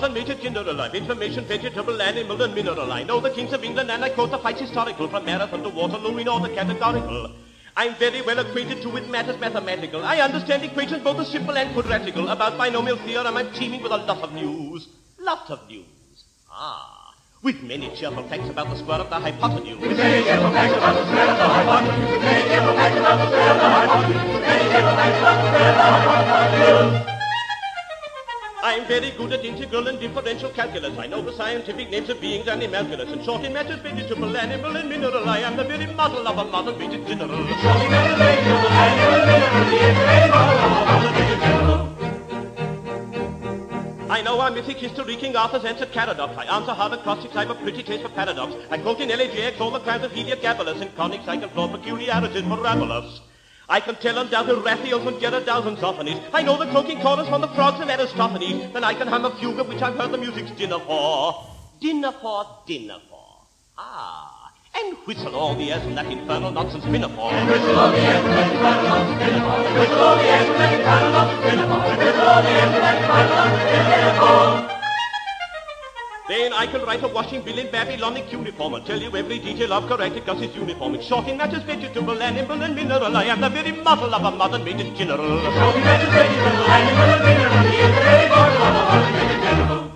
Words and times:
the 0.00 0.08
very 0.08 0.10
model 0.10 0.10
of 0.10 0.10
a 0.10 0.10
major 0.10 0.34
general. 0.34 0.80
I've 0.80 0.94
information, 0.94 1.44
vegetable, 1.44 2.00
animal, 2.00 2.42
and 2.42 2.54
mineral. 2.54 2.92
I 2.92 3.02
know 3.02 3.20
the 3.20 3.30
kings 3.30 3.52
of 3.52 3.64
England, 3.64 3.90
and 3.90 4.04
I 4.04 4.10
quote 4.10 4.30
the 4.30 4.38
fights 4.38 4.60
historical 4.60 5.08
from 5.08 5.24
Marathon 5.24 5.62
to 5.62 5.68
Waterloo 5.68 6.18
in 6.18 6.28
order 6.28 6.54
categorical. 6.54 7.32
I'm 7.76 7.94
very 7.96 8.20
well 8.22 8.38
acquainted 8.38 8.82
too 8.82 8.90
with 8.90 9.08
matters 9.08 9.40
mathematical. 9.40 10.04
I 10.04 10.18
understand 10.18 10.62
equations 10.62 11.02
both 11.02 11.20
as 11.20 11.28
simple 11.28 11.56
and 11.56 11.74
quadratical. 11.74 12.28
About 12.28 12.58
binomial 12.58 12.98
theorem, 12.98 13.36
I'm 13.36 13.52
teeming 13.52 13.82
with 13.82 13.92
a 13.92 13.96
lot 13.96 14.22
of 14.22 14.32
news. 14.34 14.88
Lot 15.18 15.50
of 15.50 15.68
news. 15.68 16.24
Ah 16.50 16.98
with 17.42 17.60
many 17.62 17.90
cheerful 17.96 18.22
facts 18.28 18.48
about 18.48 18.70
the 18.70 18.76
square 18.76 19.00
of 19.00 19.10
the 19.10 19.18
hypotenuse. 19.18 19.76
With 19.80 19.96
many 19.96 20.22
cheerful 20.22 20.52
facts 20.52 20.76
about 20.76 20.94
the 20.94 21.04
square 21.06 21.28
of 21.28 21.38
the 21.38 21.48
hypotenuse. 21.48 22.10
With 22.12 22.22
many 22.22 22.48
cheerful 22.48 22.74
facts 22.74 22.98
about 22.98 23.18
the 23.18 23.26
square 23.26 23.50
of 23.50 23.58
the 23.58 23.68
hypotenuse. 23.68 24.32
With 24.32 24.42
many 24.42 24.70
cheerful 24.70 24.94
facts 24.94 25.18
about 25.18 25.36
the 25.42 25.48
square 25.48 25.70
of 25.70 25.76
the 25.76 25.88
hypotenuse. 26.62 27.11
I'm 28.72 28.86
very 28.86 29.10
good 29.10 29.30
at 29.34 29.44
integral 29.44 29.86
and 29.88 30.00
differential 30.00 30.48
calculus. 30.48 30.96
I 30.98 31.06
know 31.06 31.20
the 31.20 31.34
scientific 31.36 31.90
names 31.90 32.08
of 32.08 32.22
beings 32.22 32.48
and 32.48 32.62
imaginous. 32.62 33.12
And 33.12 33.22
short 33.22 33.44
in 33.44 33.52
matters, 33.52 33.80
vegetable, 33.82 34.34
animal, 34.34 34.74
and 34.74 34.88
mineral. 34.88 35.28
I 35.28 35.40
am 35.40 35.58
the 35.58 35.64
very 35.64 35.84
model 35.92 36.26
of 36.26 36.38
a 36.38 36.44
modern 36.50 36.78
major 36.78 36.96
general. 37.06 37.28
Short 37.28 37.82
in 37.82 37.90
vegetable, 37.90 38.72
animal, 38.84 39.12
and 39.12 39.26
mineral. 39.28 39.64
The 39.68 39.92
very 39.92 40.30
model 40.30 40.56
of 40.56 40.72
a 40.72 40.84
modern 40.88 41.12
major 41.20 41.38
general. 41.44 41.82
I 44.10 44.22
know 44.22 44.40
our 44.40 44.50
mythic 44.50 44.78
history, 44.78 45.16
King 45.16 45.36
Arthur's 45.36 45.66
answered 45.66 45.92
Caradoc. 45.92 46.34
I 46.38 46.44
answer 46.56 46.72
hard 46.72 46.94
acrostics, 46.94 47.36
I've 47.36 47.50
a 47.50 47.54
pretty 47.54 47.82
taste 47.82 48.04
for 48.04 48.08
paradox. 48.08 48.54
I 48.70 48.78
quote 48.78 49.00
in 49.00 49.10
elegiacs 49.10 49.60
all 49.60 49.70
the 49.70 49.80
crimes 49.80 50.04
of 50.04 50.12
Heliogabalus. 50.12 50.80
In 50.80 50.88
conics 50.96 51.28
I 51.28 51.36
can 51.36 51.50
plot 51.50 51.72
peculiarities 51.72 52.42
mirabulous. 52.42 53.20
I 53.68 53.80
can 53.80 53.94
tell 53.96 54.18
him 54.18 54.28
down 54.28 54.46
to 54.46 54.56
Raphaels 54.56 55.06
and 55.06 55.20
Gerardows 55.20 55.66
and 55.66 55.78
Zophanies. 55.78 56.22
I 56.32 56.42
know 56.42 56.56
the 56.56 56.70
croaking 56.70 57.00
chorus 57.00 57.28
from 57.28 57.40
the 57.40 57.48
frogs 57.48 57.80
of 57.80 57.88
Aristophanes. 57.88 58.72
Then 58.72 58.84
I 58.84 58.94
can 58.94 59.08
hum 59.08 59.24
a 59.24 59.30
fugue 59.36 59.58
of 59.58 59.68
which 59.68 59.82
I've 59.82 59.96
heard 59.96 60.12
the 60.12 60.18
music's 60.18 60.50
dinner 60.52 60.78
for. 60.80 61.46
Dinner 61.80 62.12
for, 62.12 62.46
dinner 62.66 62.98
for. 63.08 63.46
Ah 63.78 64.42
and 64.74 64.96
whistle 65.06 65.34
all 65.34 65.54
the 65.54 65.70
airs 65.70 65.82
from 65.82 65.94
that 65.94 66.06
infernal 66.06 66.50
nonsense 66.50 66.84
pinafore. 66.84 67.32
And 67.32 67.48
whistle 67.48 67.78
all 67.78 67.90
the 67.90 67.98
airs 67.98 68.20
from 68.22 68.30
that 68.30 68.52
infernal 68.52 68.82
nonsense 68.88 69.22
pinafore. 69.22 69.66
And 69.66 69.78
whistle 69.78 70.00
all 70.00 70.16
the 70.16 70.22
airs 70.22 70.46
from 70.46 70.58
that 70.58 70.72
infernal 70.72 71.12
nonsense 71.12 71.50
pinafore. 71.50 71.84
And 71.84 71.98
whistle 71.98 72.28
all 72.28 72.42
the 72.42 72.48
airs 72.48 72.70
from 72.72 72.80
that 72.80 72.96
infernal 72.96 73.36
nonsense 73.36 73.84
pinafore. 73.92 74.81
Then 76.28 76.52
I 76.52 76.66
can 76.66 76.82
write 76.82 77.02
a 77.02 77.08
washing 77.08 77.42
bill 77.42 77.58
in 77.58 77.68
Babylonic 77.72 78.30
uniform 78.30 78.74
and 78.74 78.86
tell 78.86 79.00
you 79.00 79.14
every 79.16 79.40
detail 79.40 79.72
of 79.72 79.88
corrected 79.88 80.24
Gus's 80.24 80.54
uniform. 80.54 80.94
It's 80.94 81.04
short, 81.06 81.26
in 81.26 81.36
matters 81.36 81.64
vegetable, 81.64 82.22
animal, 82.22 82.62
and 82.62 82.76
mineral, 82.76 83.16
I 83.16 83.24
am 83.24 83.40
the 83.40 83.48
very 83.48 83.72
model 83.72 84.14
of 84.14 84.22
a 84.22 84.30
modern 84.30 84.62
major 84.62 84.88
general. 84.94 85.18
Short, 85.18 85.76
in 85.76 85.82
vegetable, 85.82 86.64
animal, 86.70 87.10
and 87.10 87.24
mineral, 87.24 87.66
he 87.66 87.76
is 87.76 87.94
the 87.96 88.02
very 88.02 88.28
model 88.28 88.62
of 88.62 88.68
a 88.68 88.84
modern 88.86 89.12
major 89.14 89.40
general. 89.42 89.88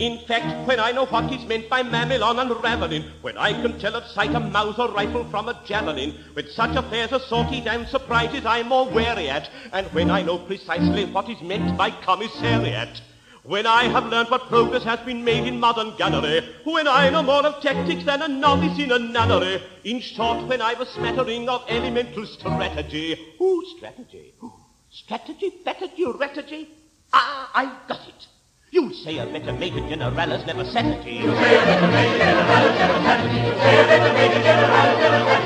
In 0.00 0.18
fact, 0.26 0.66
when 0.66 0.80
I 0.80 0.90
know 0.90 1.04
what 1.04 1.30
is 1.30 1.44
meant 1.44 1.68
by 1.68 1.82
mammon 1.82 2.22
and 2.22 2.50
ravening, 2.64 3.04
when 3.20 3.36
I 3.36 3.52
can 3.52 3.78
tell 3.78 3.94
at 3.96 4.08
sight 4.08 4.34
a 4.34 4.40
Mauser 4.40 4.88
rifle 4.88 5.24
from 5.30 5.48
a 5.50 5.60
javelin, 5.66 6.14
with 6.34 6.50
such 6.52 6.74
affairs 6.74 7.12
as 7.12 7.26
sorties 7.26 7.66
and 7.66 7.86
surprises 7.86 8.46
I'm 8.46 8.68
more 8.68 8.88
wary 8.88 9.28
at, 9.28 9.50
and 9.72 9.86
when 9.92 10.10
I 10.10 10.22
know 10.22 10.38
precisely 10.38 11.04
what 11.04 11.28
is 11.28 11.40
meant 11.42 11.76
by 11.76 11.90
commissariat, 11.90 13.00
when 13.44 13.66
I 13.66 13.84
have 13.84 14.06
learnt 14.06 14.30
what 14.30 14.48
progress 14.48 14.84
has 14.84 15.00
been 15.00 15.24
made 15.24 15.46
in 15.46 15.58
modern 15.58 15.96
gunnery, 15.96 16.48
when 16.64 16.86
I 16.86 17.10
know 17.10 17.22
more 17.22 17.44
of 17.44 17.60
tactics 17.60 18.04
than 18.04 18.22
a 18.22 18.28
novice 18.28 18.78
in 18.78 18.92
a 18.92 18.98
nunnery, 18.98 19.60
in 19.84 20.00
short, 20.00 20.46
when 20.46 20.62
I've 20.62 20.80
a 20.80 20.86
smattering 20.86 21.48
of 21.48 21.64
elemental 21.68 22.24
strategy, 22.24 23.34
ooh, 23.40 23.64
strategy, 23.76 24.34
ooh, 24.44 24.52
strategy, 24.90 25.52
strategy, 25.60 26.04
strategy, 26.14 26.68
ah, 27.12 27.50
I've 27.54 27.88
got 27.88 28.06
it. 28.06 28.26
You 28.70 28.94
say 28.94 29.18
a 29.18 29.26
better 29.26 29.52
major 29.52 29.80
generalis 29.80 30.46
never 30.46 30.64
sanity. 30.64 31.14
You 31.14 31.34
say 31.34 31.58
a 31.58 31.64
better 31.66 31.88
major 31.88 32.18
generalis 32.18 32.78
never 32.78 33.02
sanity. 33.04 33.36
You 33.36 33.54
say 33.58 33.82
a 33.82 33.86
better 33.86 34.12
never 34.14 35.24
sanity. 35.26 35.41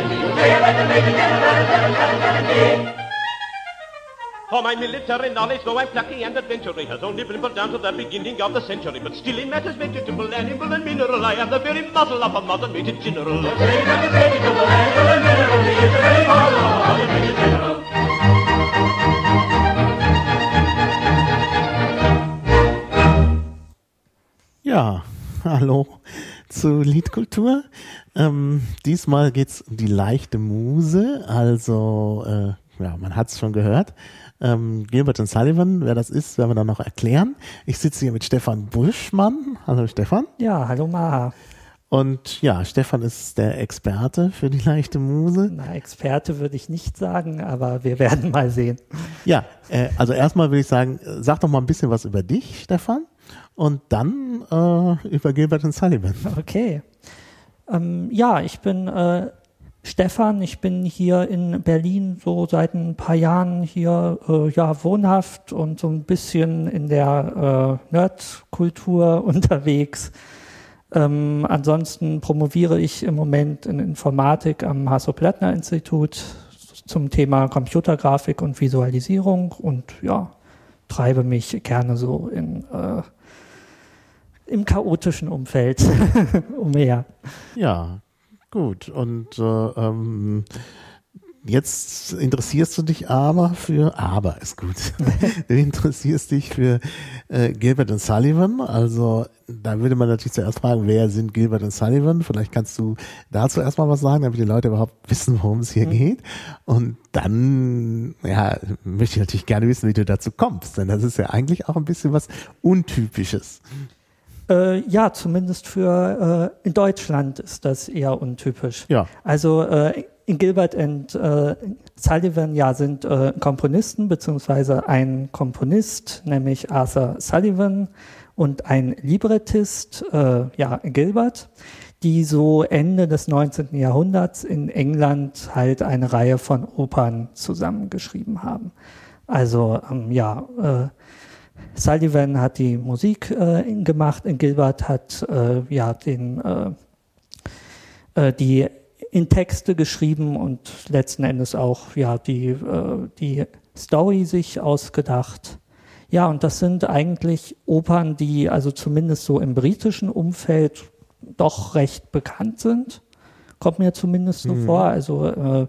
For 4.57 4.63
my 4.63 4.75
military 4.75 5.29
knowledge, 5.29 5.61
though 5.67 5.79
I'm 5.79 5.89
plucky 5.89 6.23
and 6.25 6.35
adventurous, 6.35 6.89
has 6.89 7.03
only 7.03 7.25
been 7.25 7.43
down 7.55 7.73
to 7.73 7.77
the 7.77 7.93
beginning 7.93 8.41
of 8.41 8.55
the 8.55 8.63
century. 8.63 8.99
But 8.99 9.15
still 9.15 9.39
in 9.39 9.51
matters 9.51 9.77
vegetable, 9.77 10.33
animal, 10.33 10.73
and 10.73 10.83
mineral, 10.83 11.23
I 11.27 11.35
am 11.35 11.51
the 11.51 11.59
very 11.59 11.83
model 11.91 12.25
of 12.25 12.35
a 12.35 12.41
modern 12.41 12.73
major 12.73 12.93
general. 12.93 13.43
The 13.43 13.55
very 13.55 13.85
matters 13.85 14.13
vegetable, 14.13 14.65
animal, 14.65 15.09
and 15.13 15.25
mineral, 15.29 15.63
he 15.63 15.73
is 15.73 15.93
the 15.93 16.01
very 16.01 16.27
model 16.27 16.59
of 16.59 16.73
a 16.73 16.89
modern 16.89 17.09
major 17.13 17.35
general. 17.37 17.77
Ja, 24.63 25.05
hallo 25.45 26.01
zu 26.49 26.81
Liedkultur. 26.81 27.65
Ähm, 28.15 28.63
diesmal 28.87 29.33
geht's 29.33 29.61
um 29.61 29.77
die 29.77 29.87
leichte 29.87 30.39
Muse. 30.39 31.27
Also, 31.29 32.25
äh, 32.27 32.55
ja, 32.83 32.97
man 32.97 33.15
hat's 33.17 33.39
schon 33.39 33.53
gehört. 33.53 33.93
Ähm, 34.41 34.87
Gilbert 34.87 35.21
und 35.21 35.29
Sullivan, 35.29 35.85
wer 35.85 35.95
das 35.95 36.11
ist, 36.11 36.39
werden 36.39 36.51
wir 36.51 36.55
dann 36.55 36.67
noch 36.67 36.81
erklären. 36.81 37.37
Ich 37.65 37.79
sitze 37.79 38.01
hier 38.01 38.13
mit 38.13 38.25
Stefan 38.25 38.67
Buschmann. 38.67 39.59
Hallo 39.67 39.87
Stefan. 39.87 40.27
Ja, 40.39 40.69
hallo 40.69 40.87
Maha. 40.87 41.33
Und 41.89 42.43
ja, 42.43 42.65
Stefan 42.65 43.03
ist 43.03 43.39
der 43.39 43.61
Experte 43.61 44.31
für 44.31 44.51
die 44.51 44.59
leichte 44.59 44.99
Muse. 44.99 45.51
Na, 45.53 45.75
Experte 45.75 46.41
würde 46.41 46.57
ich 46.57 46.69
nicht 46.69 46.97
sagen, 46.97 47.41
aber 47.41 47.85
wir 47.85 47.99
werden 47.99 48.31
mal 48.33 48.51
sehen. 48.51 48.79
Ja, 49.25 49.45
äh, 49.69 49.89
also 49.97 50.13
erstmal 50.13 50.51
würde 50.51 50.61
ich 50.61 50.67
sagen, 50.67 50.99
sag 51.21 51.41
doch 51.41 51.49
mal 51.49 51.59
ein 51.59 51.67
bisschen 51.67 51.91
was 51.91 52.05
über 52.05 52.23
dich, 52.23 52.63
Stefan 52.63 53.07
und 53.55 53.81
dann 53.89 54.43
äh, 54.51 55.09
über 55.09 55.33
Gilbert 55.33 55.65
und 55.65 55.73
Sullivan. 55.73 56.15
Okay. 56.37 56.83
Ähm, 57.69 58.09
ja, 58.13 58.41
ich 58.41 58.61
bin 58.61 58.89
äh, 58.89 59.31
Stefan, 59.87 60.43
ich 60.43 60.59
bin 60.59 60.85
hier 60.85 61.29
in 61.29 61.63
Berlin 61.63 62.19
so 62.23 62.45
seit 62.49 62.75
ein 62.75 62.97
paar 62.97 63.15
Jahren 63.15 63.63
hier 63.63 64.19
äh, 64.29 64.49
ja 64.51 64.83
wohnhaft 64.83 65.53
und 65.53 65.79
so 65.79 65.89
ein 65.89 66.03
bisschen 66.03 66.67
in 66.67 66.89
der 66.89 67.79
äh, 67.93 67.95
Nerdkultur 67.95 69.23
unterwegs. 69.25 70.11
Ähm, 70.93 71.47
ansonsten 71.49 72.21
promoviere 72.21 72.81
ich 72.81 73.05
im 73.05 73.15
Moment 73.15 73.65
in 73.65 73.79
Informatik 73.79 74.65
am 74.65 74.91
Hasso-Plattner-Institut 74.91 76.21
zum 76.85 77.09
Thema 77.09 77.47
Computergrafik 77.47 78.43
und 78.43 78.61
Visualisierung 78.61 79.53
und 79.53 79.85
ja, 80.03 80.33
treibe 80.89 81.23
mich 81.23 81.63
gerne 81.63 81.97
so 81.97 82.27
in 82.27 82.65
äh, 82.73 83.03
im 84.47 84.65
chaotischen 84.65 85.29
Umfeld 85.29 85.85
umher. 86.59 87.05
Ja, 87.55 88.01
gut. 88.57 88.89
Und 88.89 89.39
äh, 89.39 89.43
ähm, 89.43 90.45
jetzt 91.45 92.15
interessierst 92.15 92.77
du 92.79 92.83
dich 92.83 93.11
aber 93.11 93.51
für, 93.51 93.99
aber 93.99 94.41
ist 94.41 94.57
gut, 94.57 94.95
du 95.49 95.55
interessierst 95.55 96.31
dich 96.31 96.49
für 96.49 96.81
äh, 97.29 97.53
Gilbert 97.53 97.91
und 97.91 98.01
Sullivan. 98.01 98.63
Also 98.63 99.27
da 99.47 99.79
würde 99.79 99.95
man 99.95 100.09
natürlich 100.09 100.33
zuerst 100.33 100.61
fragen, 100.61 100.87
wer 100.87 101.11
sind 101.11 101.35
Gilbert 101.35 101.63
und 101.63 101.71
Sullivan? 101.71 102.23
Vielleicht 102.23 102.51
kannst 102.51 102.79
du 102.79 102.97
dazu 103.31 103.61
erstmal 103.61 103.91
was 103.91 104.01
sagen, 104.01 104.23
damit 104.23 104.39
die 104.39 104.45
Leute 104.45 104.69
überhaupt 104.69 104.95
wissen, 105.11 105.39
worum 105.43 105.61
es 105.61 105.71
hier 105.71 105.87
mhm. 105.87 105.91
geht. 105.91 106.23
Und 106.65 106.97
dann, 107.13 108.15
ja, 108.23 108.59
möchte 108.85 109.17
ich 109.17 109.21
natürlich 109.21 109.47
gerne 109.47 109.69
wissen, 109.69 109.87
wie 109.87 109.93
du 109.93 110.07
dazu 110.07 110.31
kommst, 110.31 110.79
denn 110.79 110.89
das 110.89 111.03
ist 111.03 111.19
ja 111.19 111.27
eigentlich 111.27 111.69
auch 111.69 111.77
ein 111.77 111.85
bisschen 111.85 112.15
was 112.15 112.29
Untypisches. 112.63 113.61
Äh, 114.49 114.81
ja, 114.89 115.13
zumindest 115.13 115.67
für 115.67 116.53
äh, 116.65 116.67
in 116.69 116.75
Deutschland 116.75 117.39
ist 117.39 117.65
das 117.65 117.89
eher 117.89 118.21
untypisch. 118.21 118.85
Ja. 118.89 119.07
Also 119.25 119.63
äh, 119.63 120.05
in 120.27 120.39
Gilbert 120.39 120.75
und 120.75 121.15
äh, 121.15 121.57
Sullivan 121.97 122.55
ja 122.55 122.75
sind 122.75 123.05
äh, 123.05 123.33
Komponisten 123.39 124.09
beziehungsweise 124.09 124.89
ein 124.89 125.31
Komponist, 125.33 126.23
nämlich 126.27 126.71
Arthur 126.71 127.17
Sullivan 127.19 127.89
und 128.35 128.67
ein 128.67 128.97
Librettist, 129.03 130.05
äh, 130.13 130.45
ja 130.57 130.81
Gilbert, 130.83 131.49
die 132.03 132.25
so 132.25 132.63
Ende 132.63 133.09
des 133.09 133.29
19. 133.29 133.69
Jahrhunderts 133.73 134.45
in 134.45 134.69
England 134.69 135.51
halt 135.55 135.83
eine 135.83 136.13
Reihe 136.13 136.39
von 136.39 136.65
Opern 136.65 137.31
zusammengeschrieben 137.33 138.43
haben. 138.43 138.73
Also 139.27 139.81
ähm, 139.91 140.13
ja. 140.13 140.49
Äh, 140.61 140.89
Sullivan 141.75 142.41
hat 142.41 142.59
die 142.59 142.79
Musik 142.79 143.31
äh, 143.31 143.63
gemacht, 143.83 144.23
Gilbert 144.25 144.89
hat 144.89 145.27
äh, 145.29 145.63
ja 145.69 145.93
den 145.93 146.41
äh, 146.41 148.29
äh, 148.29 148.33
die 148.33 148.67
in 149.11 149.29
Texte 149.29 149.75
geschrieben 149.75 150.37
und 150.37 150.89
letzten 150.89 151.25
Endes 151.25 151.55
auch 151.55 151.95
ja 151.95 152.19
die 152.19 152.49
äh, 152.49 153.09
die 153.19 153.45
Story 153.77 154.25
sich 154.25 154.61
ausgedacht. 154.61 155.59
Ja, 156.09 156.29
und 156.29 156.45
das 156.45 156.61
sind 156.61 156.89
eigentlich 156.89 157.57
Opern, 157.67 158.17
die 158.17 158.49
also 158.49 158.71
zumindest 158.71 159.25
so 159.25 159.41
im 159.41 159.55
britischen 159.55 160.09
Umfeld 160.09 160.85
doch 161.21 161.75
recht 161.75 162.11
bekannt 162.13 162.61
sind. 162.61 163.03
Kommt 163.59 163.81
mir 163.81 163.93
zumindest 163.93 164.43
so 164.43 164.55
mhm. 164.55 164.67
vor. 164.67 164.85
Also 164.85 165.27
äh, 165.27 165.67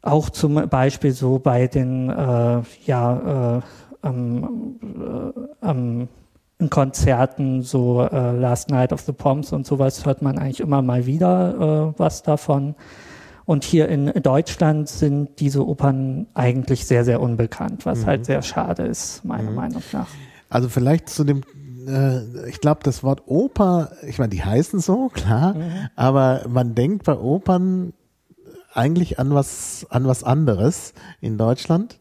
auch 0.00 0.30
zum 0.30 0.68
Beispiel 0.68 1.12
so 1.12 1.40
bei 1.40 1.66
den 1.66 2.08
ja, 2.86 3.62
ähm, 4.02 4.78
äh, 5.62 5.68
ähm, 5.68 6.08
in 6.58 6.70
Konzerten, 6.70 7.62
so 7.62 8.02
äh, 8.02 8.32
Last 8.32 8.70
Night 8.70 8.92
of 8.92 9.00
the 9.02 9.12
Poms 9.12 9.52
und 9.52 9.66
sowas, 9.66 10.04
hört 10.04 10.22
man 10.22 10.38
eigentlich 10.38 10.60
immer 10.60 10.82
mal 10.82 11.06
wieder 11.06 11.94
äh, 11.94 11.98
was 11.98 12.22
davon. 12.22 12.74
Und 13.44 13.64
hier 13.64 13.88
in 13.88 14.12
Deutschland 14.22 14.88
sind 14.88 15.40
diese 15.40 15.66
Opern 15.66 16.26
eigentlich 16.34 16.86
sehr, 16.86 17.04
sehr 17.04 17.20
unbekannt, 17.20 17.86
was 17.86 17.98
halt 17.98 18.04
mhm. 18.04 18.08
halt 18.08 18.26
sehr 18.26 18.42
schade 18.42 18.82
ist, 18.82 19.24
meiner 19.24 19.50
mhm. 19.50 19.56
Meinung 19.56 19.82
nach. 19.92 20.08
Also 20.50 20.68
vielleicht 20.68 21.08
zu 21.08 21.24
dem 21.24 21.42
äh, 21.88 22.48
ich 22.48 22.60
glaube, 22.60 22.80
das 22.82 23.02
Wort 23.02 23.22
Oper, 23.26 23.92
ich 24.06 24.18
meine, 24.18 24.30
die 24.30 24.44
heißen 24.44 24.80
so, 24.80 25.08
klar, 25.08 25.54
mhm. 25.54 25.88
aber 25.96 26.42
man 26.48 26.74
denkt 26.74 27.04
bei 27.04 27.16
Opern 27.16 27.92
eigentlich 28.74 29.18
an 29.18 29.34
was, 29.34 29.86
an 29.90 30.06
was 30.06 30.22
anderes 30.24 30.92
in 31.20 31.38
Deutschland. 31.38 31.97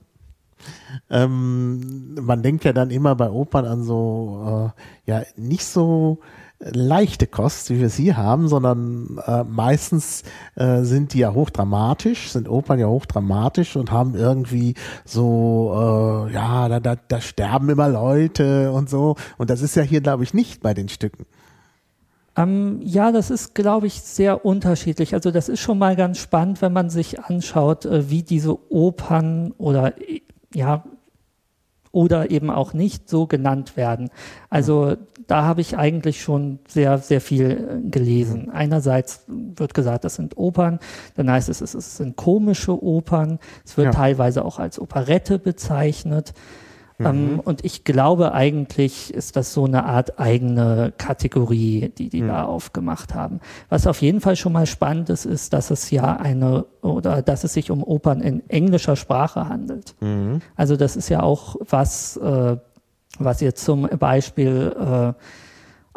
Ähm, 1.09 2.15
man 2.15 2.41
denkt 2.41 2.63
ja 2.63 2.73
dann 2.73 2.89
immer 2.89 3.15
bei 3.15 3.29
Opern 3.29 3.65
an 3.65 3.83
so, 3.83 4.73
äh, 5.05 5.11
ja, 5.11 5.23
nicht 5.35 5.65
so 5.65 6.19
leichte 6.59 7.27
Kost, 7.27 7.69
wie 7.69 7.79
wir 7.79 7.89
sie 7.89 8.15
haben, 8.15 8.47
sondern 8.47 9.19
äh, 9.25 9.43
meistens 9.43 10.23
äh, 10.55 10.81
sind 10.81 11.13
die 11.13 11.19
ja 11.19 11.33
hochdramatisch, 11.33 12.31
sind 12.31 12.49
Opern 12.49 12.79
ja 12.79 12.87
hochdramatisch 12.87 13.75
und 13.75 13.91
haben 13.91 14.15
irgendwie 14.15 14.73
so, 15.05 16.27
äh, 16.29 16.33
ja, 16.33 16.67
da, 16.67 16.79
da, 16.79 16.95
da 16.95 17.21
sterben 17.21 17.69
immer 17.69 17.89
Leute 17.89 18.71
und 18.71 18.89
so. 18.89 19.15
Und 19.37 19.49
das 19.49 19.61
ist 19.61 19.75
ja 19.75 19.83
hier, 19.83 20.01
glaube 20.01 20.23
ich, 20.23 20.33
nicht 20.33 20.61
bei 20.61 20.73
den 20.73 20.89
Stücken. 20.89 21.25
Ähm, 22.35 22.79
ja, 22.83 23.11
das 23.11 23.29
ist, 23.29 23.53
glaube 23.53 23.87
ich, 23.87 24.01
sehr 24.01 24.45
unterschiedlich. 24.45 25.13
Also 25.13 25.31
das 25.31 25.49
ist 25.49 25.59
schon 25.59 25.77
mal 25.77 25.95
ganz 25.95 26.17
spannend, 26.19 26.61
wenn 26.61 26.73
man 26.73 26.89
sich 26.89 27.19
anschaut, 27.19 27.85
äh, 27.85 28.09
wie 28.09 28.23
diese 28.23 28.71
Opern 28.71 29.53
oder 29.57 29.93
ja, 30.53 30.83
oder 31.91 32.29
eben 32.29 32.49
auch 32.49 32.73
nicht 32.73 33.09
so 33.09 33.25
genannt 33.25 33.75
werden. 33.75 34.09
Also 34.49 34.97
da 35.25 35.43
habe 35.43 35.61
ich 35.61 35.77
eigentlich 35.77 36.21
schon 36.21 36.59
sehr, 36.67 36.99
sehr 36.99 37.21
viel 37.21 37.81
äh, 37.85 37.89
gelesen. 37.89 38.49
Einerseits 38.51 39.25
wird 39.27 39.73
gesagt, 39.73 40.03
das 40.03 40.15
sind 40.15 40.37
Opern, 40.37 40.79
dann 41.15 41.31
heißt 41.31 41.49
es, 41.49 41.61
es 41.61 41.97
sind 41.97 42.15
komische 42.15 42.81
Opern, 42.83 43.39
es 43.65 43.77
wird 43.77 43.85
ja. 43.85 43.91
teilweise 43.91 44.45
auch 44.45 44.59
als 44.59 44.79
Operette 44.79 45.39
bezeichnet. 45.39 46.33
Ähm, 46.99 47.33
mhm. 47.33 47.39
und 47.39 47.63
ich 47.63 47.83
glaube 47.83 48.33
eigentlich 48.33 49.13
ist 49.13 49.35
das 49.35 49.53
so 49.53 49.65
eine 49.65 49.85
Art 49.85 50.19
eigene 50.19 50.93
Kategorie, 50.97 51.91
die 51.95 52.09
die 52.09 52.23
mhm. 52.23 52.29
da 52.29 52.45
aufgemacht 52.45 53.13
haben. 53.13 53.39
Was 53.69 53.85
auf 53.85 54.01
jeden 54.01 54.19
Fall 54.19 54.35
schon 54.35 54.53
mal 54.53 54.65
spannend 54.65 55.09
ist, 55.09 55.25
ist, 55.25 55.53
dass 55.53 55.69
es 55.69 55.91
ja 55.91 56.15
eine 56.15 56.65
oder 56.81 57.21
dass 57.21 57.43
es 57.43 57.53
sich 57.53 57.69
um 57.69 57.83
Opern 57.83 58.21
in 58.21 58.49
englischer 58.49 58.95
Sprache 58.95 59.47
handelt. 59.47 59.95
Mhm. 59.99 60.41
Also 60.55 60.75
das 60.75 60.95
ist 60.95 61.09
ja 61.09 61.21
auch 61.21 61.55
was, 61.69 62.17
äh, 62.17 62.57
was 63.19 63.41
jetzt 63.41 63.63
zum 63.63 63.83
Beispiel 63.83 64.75
äh, 64.79 65.13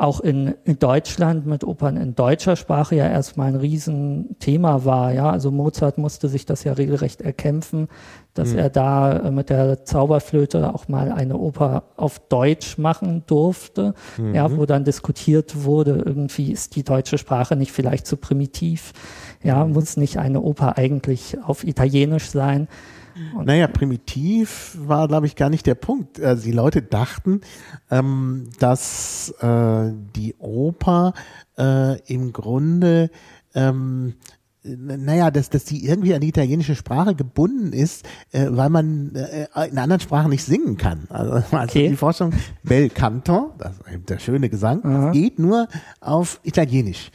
auch 0.00 0.20
in, 0.20 0.54
in 0.64 0.78
Deutschland 0.78 1.46
mit 1.46 1.62
Opern 1.62 1.96
in 1.98 2.14
deutscher 2.14 2.56
Sprache 2.56 2.96
ja 2.96 3.06
erstmal 3.06 3.48
ein 3.48 3.56
Riesenthema 3.56 4.84
war. 4.84 5.12
Ja, 5.12 5.30
also 5.30 5.50
Mozart 5.50 5.98
musste 5.98 6.28
sich 6.28 6.46
das 6.46 6.64
ja 6.64 6.72
regelrecht 6.72 7.20
erkämpfen, 7.20 7.88
dass 8.34 8.52
mhm. 8.52 8.58
er 8.58 8.70
da 8.70 9.12
äh, 9.16 9.30
mit 9.30 9.50
der 9.50 9.84
Zauberflöte 9.84 10.74
auch 10.74 10.88
mal 10.88 11.12
eine 11.12 11.36
Oper 11.36 11.84
auf 11.96 12.18
Deutsch 12.28 12.78
machen 12.78 13.24
durfte. 13.26 13.94
Mhm. 14.18 14.34
Ja, 14.34 14.56
wo 14.56 14.66
dann 14.66 14.84
diskutiert 14.84 15.64
wurde, 15.64 16.02
irgendwie 16.04 16.52
ist 16.52 16.76
die 16.76 16.84
deutsche 16.84 17.18
Sprache 17.18 17.56
nicht 17.56 17.72
vielleicht 17.72 18.06
zu 18.06 18.16
primitiv. 18.16 18.92
Ja, 19.42 19.64
mhm. 19.64 19.72
muss 19.72 19.96
nicht 19.96 20.18
eine 20.18 20.40
Oper 20.40 20.78
eigentlich 20.78 21.38
auf 21.42 21.64
Italienisch 21.64 22.30
sein? 22.30 22.68
Und 23.34 23.46
naja, 23.46 23.66
primitiv 23.66 24.76
war, 24.80 25.08
glaube 25.08 25.26
ich, 25.26 25.36
gar 25.36 25.50
nicht 25.50 25.66
der 25.66 25.74
Punkt. 25.74 26.20
Also 26.20 26.44
die 26.44 26.52
Leute 26.52 26.82
dachten, 26.82 27.40
ähm, 27.90 28.48
dass 28.58 29.34
äh, 29.40 29.92
die 30.16 30.34
Oper 30.38 31.12
äh, 31.58 32.00
im 32.12 32.32
Grunde 32.32 33.10
ähm, 33.54 34.14
naja, 34.62 35.30
dass, 35.30 35.48
dass 35.48 35.64
die 35.64 35.86
irgendwie 35.86 36.14
an 36.14 36.20
die 36.20 36.28
italienische 36.28 36.74
Sprache 36.74 37.14
gebunden 37.14 37.72
ist, 37.72 38.04
äh, 38.32 38.46
weil 38.50 38.68
man 38.68 39.14
äh, 39.14 39.46
in 39.68 39.78
anderen 39.78 40.00
Sprachen 40.00 40.30
nicht 40.30 40.44
singen 40.44 40.76
kann. 40.76 41.06
Also, 41.08 41.32
also 41.56 41.56
okay. 41.56 41.88
die 41.88 41.96
Forschung 41.96 42.32
Bel 42.62 42.90
Canto, 42.90 43.54
das 43.58 43.74
der 44.08 44.18
schöne 44.18 44.48
Gesang, 44.48 45.12
geht 45.12 45.38
nur 45.38 45.68
auf 46.00 46.40
Italienisch. 46.42 47.10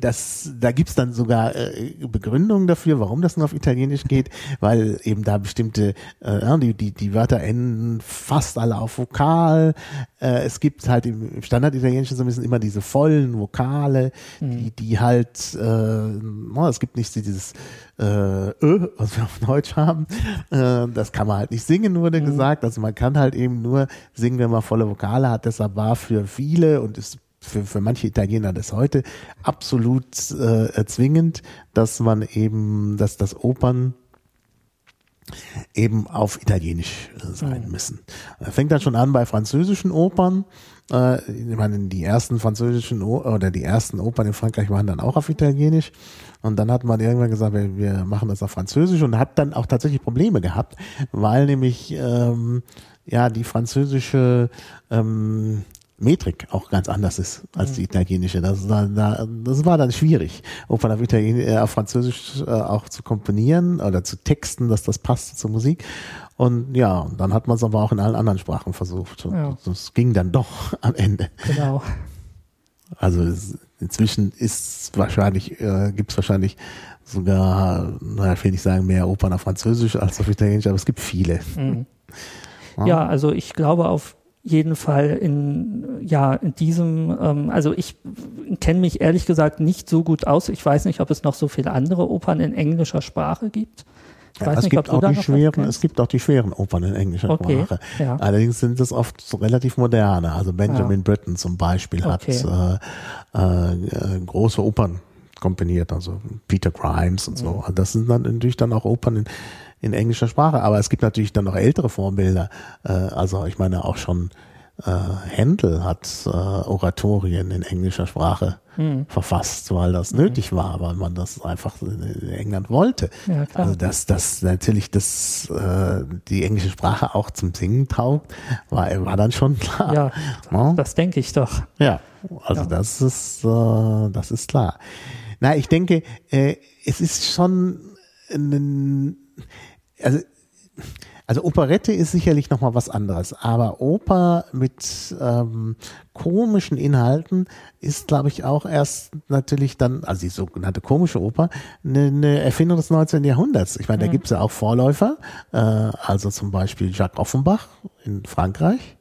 Das, 0.00 0.52
da 0.58 0.72
gibt's 0.72 0.94
dann 0.94 1.12
sogar 1.12 1.54
äh, 1.54 1.94
Begründungen 2.06 2.66
dafür, 2.66 3.00
warum 3.00 3.22
das 3.22 3.36
nur 3.36 3.44
auf 3.44 3.54
Italienisch 3.54 4.04
geht, 4.04 4.30
weil 4.60 5.00
eben 5.02 5.24
da 5.24 5.38
bestimmte, 5.38 5.94
äh, 6.20 6.58
die, 6.58 6.74
die, 6.74 6.92
die 6.92 7.14
Wörter 7.14 7.40
enden 7.40 8.00
fast 8.00 8.58
alle 8.58 8.76
auf 8.78 8.98
Vokal. 8.98 9.74
Äh, 10.20 10.44
es 10.44 10.60
gibt 10.60 10.88
halt 10.88 11.06
im, 11.06 11.36
im 11.36 11.42
Standard-Italienischen 11.42 12.16
so 12.16 12.22
ein 12.22 12.26
bisschen 12.26 12.44
immer 12.44 12.58
diese 12.58 12.80
vollen 12.80 13.38
Vokale, 13.38 14.12
mhm. 14.40 14.50
die, 14.50 14.70
die 14.70 15.00
halt, 15.00 15.54
äh, 15.54 16.68
es 16.68 16.80
gibt 16.80 16.96
nicht 16.96 17.14
dieses 17.14 17.52
äh, 17.98 18.04
Ö, 18.04 18.88
was 18.96 19.16
wir 19.16 19.24
auf 19.24 19.38
Deutsch 19.40 19.76
haben. 19.76 20.06
Äh, 20.50 20.86
das 20.88 21.12
kann 21.12 21.26
man 21.26 21.38
halt 21.38 21.50
nicht 21.50 21.64
singen, 21.64 21.94
wurde 21.96 22.20
mhm. 22.20 22.26
gesagt. 22.26 22.64
Also 22.64 22.80
man 22.80 22.94
kann 22.94 23.18
halt 23.18 23.34
eben 23.34 23.62
nur 23.62 23.86
singen, 24.12 24.38
wenn 24.38 24.50
man 24.50 24.62
volle 24.62 24.88
Vokale 24.88 25.30
hat. 25.30 25.44
Deshalb 25.44 25.76
war 25.76 25.96
für 25.96 26.26
viele 26.26 26.80
und 26.80 26.98
ist 26.98 27.18
für, 27.44 27.64
für 27.64 27.80
manche 27.80 28.06
Italiener 28.06 28.52
das 28.52 28.72
heute 28.72 29.02
absolut 29.42 30.06
äh, 30.30 30.84
zwingend, 30.86 31.42
dass 31.72 32.00
man 32.00 32.22
eben, 32.22 32.96
dass 32.96 33.16
das 33.16 33.36
Opern 33.36 33.94
eben 35.74 36.06
auf 36.06 36.40
Italienisch 36.40 37.10
äh, 37.16 37.32
sein 37.34 37.70
müssen. 37.70 38.00
Fängt 38.40 38.72
dann 38.72 38.80
schon 38.80 38.96
an 38.96 39.12
bei 39.12 39.26
französischen 39.26 39.90
Opern. 39.90 40.44
Äh, 40.92 41.22
ich 41.30 41.56
meine, 41.56 41.78
die 41.88 42.04
ersten 42.04 42.38
französischen 42.38 43.02
o 43.02 43.22
oder 43.22 43.50
die 43.50 43.64
ersten 43.64 44.00
Opern 44.00 44.26
in 44.26 44.32
Frankreich 44.32 44.70
waren 44.70 44.86
dann 44.86 45.00
auch 45.00 45.16
auf 45.16 45.28
Italienisch. 45.28 45.92
Und 46.42 46.56
dann 46.56 46.70
hat 46.70 46.84
man 46.84 47.00
irgendwann 47.00 47.30
gesagt, 47.30 47.54
wir, 47.54 47.76
wir 47.76 48.04
machen 48.04 48.28
das 48.28 48.42
auf 48.42 48.50
Französisch 48.50 49.02
und 49.02 49.18
hat 49.18 49.38
dann 49.38 49.54
auch 49.54 49.66
tatsächlich 49.66 50.02
Probleme 50.02 50.40
gehabt, 50.40 50.76
weil 51.10 51.46
nämlich 51.46 51.92
ähm, 51.92 52.62
ja 53.06 53.30
die 53.30 53.44
französische 53.44 54.50
ähm, 54.90 55.64
Metrik 56.04 56.46
auch 56.50 56.70
ganz 56.70 56.88
anders 56.88 57.18
ist 57.18 57.42
als 57.56 57.72
die 57.72 57.80
mhm. 57.80 57.86
italienische. 57.86 58.40
Das, 58.40 58.68
war, 58.68 58.86
das 58.86 59.64
war 59.64 59.78
dann 59.78 59.92
schwierig, 59.92 60.42
Opern 60.68 60.92
auf, 60.92 61.00
Italienisch, 61.00 61.46
äh, 61.46 61.58
auf 61.58 61.70
Französisch 61.70 62.42
äh, 62.46 62.50
auch 62.50 62.88
zu 62.88 63.02
komponieren 63.02 63.80
oder 63.80 64.04
zu 64.04 64.16
texten, 64.16 64.68
dass 64.68 64.82
das 64.82 64.98
passt 64.98 65.38
zur 65.38 65.50
Musik. 65.50 65.84
Und 66.36 66.74
ja, 66.74 67.06
dann 67.16 67.32
hat 67.32 67.48
man 67.48 67.56
es 67.56 67.64
aber 67.64 67.82
auch 67.82 67.92
in 67.92 68.00
allen 68.00 68.16
anderen 68.16 68.38
Sprachen 68.38 68.72
versucht. 68.72 69.26
Und 69.26 69.34
ja. 69.34 69.56
das 69.64 69.94
ging 69.94 70.12
dann 70.12 70.32
doch 70.32 70.74
am 70.80 70.94
Ende. 70.94 71.30
Genau. 71.46 71.82
Also 72.96 73.22
es, 73.22 73.58
inzwischen 73.80 74.32
ist 74.36 74.96
wahrscheinlich, 74.96 75.60
äh, 75.60 75.92
gibt 75.94 76.10
es 76.10 76.18
wahrscheinlich 76.18 76.56
sogar, 77.04 77.92
naja, 78.00 78.32
ich 78.32 78.44
will 78.44 78.50
nicht 78.52 78.62
sagen, 78.62 78.86
mehr 78.86 79.08
Opern 79.08 79.32
auf 79.32 79.42
Französisch 79.42 79.96
als 79.96 80.20
auf 80.20 80.28
Italienisch, 80.28 80.66
aber 80.66 80.76
es 80.76 80.86
gibt 80.86 81.00
viele. 81.00 81.40
Mhm. 81.56 81.86
Ja. 82.76 82.86
ja, 82.86 83.06
also 83.06 83.30
ich 83.30 83.52
glaube 83.52 83.86
auf 83.88 84.16
jeden 84.44 84.76
Fall 84.76 85.08
in 85.08 85.86
ja 86.02 86.34
in 86.34 86.54
diesem 86.54 87.16
ähm, 87.20 87.50
also 87.50 87.72
ich 87.72 87.96
kenne 88.60 88.78
mich 88.78 89.00
ehrlich 89.00 89.24
gesagt 89.24 89.58
nicht 89.58 89.88
so 89.88 90.04
gut 90.04 90.26
aus 90.26 90.50
ich 90.50 90.64
weiß 90.64 90.84
nicht 90.84 91.00
ob 91.00 91.10
es 91.10 91.22
noch 91.22 91.34
so 91.34 91.48
viele 91.48 91.72
andere 91.72 92.10
Opern 92.10 92.40
in 92.40 92.52
englischer 92.52 93.00
Sprache 93.00 93.48
gibt 93.48 93.86
ja, 94.40 94.52
es, 94.52 94.64
nicht, 94.64 94.70
gibt 94.70 94.90
auch 94.90 95.00
die 95.00 95.14
schweren, 95.14 95.64
es 95.64 95.80
gibt 95.80 96.00
auch 96.00 96.08
die 96.08 96.18
schweren 96.18 96.52
Opern 96.52 96.82
in 96.82 96.94
englischer 96.94 97.30
okay, 97.30 97.62
Sprache. 97.62 97.80
Ja. 98.00 98.16
Allerdings 98.16 98.58
sind 98.58 98.80
es 98.80 98.92
oft 98.92 99.20
so 99.20 99.36
relativ 99.36 99.76
moderne. 99.76 100.32
Also 100.32 100.52
Benjamin 100.52 101.00
ja. 101.00 101.04
Britten 101.04 101.36
zum 101.36 101.56
Beispiel 101.56 102.04
okay. 102.04 102.34
hat 102.42 102.80
äh, 103.32 103.72
äh, 103.72 104.20
große 104.26 104.62
Opern 104.62 104.98
komponiert, 105.40 105.92
also 105.92 106.20
Peter 106.48 106.72
Grimes 106.72 107.28
und 107.28 107.38
so. 107.38 107.52
Mhm. 107.52 107.60
Also 107.60 107.72
das 107.72 107.92
sind 107.92 108.10
dann 108.10 108.22
natürlich 108.22 108.56
dann 108.56 108.72
auch 108.72 108.84
Opern 108.84 109.18
in, 109.18 109.24
in 109.84 109.92
englischer 109.92 110.28
Sprache. 110.28 110.62
Aber 110.62 110.78
es 110.78 110.88
gibt 110.88 111.02
natürlich 111.02 111.32
dann 111.32 111.44
noch 111.44 111.56
ältere 111.56 111.88
Vorbilder. 111.88 112.48
Äh, 112.84 112.92
also 112.92 113.44
ich 113.46 113.58
meine 113.58 113.84
auch 113.84 113.96
schon 113.96 114.30
äh, 114.82 114.90
Händel 115.28 115.84
hat 115.84 116.08
äh, 116.26 116.30
Oratorien 116.30 117.50
in 117.50 117.62
englischer 117.62 118.06
Sprache 118.08 118.58
hm. 118.74 119.06
verfasst, 119.08 119.72
weil 119.72 119.92
das 119.92 120.10
hm. 120.10 120.18
nötig 120.18 120.52
war, 120.52 120.80
weil 120.80 120.94
man 120.94 121.14
das 121.14 121.40
einfach 121.44 121.80
in 121.80 122.30
England 122.30 122.70
wollte. 122.70 123.10
Ja. 123.26 123.44
Also 123.54 123.76
dass 123.76 124.06
das 124.06 124.42
natürlich 124.42 124.90
das 124.90 125.48
äh, 125.50 126.02
die 126.28 126.44
englische 126.44 126.70
Sprache 126.70 127.14
auch 127.14 127.30
zum 127.30 127.54
Singen 127.54 127.86
taugt, 127.86 128.34
war, 128.70 128.88
war 129.04 129.16
dann 129.16 129.30
schon 129.30 129.58
klar. 129.58 129.94
Ja, 129.94 130.10
ja? 130.50 130.72
das 130.72 130.94
denke 130.94 131.20
ich 131.20 131.32
doch. 131.32 131.62
Ja, 131.78 132.00
also 132.42 132.62
ja. 132.62 132.68
das 132.68 133.00
ist 133.00 133.44
äh, 133.44 134.10
das 134.10 134.32
ist 134.32 134.48
klar. 134.48 134.78
Na, 135.38 135.54
ich 135.54 135.68
denke, 135.68 136.02
äh, 136.30 136.56
es 136.84 137.00
ist 137.00 137.26
schon 137.26 137.78
ein, 138.32 139.16
also 140.04 140.20
Also 141.26 141.42
Operette 141.42 141.90
ist 141.90 142.12
sicherlich 142.12 142.50
nochmal 142.50 142.74
was 142.74 142.90
anderes, 142.90 143.32
aber 143.32 143.80
Oper 143.80 144.44
mit 144.52 145.16
ähm, 145.18 145.76
komischen 146.12 146.76
Inhalten 146.76 147.46
ist, 147.80 148.08
glaube 148.08 148.28
ich, 148.28 148.44
auch 148.44 148.66
erst 148.66 149.12
natürlich 149.28 149.78
dann, 149.78 150.04
also 150.04 150.20
die 150.20 150.28
sogenannte 150.28 150.82
komische 150.82 151.22
Oper, 151.22 151.48
eine, 151.82 152.08
eine 152.08 152.40
Erfindung 152.40 152.76
des 152.76 152.90
19. 152.90 153.24
Jahrhunderts. 153.24 153.78
Ich 153.78 153.88
meine, 153.88 154.04
da 154.04 154.10
gibt 154.12 154.26
es 154.26 154.32
ja 154.32 154.40
auch 154.40 154.50
Vorläufer, 154.50 155.16
äh, 155.52 155.56
also 155.56 156.28
zum 156.28 156.50
Beispiel 156.50 156.90
Jacques 156.92 157.18
Offenbach 157.18 157.68
in 158.04 158.26
Frankreich. 158.26 158.98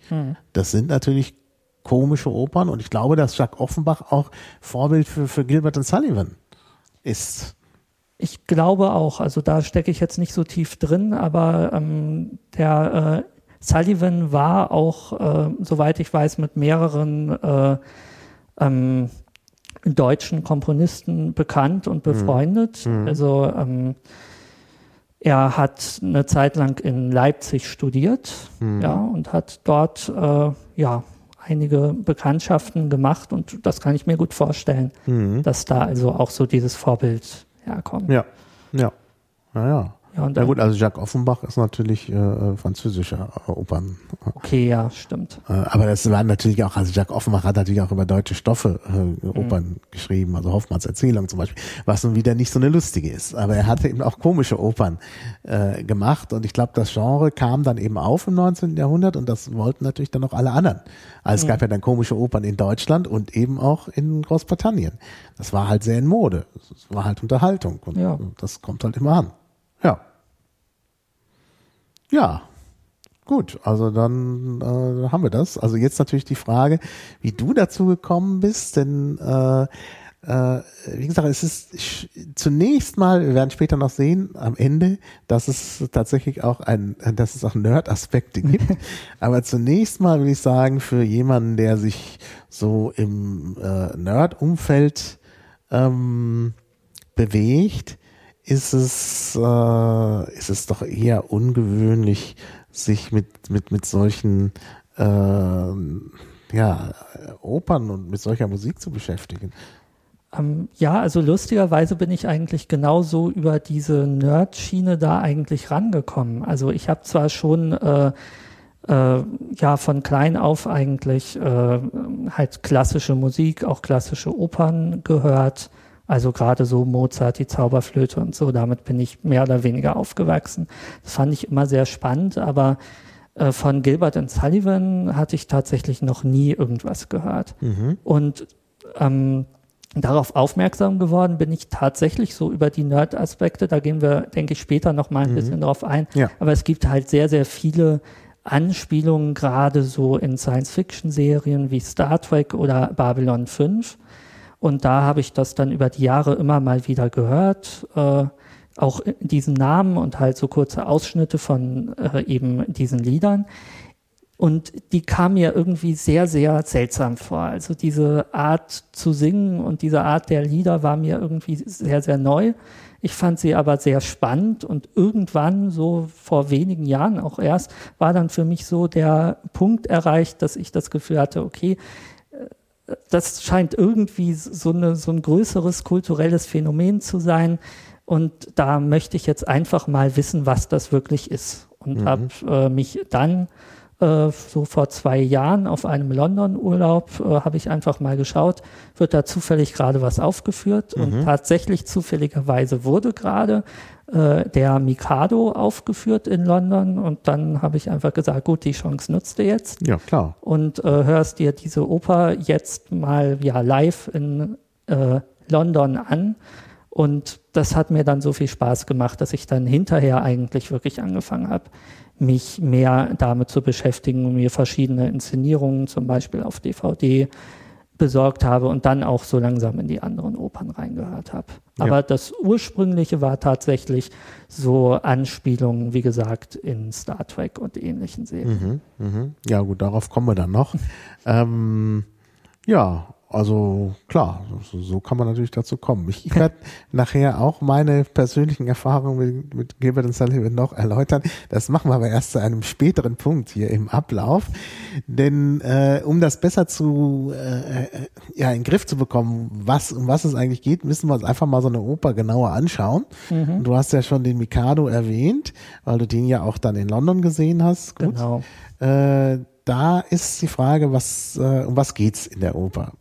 Das 0.54 0.72
sind 0.72 0.88
natürlich 0.88 1.36
komische 1.84 2.32
Opern 2.32 2.70
und 2.70 2.80
ich 2.80 2.90
glaube, 2.90 3.18
dass 3.18 3.38
Jacques 3.38 3.60
Offenbach 3.60 4.14
auch 4.14 4.32
Vorbild 4.62 5.10
für, 5.10 5.28
für 5.28 5.44
Gilbert 5.44 5.76
und 5.76 5.86
Sullivan 5.86 6.38
ist. 7.04 7.58
Ich 8.24 8.48
glaube 8.48 8.94
auch, 8.94 9.20
also 9.20 9.42
da 9.42 9.62
stecke 9.62 9.92
ich 9.92 10.00
jetzt 10.00 10.18
nicht 10.18 10.34
so 10.34 10.46
tief 10.46 10.78
drin, 10.78 11.14
aber 11.14 11.72
ähm, 11.74 12.40
der 12.58 13.26
äh, 13.28 13.34
Sullivan 13.60 14.32
war 14.32 14.72
auch, 14.72 15.20
äh, 15.20 15.50
soweit 15.60 16.00
ich 16.00 16.14
weiß, 16.14 16.38
mit 16.38 16.56
mehreren 16.56 17.32
äh, 17.44 17.78
ähm, 18.62 19.10
deutschen 19.84 20.46
Komponisten 20.46 21.34
bekannt 21.34 21.90
und 21.90 22.04
befreundet. 22.04 22.88
Also 23.08 23.52
ähm, 23.54 23.96
er 25.20 25.58
hat 25.58 26.00
eine 26.02 26.26
Zeit 26.26 26.56
lang 26.56 26.80
in 26.80 27.12
Leipzig 27.12 27.70
studiert, 27.70 28.32
ja, 28.82 28.94
und 28.94 29.34
hat 29.34 29.60
dort 29.66 30.08
äh, 30.16 30.52
ja 30.78 31.04
einige 31.46 31.94
Bekanntschaften 31.94 32.90
gemacht 32.90 33.34
und 33.34 33.66
das 33.66 33.82
kann 33.82 33.96
ich 33.96 34.08
mir 34.08 34.16
gut 34.16 34.34
vorstellen, 34.34 34.92
dass 35.44 35.66
da 35.66 35.82
also 35.82 36.14
auch 36.14 36.30
so 36.30 36.46
dieses 36.46 36.76
Vorbild 36.76 37.48
Ja, 38.08 38.24
ja, 38.72 38.92
ja, 39.54 39.68
ja. 39.68 39.92
Ja, 40.16 40.26
und 40.26 40.36
Na 40.36 40.44
gut, 40.44 40.60
also 40.60 40.78
Jacques 40.78 41.02
Offenbach 41.02 41.42
ist 41.44 41.58
natürlich 41.58 42.12
äh, 42.12 42.56
französischer 42.56 43.30
Opern. 43.48 43.98
Okay, 44.36 44.68
ja, 44.68 44.90
stimmt. 44.92 45.40
Äh, 45.50 45.54
aber 45.54 45.88
das 45.88 46.10
war 46.12 46.24
natürlich 46.24 46.64
auch, 46.64 46.78
also 46.78 46.92
Jacques 46.92 47.16
Offenbach 47.16 47.44
hat 47.44 47.56
natürlich 47.56 47.82
auch 47.82 47.92
über 47.92 48.06
deutsche 48.06 48.36
Stoffe 48.36 48.80
äh, 49.24 49.28
Opern 49.28 49.78
geschrieben, 49.90 50.36
also 50.36 50.52
Hoffmanns 50.54 50.86
Erzählung 50.86 51.28
zum 51.30 51.40
Beispiel, 51.40 51.62
was 51.86 52.04
nun 52.04 52.16
wieder 52.16 52.36
nicht 52.36 52.52
so 52.52 52.60
eine 52.60 52.70
lustige 52.70 53.10
ist. 53.10 53.34
Aber 53.34 53.56
er 53.56 53.66
hatte 53.66 53.88
eben 53.90 54.04
auch 54.04 54.20
komische 54.20 54.60
Opern 54.60 55.00
äh, 55.44 55.84
gemacht 55.84 56.32
und 56.32 56.46
ich 56.46 56.54
glaube, 56.54 56.74
das 56.76 56.94
Genre 56.94 57.32
kam 57.32 57.64
dann 57.64 57.78
eben 57.78 57.98
auf 57.98 58.28
im 58.28 58.36
19. 58.36 58.78
Jahrhundert 58.78 59.16
und 59.16 59.28
das 59.28 59.52
wollten 59.54 59.84
natürlich 59.84 60.12
dann 60.12 60.24
auch 60.24 60.34
alle 60.34 60.52
anderen. 60.52 60.82
Also 61.24 61.44
es 61.44 61.48
gab 61.48 61.62
ja 61.62 61.68
dann 61.68 61.82
komische 61.82 62.16
Opern 62.18 62.44
in 62.44 62.56
Deutschland 62.56 63.08
und 63.08 63.36
eben 63.36 63.60
auch 63.60 63.88
in 63.88 64.22
Großbritannien. 64.22 64.94
Das 65.38 65.54
war 65.54 65.68
halt 65.70 65.84
sehr 65.84 65.98
in 65.98 66.06
Mode. 66.06 66.46
Das 66.54 66.86
war 66.90 67.06
halt 67.06 67.24
Unterhaltung 67.24 67.80
und 67.84 67.98
Ja. 67.98 68.20
das 68.40 68.62
kommt 68.62 68.84
halt 68.84 68.98
immer 68.98 69.14
an. 69.14 69.32
Ja. 69.84 70.00
Ja, 72.12 72.44
Gut, 73.26 73.58
also 73.64 73.90
dann 73.90 74.60
äh, 74.62 75.10
haben 75.10 75.24
wir 75.24 75.30
das. 75.30 75.58
Also 75.58 75.78
jetzt 75.78 75.98
natürlich 75.98 76.26
die 76.26 76.36
Frage, 76.36 76.80
wie 77.22 77.32
du 77.32 77.54
dazu 77.54 77.86
gekommen 77.86 78.42
bist, 78.42 78.76
denn 78.76 79.18
äh, 79.18 79.64
äh, 80.26 80.62
wie 80.98 81.08
gesagt, 81.08 81.28
es 81.28 81.44
ist 81.44 82.10
zunächst 82.36 82.98
mal, 82.98 83.26
wir 83.26 83.34
werden 83.34 83.50
später 83.50 83.78
noch 83.78 83.90
sehen, 83.90 84.32
am 84.36 84.56
Ende, 84.58 84.98
dass 85.28 85.48
es 85.48 85.84
tatsächlich 85.92 86.44
auch 86.44 86.60
ein, 86.60 86.96
dass 87.16 87.36
es 87.36 87.46
auch 87.46 87.56
Nerd-Aspekte 87.56 88.42
gibt. 88.42 88.78
Aber 89.22 89.42
zunächst 89.44 90.02
mal 90.02 90.20
würde 90.20 90.32
ich 90.32 90.40
sagen, 90.40 90.82
für 90.82 91.02
jemanden, 91.02 91.56
der 91.56 91.78
sich 91.78 92.20
so 92.50 92.92
im 92.96 93.58
äh, 93.62 93.96
Nerd-Umfeld 93.98 95.18
ähm, 95.72 96.54
bewegt, 97.16 97.98
ist 98.46 98.74
es, 98.74 99.36
äh, 99.36 100.38
ist 100.38 100.50
es 100.50 100.66
doch 100.66 100.82
eher 100.82 101.32
ungewöhnlich, 101.32 102.36
sich 102.72 103.12
mit, 103.12 103.50
mit, 103.50 103.72
mit 103.72 103.86
solchen 103.86 104.52
äh, 104.98 105.04
ja, 106.54 106.92
Opern 107.42 107.90
und 107.90 108.10
mit 108.10 108.20
solcher 108.22 108.48
Musik 108.48 108.80
zu 108.80 108.92
beschäftigen. 108.92 109.52
Ähm, 110.38 110.68
ja, 110.76 111.00
also 111.00 111.22
lustigerweise 111.22 111.96
bin 111.96 112.12
ich 112.12 112.28
eigentlich 112.28 112.68
genauso 112.68 113.30
über 113.30 113.60
diese 113.60 114.08
Nerd-Schiene 114.08 114.98
da 114.98 115.20
eigentlich 115.20 115.72
rangekommen. 115.72 116.44
Also 116.44 116.72
ich 116.72 116.90
habe 116.90 117.02
zwar 117.04 117.30
schon 117.30 117.74
äh, 117.74 118.12
äh, 118.88 119.24
ja 119.56 119.78
von 119.78 120.04
klein 120.04 120.38
auf 120.38 120.68
eigentlich 120.68 121.40
äh, 121.40 121.80
halt 122.30 122.64
klassische 122.64 123.16
Musik, 123.16 123.64
auch 123.64 123.82
klassische 123.82 124.38
Opern 124.38 125.02
gehört. 125.04 125.70
Also 126.06 126.32
gerade 126.32 126.66
so 126.66 126.84
Mozart, 126.86 127.40
die 127.40 127.48
Zauberflöte 127.48 128.20
und 128.20 128.36
so, 128.36 128.52
damit 128.52 128.84
bin 128.84 129.00
ich 129.00 129.24
mehr 129.24 129.44
oder 129.44 129.64
weniger 129.64 129.96
aufgewachsen. 129.96 130.68
Das 131.04 131.14
fand 131.14 131.34
ich 131.34 131.50
immer 131.50 131.66
sehr 131.66 131.86
spannend, 131.86 132.38
aber 132.38 132.78
äh, 133.36 133.52
von 133.52 133.82
Gilbert 133.82 134.18
and 134.18 134.30
Sullivan 134.30 135.16
hatte 135.16 135.36
ich 135.36 135.48
tatsächlich 135.48 136.02
noch 136.02 136.24
nie 136.24 136.52
irgendwas 136.52 137.08
gehört. 137.10 137.56
Und 138.04 138.48
ähm, 139.00 139.46
darauf 139.96 140.36
aufmerksam 140.36 141.00
geworden 141.00 141.38
bin 141.38 141.52
ich 141.52 141.70
tatsächlich 141.70 142.36
so 142.36 142.52
über 142.52 142.70
die 142.70 142.84
Nerd-Aspekte. 142.84 143.68
Da 143.68 143.80
gehen 143.80 144.02
wir, 144.02 144.22
denke 144.22 144.54
ich, 144.54 144.60
später 144.60 144.92
noch 144.94 145.10
mal 145.10 145.26
ein 145.26 145.36
bisschen 145.36 145.62
drauf 145.62 145.84
ein. 145.84 146.08
Ja. 146.14 146.30
Aber 146.40 146.52
es 146.52 146.64
gibt 146.64 146.88
halt 146.88 147.10
sehr, 147.10 147.30
sehr 147.30 147.46
viele 147.46 148.02
Anspielungen, 148.44 149.36
gerade 149.36 149.84
so 149.84 150.18
in 150.18 150.38
Science-Fiction-Serien 150.38 151.72
wie 151.72 151.80
Star 151.80 152.20
Trek 152.20 152.54
oder 152.54 152.92
Babylon 152.94 153.48
5. 153.48 153.98
Und 154.64 154.86
da 154.86 155.02
habe 155.02 155.20
ich 155.20 155.34
das 155.34 155.56
dann 155.56 155.74
über 155.74 155.90
die 155.90 156.04
Jahre 156.04 156.36
immer 156.36 156.62
mal 156.62 156.88
wieder 156.88 157.10
gehört. 157.10 157.86
Äh, 157.98 158.24
auch 158.78 159.02
diesen 159.20 159.56
Namen 159.56 159.98
und 159.98 160.22
halt 160.22 160.38
so 160.38 160.48
kurze 160.48 160.86
Ausschnitte 160.86 161.38
von 161.38 161.94
äh, 161.98 162.22
eben 162.22 162.64
diesen 162.72 163.00
Liedern. 163.00 163.46
Und 164.38 164.72
die 164.94 165.02
kam 165.02 165.34
mir 165.34 165.54
irgendwie 165.54 165.96
sehr, 165.96 166.28
sehr 166.28 166.64
seltsam 166.64 167.18
vor. 167.18 167.40
Also 167.40 167.74
diese 167.74 168.28
Art 168.32 168.86
zu 168.94 169.12
singen 169.12 169.60
und 169.60 169.82
diese 169.82 170.02
Art 170.02 170.30
der 170.30 170.46
Lieder 170.46 170.82
war 170.82 170.96
mir 170.96 171.20
irgendwie 171.20 171.58
sehr, 171.58 172.02
sehr 172.02 172.18
neu. 172.18 172.54
Ich 173.02 173.14
fand 173.14 173.40
sie 173.40 173.56
aber 173.56 173.76
sehr 173.76 174.00
spannend 174.00 174.64
und 174.64 174.88
irgendwann, 174.96 175.72
so 175.72 176.08
vor 176.16 176.50
wenigen 176.50 176.86
Jahren 176.86 177.20
auch 177.20 177.38
erst, 177.38 177.76
war 177.98 178.14
dann 178.14 178.30
für 178.30 178.46
mich 178.46 178.66
so 178.66 178.88
der 178.88 179.40
Punkt 179.52 179.88
erreicht, 179.88 180.42
dass 180.42 180.56
ich 180.56 180.72
das 180.72 180.90
Gefühl 180.90 181.20
hatte, 181.20 181.44
okay, 181.44 181.76
das 183.10 183.44
scheint 183.44 183.74
irgendwie 183.74 184.34
so, 184.34 184.72
eine, 184.72 184.96
so 184.96 185.12
ein 185.12 185.22
größeres 185.22 185.84
kulturelles 185.84 186.46
Phänomen 186.46 187.02
zu 187.02 187.20
sein. 187.20 187.60
Und 188.06 188.50
da 188.56 188.80
möchte 188.80 189.16
ich 189.16 189.26
jetzt 189.26 189.48
einfach 189.48 189.88
mal 189.88 190.18
wissen, 190.18 190.46
was 190.46 190.68
das 190.68 190.92
wirklich 190.92 191.32
ist. 191.32 191.68
Und 191.80 192.06
habe 192.06 192.28
äh, 192.48 192.70
mich 192.70 193.00
dann 193.10 193.48
so 194.00 194.66
vor 194.66 194.90
zwei 194.90 195.18
Jahren 195.20 195.66
auf 195.68 195.86
einem 195.86 196.12
London-Urlaub 196.12 197.10
äh, 197.20 197.24
habe 197.42 197.58
ich 197.58 197.70
einfach 197.70 198.00
mal 198.00 198.18
geschaut, 198.18 198.62
wird 198.98 199.14
da 199.14 199.24
zufällig 199.24 199.74
gerade 199.74 200.02
was 200.02 200.20
aufgeführt 200.20 200.94
und 200.94 201.24
tatsächlich 201.24 201.86
zufälligerweise 201.86 202.84
wurde 202.84 203.14
gerade 203.14 203.64
äh, 204.12 204.50
der 204.50 204.80
Mikado 204.80 205.52
aufgeführt 205.52 206.28
in 206.28 206.44
London 206.46 207.00
und 207.00 207.28
dann 207.28 207.62
habe 207.62 207.78
ich 207.78 207.90
einfach 207.90 208.14
gesagt, 208.14 208.44
gut, 208.46 208.66
die 208.66 208.74
Chance 208.74 209.12
nutzte 209.12 209.44
jetzt 209.44 209.88
Ja, 209.88 209.98
klar. 209.98 210.36
und 210.42 210.84
äh, 210.84 210.90
hörst 211.04 211.40
dir 211.40 211.52
diese 211.54 211.88
Oper 211.88 212.34
jetzt 212.40 212.92
mal 212.92 213.38
ja 213.42 213.62
live 213.62 214.10
in 214.14 214.58
äh, 214.88 215.22
London 215.50 215.98
an. 215.98 216.36
Und 216.90 217.40
das 217.54 217.76
hat 217.76 217.90
mir 217.90 218.04
dann 218.04 218.22
so 218.22 218.34
viel 218.34 218.48
Spaß 218.48 218.86
gemacht, 218.86 219.20
dass 219.20 219.34
ich 219.34 219.48
dann 219.48 219.66
hinterher 219.66 220.22
eigentlich 220.22 220.72
wirklich 220.72 221.02
angefangen 221.02 221.50
habe, 221.50 221.64
mich 222.20 222.62
mehr 222.62 223.16
damit 223.18 223.50
zu 223.50 223.62
beschäftigen 223.62 224.26
und 224.26 224.36
mir 224.36 224.52
verschiedene 224.52 225.08
Inszenierungen 225.08 225.88
zum 225.88 226.08
Beispiel 226.08 226.44
auf 226.44 226.60
DVD 226.60 227.28
besorgt 227.98 228.44
habe 228.44 228.68
und 228.68 228.86
dann 228.86 229.04
auch 229.04 229.24
so 229.24 229.40
langsam 229.40 229.80
in 229.80 229.88
die 229.88 230.02
anderen 230.02 230.36
Opern 230.36 230.72
reingehört 230.72 231.32
habe. 231.32 231.48
Ja. 231.78 231.86
Aber 231.86 232.02
das 232.02 232.34
ursprüngliche 232.42 233.22
war 233.22 233.40
tatsächlich 233.40 234.12
so 234.48 234.94
Anspielungen, 234.94 235.94
wie 235.94 236.02
gesagt, 236.02 236.56
in 236.56 236.92
Star 236.92 237.26
Trek 237.28 237.60
und 237.60 237.82
ähnlichen 237.82 238.26
Serien. 238.26 238.82
Mhm, 238.98 239.06
mhm. 239.06 239.36
Ja, 239.48 239.62
gut, 239.62 239.82
darauf 239.82 240.10
kommen 240.10 240.28
wir 240.28 240.36
dann 240.36 240.52
noch. 240.52 240.76
ähm, 241.26 242.06
ja, 242.66 243.14
also 243.34 243.96
klar, 244.08 244.46
so, 244.62 245.00
kann 245.00 245.18
man 245.18 245.28
natürlich 245.28 245.50
dazu 245.50 245.76
kommen. 245.76 246.08
Ich, 246.08 246.34
werde 246.36 246.56
nachher 246.92 247.42
auch 247.42 247.62
meine 247.62 248.04
persönlichen 248.04 248.68
Erfahrungen 248.68 249.18
mit, 249.18 249.54
mit 249.54 249.80
Gilbert 249.80 250.06
und 250.06 250.14
Sullivan 250.14 250.54
noch 250.54 250.72
erläutern. 250.74 251.24
Das 251.50 251.68
machen 251.68 251.90
wir 251.90 251.96
aber 251.96 252.10
erst 252.10 252.34
zu 252.34 252.40
einem 252.40 252.62
späteren 252.62 253.16
Punkt 253.16 253.50
hier 253.50 253.72
im 253.72 253.90
Ablauf. 253.90 254.46
Denn 255.08 255.62
äh, 255.62 256.02
um 256.06 256.22
das 256.22 256.40
besser 256.40 256.68
zu 256.68 257.34
äh, 257.36 257.86
äh, 257.86 257.88
ja, 258.36 258.52
in 258.52 258.60
den 258.60 258.64
Griff 258.64 258.86
zu 258.86 258.98
bekommen, 258.98 259.50
was 259.52 259.92
um 259.92 260.08
was 260.08 260.26
es 260.26 260.36
eigentlich 260.36 260.62
geht, 260.62 260.86
müssen 260.86 261.10
wir 261.10 261.16
uns 261.16 261.24
einfach 261.24 261.48
mal 261.48 261.62
so 261.64 261.70
eine 261.70 261.82
Oper 261.82 262.14
genauer 262.14 262.52
anschauen. 262.52 263.06
Und 263.58 263.64
du 263.64 263.76
hast 263.76 263.94
ja 263.94 264.04
schon 264.04 264.24
den 264.24 264.38
Mikado 264.38 264.88
erwähnt, 264.88 265.54
weil 265.86 265.98
du 265.98 266.06
den 266.06 266.28
ja 266.28 266.44
auch 266.44 266.60
dann 266.60 266.76
in 266.76 266.88
London 266.88 267.24
gesehen 267.24 267.64
hast. 267.64 267.96
Gut. 267.96 268.16
Genau. 268.16 268.44
Äh, 268.80 269.40
da 269.66 270.02
ist 270.02 270.42
die 270.42 270.48
Frage, 270.48 270.92
was, 270.92 271.38
äh, 271.38 271.64
um 271.66 271.76
was 271.76 271.94
geht's 271.94 272.28
in 272.28 272.42
der 272.42 272.56
Oper? 272.56 272.94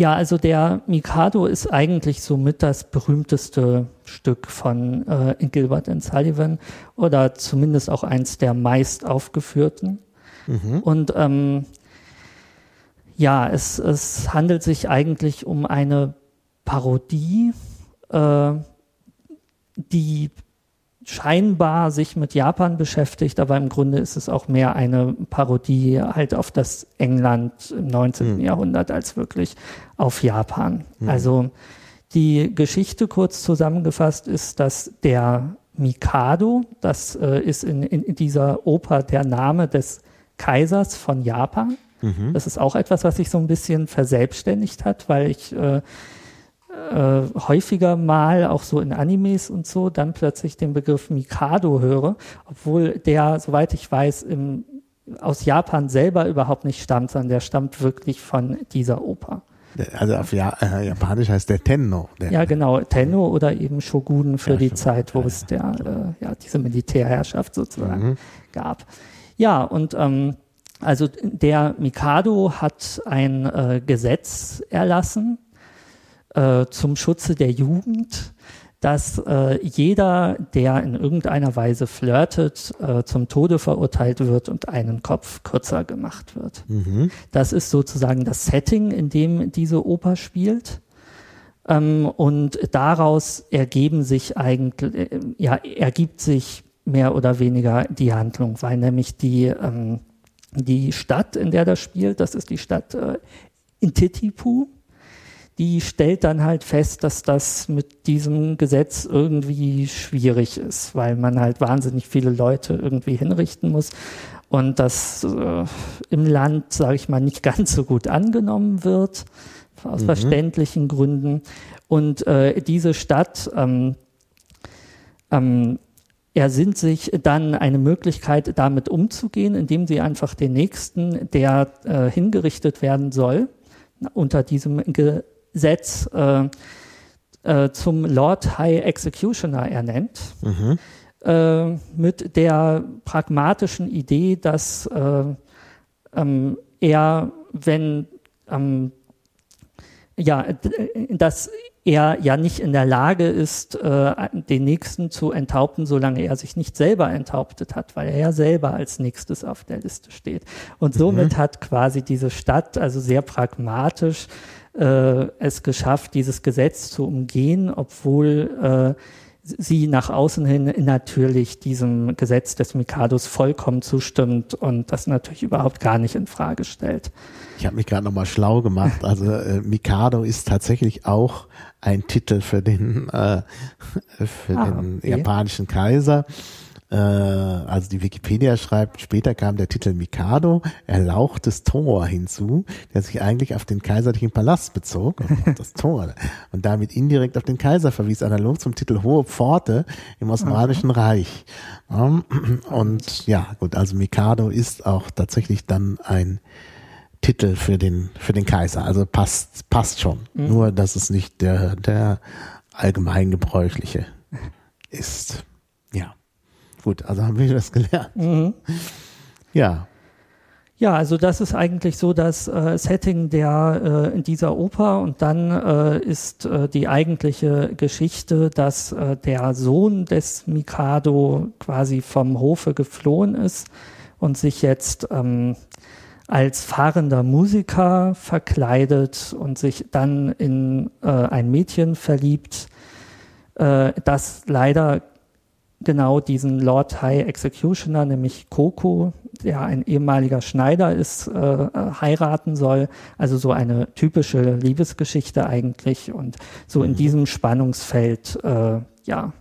Ja, 0.00 0.14
also 0.14 0.38
der 0.38 0.80
Mikado 0.86 1.44
ist 1.44 1.66
eigentlich 1.66 2.22
somit 2.22 2.62
das 2.62 2.90
berühmteste 2.90 3.86
Stück 4.06 4.46
von 4.46 5.06
äh, 5.06 5.36
Gilbert 5.48 5.90
and 5.90 6.02
Sullivan 6.02 6.58
oder 6.96 7.34
zumindest 7.34 7.90
auch 7.90 8.02
eins 8.02 8.38
der 8.38 8.54
meist 8.54 9.04
aufgeführten. 9.04 9.98
Mhm. 10.46 10.80
Und 10.80 11.12
ähm, 11.14 11.66
ja, 13.18 13.46
es, 13.46 13.78
es 13.78 14.32
handelt 14.32 14.62
sich 14.62 14.88
eigentlich 14.88 15.44
um 15.44 15.66
eine 15.66 16.14
Parodie, 16.64 17.52
äh, 18.08 18.52
die 19.76 20.30
scheinbar 21.04 21.90
sich 21.90 22.16
mit 22.16 22.34
Japan 22.34 22.76
beschäftigt, 22.76 23.40
aber 23.40 23.56
im 23.56 23.68
Grunde 23.68 23.98
ist 23.98 24.16
es 24.16 24.28
auch 24.28 24.48
mehr 24.48 24.76
eine 24.76 25.14
Parodie 25.30 26.00
halt 26.00 26.34
auf 26.34 26.50
das 26.50 26.86
England 26.98 27.74
im 27.76 27.86
19. 27.86 28.34
Mhm. 28.34 28.40
Jahrhundert 28.40 28.90
als 28.90 29.16
wirklich 29.16 29.56
auf 29.96 30.22
Japan. 30.22 30.84
Mhm. 30.98 31.08
Also 31.08 31.50
die 32.12 32.54
Geschichte 32.54 33.08
kurz 33.08 33.42
zusammengefasst 33.42 34.28
ist, 34.28 34.60
dass 34.60 34.92
der 35.02 35.56
Mikado, 35.74 36.62
das 36.80 37.16
äh, 37.16 37.40
ist 37.40 37.64
in, 37.64 37.82
in 37.82 38.14
dieser 38.14 38.66
Oper 38.66 39.02
der 39.02 39.24
Name 39.24 39.68
des 39.68 40.02
Kaisers 40.36 40.96
von 40.96 41.22
Japan. 41.22 41.78
Mhm. 42.02 42.32
Das 42.34 42.46
ist 42.46 42.58
auch 42.58 42.74
etwas, 42.74 43.04
was 43.04 43.16
sich 43.16 43.30
so 43.30 43.38
ein 43.38 43.46
bisschen 43.46 43.86
verselbstständigt 43.86 44.84
hat, 44.84 45.08
weil 45.08 45.30
ich 45.30 45.54
äh, 45.54 45.80
äh, 46.70 47.22
häufiger 47.48 47.96
mal, 47.96 48.46
auch 48.46 48.62
so 48.62 48.80
in 48.80 48.92
Animes 48.92 49.50
und 49.50 49.66
so, 49.66 49.90
dann 49.90 50.12
plötzlich 50.12 50.56
den 50.56 50.72
Begriff 50.72 51.10
Mikado 51.10 51.80
höre, 51.80 52.16
obwohl 52.46 52.98
der, 52.98 53.40
soweit 53.40 53.74
ich 53.74 53.90
weiß, 53.90 54.22
im, 54.22 54.64
aus 55.20 55.44
Japan 55.44 55.88
selber 55.88 56.26
überhaupt 56.28 56.64
nicht 56.64 56.82
stammt, 56.82 57.10
sondern 57.10 57.28
der 57.28 57.40
stammt 57.40 57.82
wirklich 57.82 58.20
von 58.20 58.58
dieser 58.72 59.02
Oper. 59.02 59.42
Also 59.92 60.16
auf 60.16 60.32
ja, 60.32 60.56
äh, 60.60 60.88
Japanisch 60.88 61.28
heißt 61.28 61.48
der 61.48 61.62
Tenno. 61.62 62.08
Der 62.20 62.32
ja, 62.32 62.44
genau, 62.44 62.80
Tenno 62.80 63.28
oder 63.28 63.52
eben 63.52 63.80
Shogun 63.80 64.38
für 64.38 64.52
ja, 64.52 64.56
die 64.56 64.74
Zeit, 64.74 65.14
wo 65.14 65.20
es 65.20 65.46
der, 65.46 66.14
äh, 66.20 66.24
ja, 66.24 66.34
diese 66.34 66.58
Militärherrschaft 66.58 67.54
sozusagen 67.54 68.10
mhm. 68.10 68.16
gab. 68.52 68.84
Ja, 69.36 69.62
und 69.62 69.94
ähm, 69.94 70.36
also 70.80 71.08
der 71.22 71.74
Mikado 71.78 72.52
hat 72.60 73.02
ein 73.06 73.46
äh, 73.46 73.80
Gesetz 73.84 74.62
erlassen, 74.70 75.38
äh, 76.34 76.66
zum 76.70 76.96
Schutze 76.96 77.34
der 77.34 77.50
Jugend, 77.50 78.32
dass 78.80 79.18
äh, 79.18 79.58
jeder, 79.62 80.36
der 80.54 80.82
in 80.82 80.94
irgendeiner 80.94 81.54
Weise 81.54 81.86
flirtet, 81.86 82.72
äh, 82.80 83.02
zum 83.04 83.28
Tode 83.28 83.58
verurteilt 83.58 84.20
wird 84.20 84.48
und 84.48 84.70
einen 84.70 85.02
Kopf 85.02 85.42
kürzer 85.42 85.84
gemacht 85.84 86.34
wird. 86.34 86.64
Mhm. 86.66 87.10
Das 87.30 87.52
ist 87.52 87.70
sozusagen 87.70 88.24
das 88.24 88.46
Setting, 88.46 88.90
in 88.90 89.10
dem 89.10 89.52
diese 89.52 89.86
Oper 89.86 90.16
spielt. 90.16 90.80
Ähm, 91.68 92.06
und 92.06 92.58
daraus 92.72 93.40
ergeben 93.50 94.02
sich 94.02 94.38
eigentlich, 94.38 95.12
äh, 95.12 95.20
ja, 95.36 95.56
ergibt 95.56 96.22
sich 96.22 96.64
mehr 96.86 97.14
oder 97.14 97.38
weniger 97.38 97.84
die 97.84 98.14
Handlung, 98.14 98.56
weil 98.62 98.78
nämlich 98.78 99.18
die, 99.18 99.44
ähm, 99.44 100.00
die 100.52 100.92
Stadt, 100.92 101.36
in 101.36 101.50
der 101.50 101.66
das 101.66 101.78
spielt, 101.78 102.18
das 102.18 102.34
ist 102.34 102.48
die 102.48 102.58
Stadt 102.58 102.94
äh, 102.94 103.18
Intitipu, 103.78 104.68
die 105.60 105.82
stellt 105.82 106.24
dann 106.24 106.42
halt 106.42 106.64
fest, 106.64 107.04
dass 107.04 107.22
das 107.22 107.68
mit 107.68 108.06
diesem 108.06 108.56
Gesetz 108.56 109.04
irgendwie 109.04 109.86
schwierig 109.88 110.56
ist, 110.56 110.94
weil 110.94 111.16
man 111.16 111.38
halt 111.38 111.60
wahnsinnig 111.60 112.08
viele 112.08 112.30
Leute 112.30 112.78
irgendwie 112.80 113.14
hinrichten 113.14 113.70
muss 113.70 113.90
und 114.48 114.78
das 114.78 115.22
äh, 115.22 115.64
im 116.08 116.24
Land, 116.24 116.72
sage 116.72 116.94
ich 116.94 117.10
mal, 117.10 117.20
nicht 117.20 117.42
ganz 117.44 117.74
so 117.74 117.84
gut 117.84 118.08
angenommen 118.08 118.84
wird, 118.84 119.26
aus 119.84 120.00
mhm. 120.00 120.06
verständlichen 120.06 120.88
Gründen. 120.88 121.42
Und 121.88 122.26
äh, 122.26 122.62
diese 122.62 122.94
Stadt 122.94 123.50
ähm, 123.54 123.96
ähm, 125.30 125.78
ersinnt 126.32 126.78
sich 126.78 127.10
dann 127.22 127.54
eine 127.54 127.78
Möglichkeit, 127.78 128.58
damit 128.58 128.88
umzugehen, 128.88 129.54
indem 129.54 129.86
sie 129.86 130.00
einfach 130.00 130.34
den 130.34 130.54
Nächsten, 130.54 131.28
der 131.32 131.70
äh, 131.84 132.10
hingerichtet 132.10 132.80
werden 132.80 133.12
soll, 133.12 133.50
unter 134.14 134.42
diesem 134.42 134.78
Ge 134.90 135.22
Gesetz 135.52 136.08
äh, 136.12 136.48
äh, 137.42 137.70
zum 137.72 138.04
Lord 138.04 138.58
High 138.58 138.84
Executioner 138.84 139.70
ernennt, 139.70 140.20
mhm. 140.42 140.78
äh, 141.24 141.76
mit 141.96 142.36
der 142.36 142.84
pragmatischen 143.04 143.88
Idee, 143.88 144.36
dass 144.36 144.86
äh, 144.86 145.24
ähm, 146.14 146.58
er, 146.80 147.32
wenn 147.52 148.06
ähm, 148.48 148.92
ja, 150.16 150.44
dass 151.08 151.50
er 151.84 152.18
ja 152.20 152.36
nicht 152.36 152.60
in 152.60 152.72
der 152.72 152.84
Lage 152.84 153.26
ist, 153.26 153.74
äh, 153.74 154.14
den 154.32 154.64
Nächsten 154.64 155.10
zu 155.10 155.32
enthaupten, 155.32 155.86
solange 155.86 156.22
er 156.22 156.36
sich 156.36 156.56
nicht 156.56 156.76
selber 156.76 157.10
enthauptet 157.10 157.74
hat, 157.74 157.96
weil 157.96 158.08
er 158.08 158.18
ja 158.18 158.32
selber 158.32 158.74
als 158.74 158.98
nächstes 158.98 159.44
auf 159.44 159.64
der 159.64 159.78
Liste 159.78 160.10
steht. 160.10 160.44
Und 160.78 160.94
somit 160.94 161.32
mhm. 161.32 161.36
hat 161.38 161.60
quasi 161.60 162.02
diese 162.02 162.28
Stadt 162.28 162.76
also 162.76 163.00
sehr 163.00 163.22
pragmatisch 163.22 164.26
äh, 164.74 165.26
es 165.38 165.62
geschafft, 165.62 166.14
dieses 166.14 166.42
Gesetz 166.42 166.90
zu 166.90 167.06
umgehen, 167.06 167.72
obwohl 167.72 168.96
äh, 168.96 169.00
sie 169.42 169.86
nach 169.86 170.10
außen 170.10 170.44
hin 170.44 170.72
natürlich 170.78 171.60
diesem 171.60 172.16
Gesetz 172.16 172.54
des 172.54 172.74
Mikados 172.74 173.26
vollkommen 173.26 173.82
zustimmt 173.82 174.54
und 174.54 174.92
das 174.92 175.06
natürlich 175.06 175.42
überhaupt 175.42 175.80
gar 175.80 175.98
nicht 175.98 176.14
in 176.14 176.26
Frage 176.26 176.64
stellt. 176.64 177.10
Ich 177.58 177.66
habe 177.66 177.76
mich 177.76 177.86
gerade 177.86 178.04
nochmal 178.04 178.26
schlau 178.26 178.62
gemacht. 178.62 179.04
Also 179.04 179.32
äh, 179.32 179.60
Mikado 179.60 180.22
ist 180.22 180.48
tatsächlich 180.48 181.06
auch 181.06 181.46
ein 181.80 182.06
Titel 182.06 182.40
für 182.40 182.62
den, 182.62 183.08
äh, 183.08 183.42
für 184.26 184.56
ah, 184.56 184.70
den 184.70 184.98
okay. 184.98 185.10
japanischen 185.10 185.66
Kaiser. 185.66 186.26
Äh, 186.90 186.96
also 186.96 187.88
die 187.88 188.02
Wikipedia 188.02 188.56
schreibt, 188.56 189.00
später 189.00 189.34
kam 189.34 189.56
der 189.56 189.68
Titel 189.68 189.94
Mikado, 189.94 190.62
erlauchtes 190.86 191.62
Tor 191.62 192.06
hinzu, 192.06 192.64
der 192.92 193.02
sich 193.02 193.22
eigentlich 193.22 193.54
auf 193.54 193.64
den 193.64 193.80
kaiserlichen 193.80 194.30
Palast 194.30 194.74
bezog, 194.74 195.22
das 195.56 195.72
Tor, 195.72 196.14
und 196.52 196.64
damit 196.66 196.94
indirekt 196.96 197.36
auf 197.36 197.44
den 197.44 197.58
Kaiser 197.58 197.92
verwies, 197.92 198.22
analog 198.22 198.60
zum 198.60 198.74
Titel 198.74 199.02
Hohe 199.02 199.24
Pforte 199.24 199.84
im 200.18 200.30
Osmanischen 200.30 200.88
mhm. 200.88 200.92
Reich. 200.92 201.44
Und 201.88 203.26
ja, 203.26 203.46
gut, 203.60 203.76
also 203.76 203.96
Mikado 203.96 204.48
ist 204.48 204.86
auch 204.86 205.10
tatsächlich 205.10 205.66
dann 205.66 205.98
ein 206.02 206.40
Titel 207.20 207.54
für 207.54 207.78
den, 207.78 208.10
für 208.18 208.32
den 208.32 208.46
Kaiser. 208.46 208.84
Also 208.84 209.04
passt, 209.06 209.68
passt 209.70 210.00
schon. 210.00 210.20
Mhm. 210.34 210.48
Nur, 210.48 210.72
dass 210.72 210.96
es 210.96 211.10
nicht 211.10 211.40
der, 211.40 211.76
der 211.76 212.20
allgemeingebräuchliche 212.72 214.06
ist. 214.90 215.44
Gut, 216.82 217.04
also 217.04 217.22
haben 217.22 217.38
wir 217.38 217.52
das 217.52 217.72
gelernt. 217.72 218.14
Mhm. 218.14 218.54
Ja. 219.52 219.86
Ja, 220.80 220.94
also 220.94 221.18
das 221.18 221.42
ist 221.42 221.54
eigentlich 221.54 221.98
so 221.98 222.14
das 222.14 222.48
äh, 222.48 222.78
Setting 222.78 223.28
der 223.28 224.08
äh, 224.12 224.16
in 224.16 224.22
dieser 224.22 224.56
Oper 224.56 225.00
und 225.00 225.20
dann 225.20 225.50
äh, 225.50 225.98
ist 225.98 226.46
äh, 226.46 226.70
die 226.70 226.88
eigentliche 226.88 227.74
Geschichte, 227.76 228.48
dass 228.48 228.92
äh, 228.92 229.18
der 229.18 229.52
Sohn 229.52 230.06
des 230.06 230.46
Mikado 230.46 231.48
quasi 231.58 232.00
vom 232.00 232.40
Hofe 232.40 232.72
geflohen 232.72 233.34
ist 233.34 233.66
und 234.18 234.38
sich 234.38 234.62
jetzt 234.62 235.06
ähm, 235.10 235.54
als 236.28 236.64
fahrender 236.64 237.24
Musiker 237.24 238.14
verkleidet 238.14 239.36
und 239.38 239.58
sich 239.58 239.84
dann 239.90 240.30
in 240.30 240.90
äh, 241.02 241.08
ein 241.08 241.50
Mädchen 241.50 241.94
verliebt, 241.94 242.68
das 243.56 244.44
leider 244.46 245.02
genau 245.80 246.20
diesen 246.20 246.60
Lord 246.60 247.02
High 247.02 247.26
Executioner, 247.26 248.04
nämlich 248.04 248.50
Coco, 248.50 249.12
der 249.42 249.62
ein 249.62 249.82
ehemaliger 249.82 250.42
Schneider 250.42 250.94
ist, 250.94 251.28
äh, 251.28 251.68
heiraten 252.00 252.56
soll. 252.56 252.88
Also 253.16 253.38
so 253.38 253.52
eine 253.52 253.92
typische 253.94 254.56
Liebesgeschichte 254.56 255.46
eigentlich. 255.46 256.12
Und 256.12 256.36
so 256.66 256.82
in 256.82 256.92
mhm. 256.92 256.96
diesem 256.96 257.26
Spannungsfeld, 257.26 258.38
äh, 258.44 258.80
ja, 259.04 259.32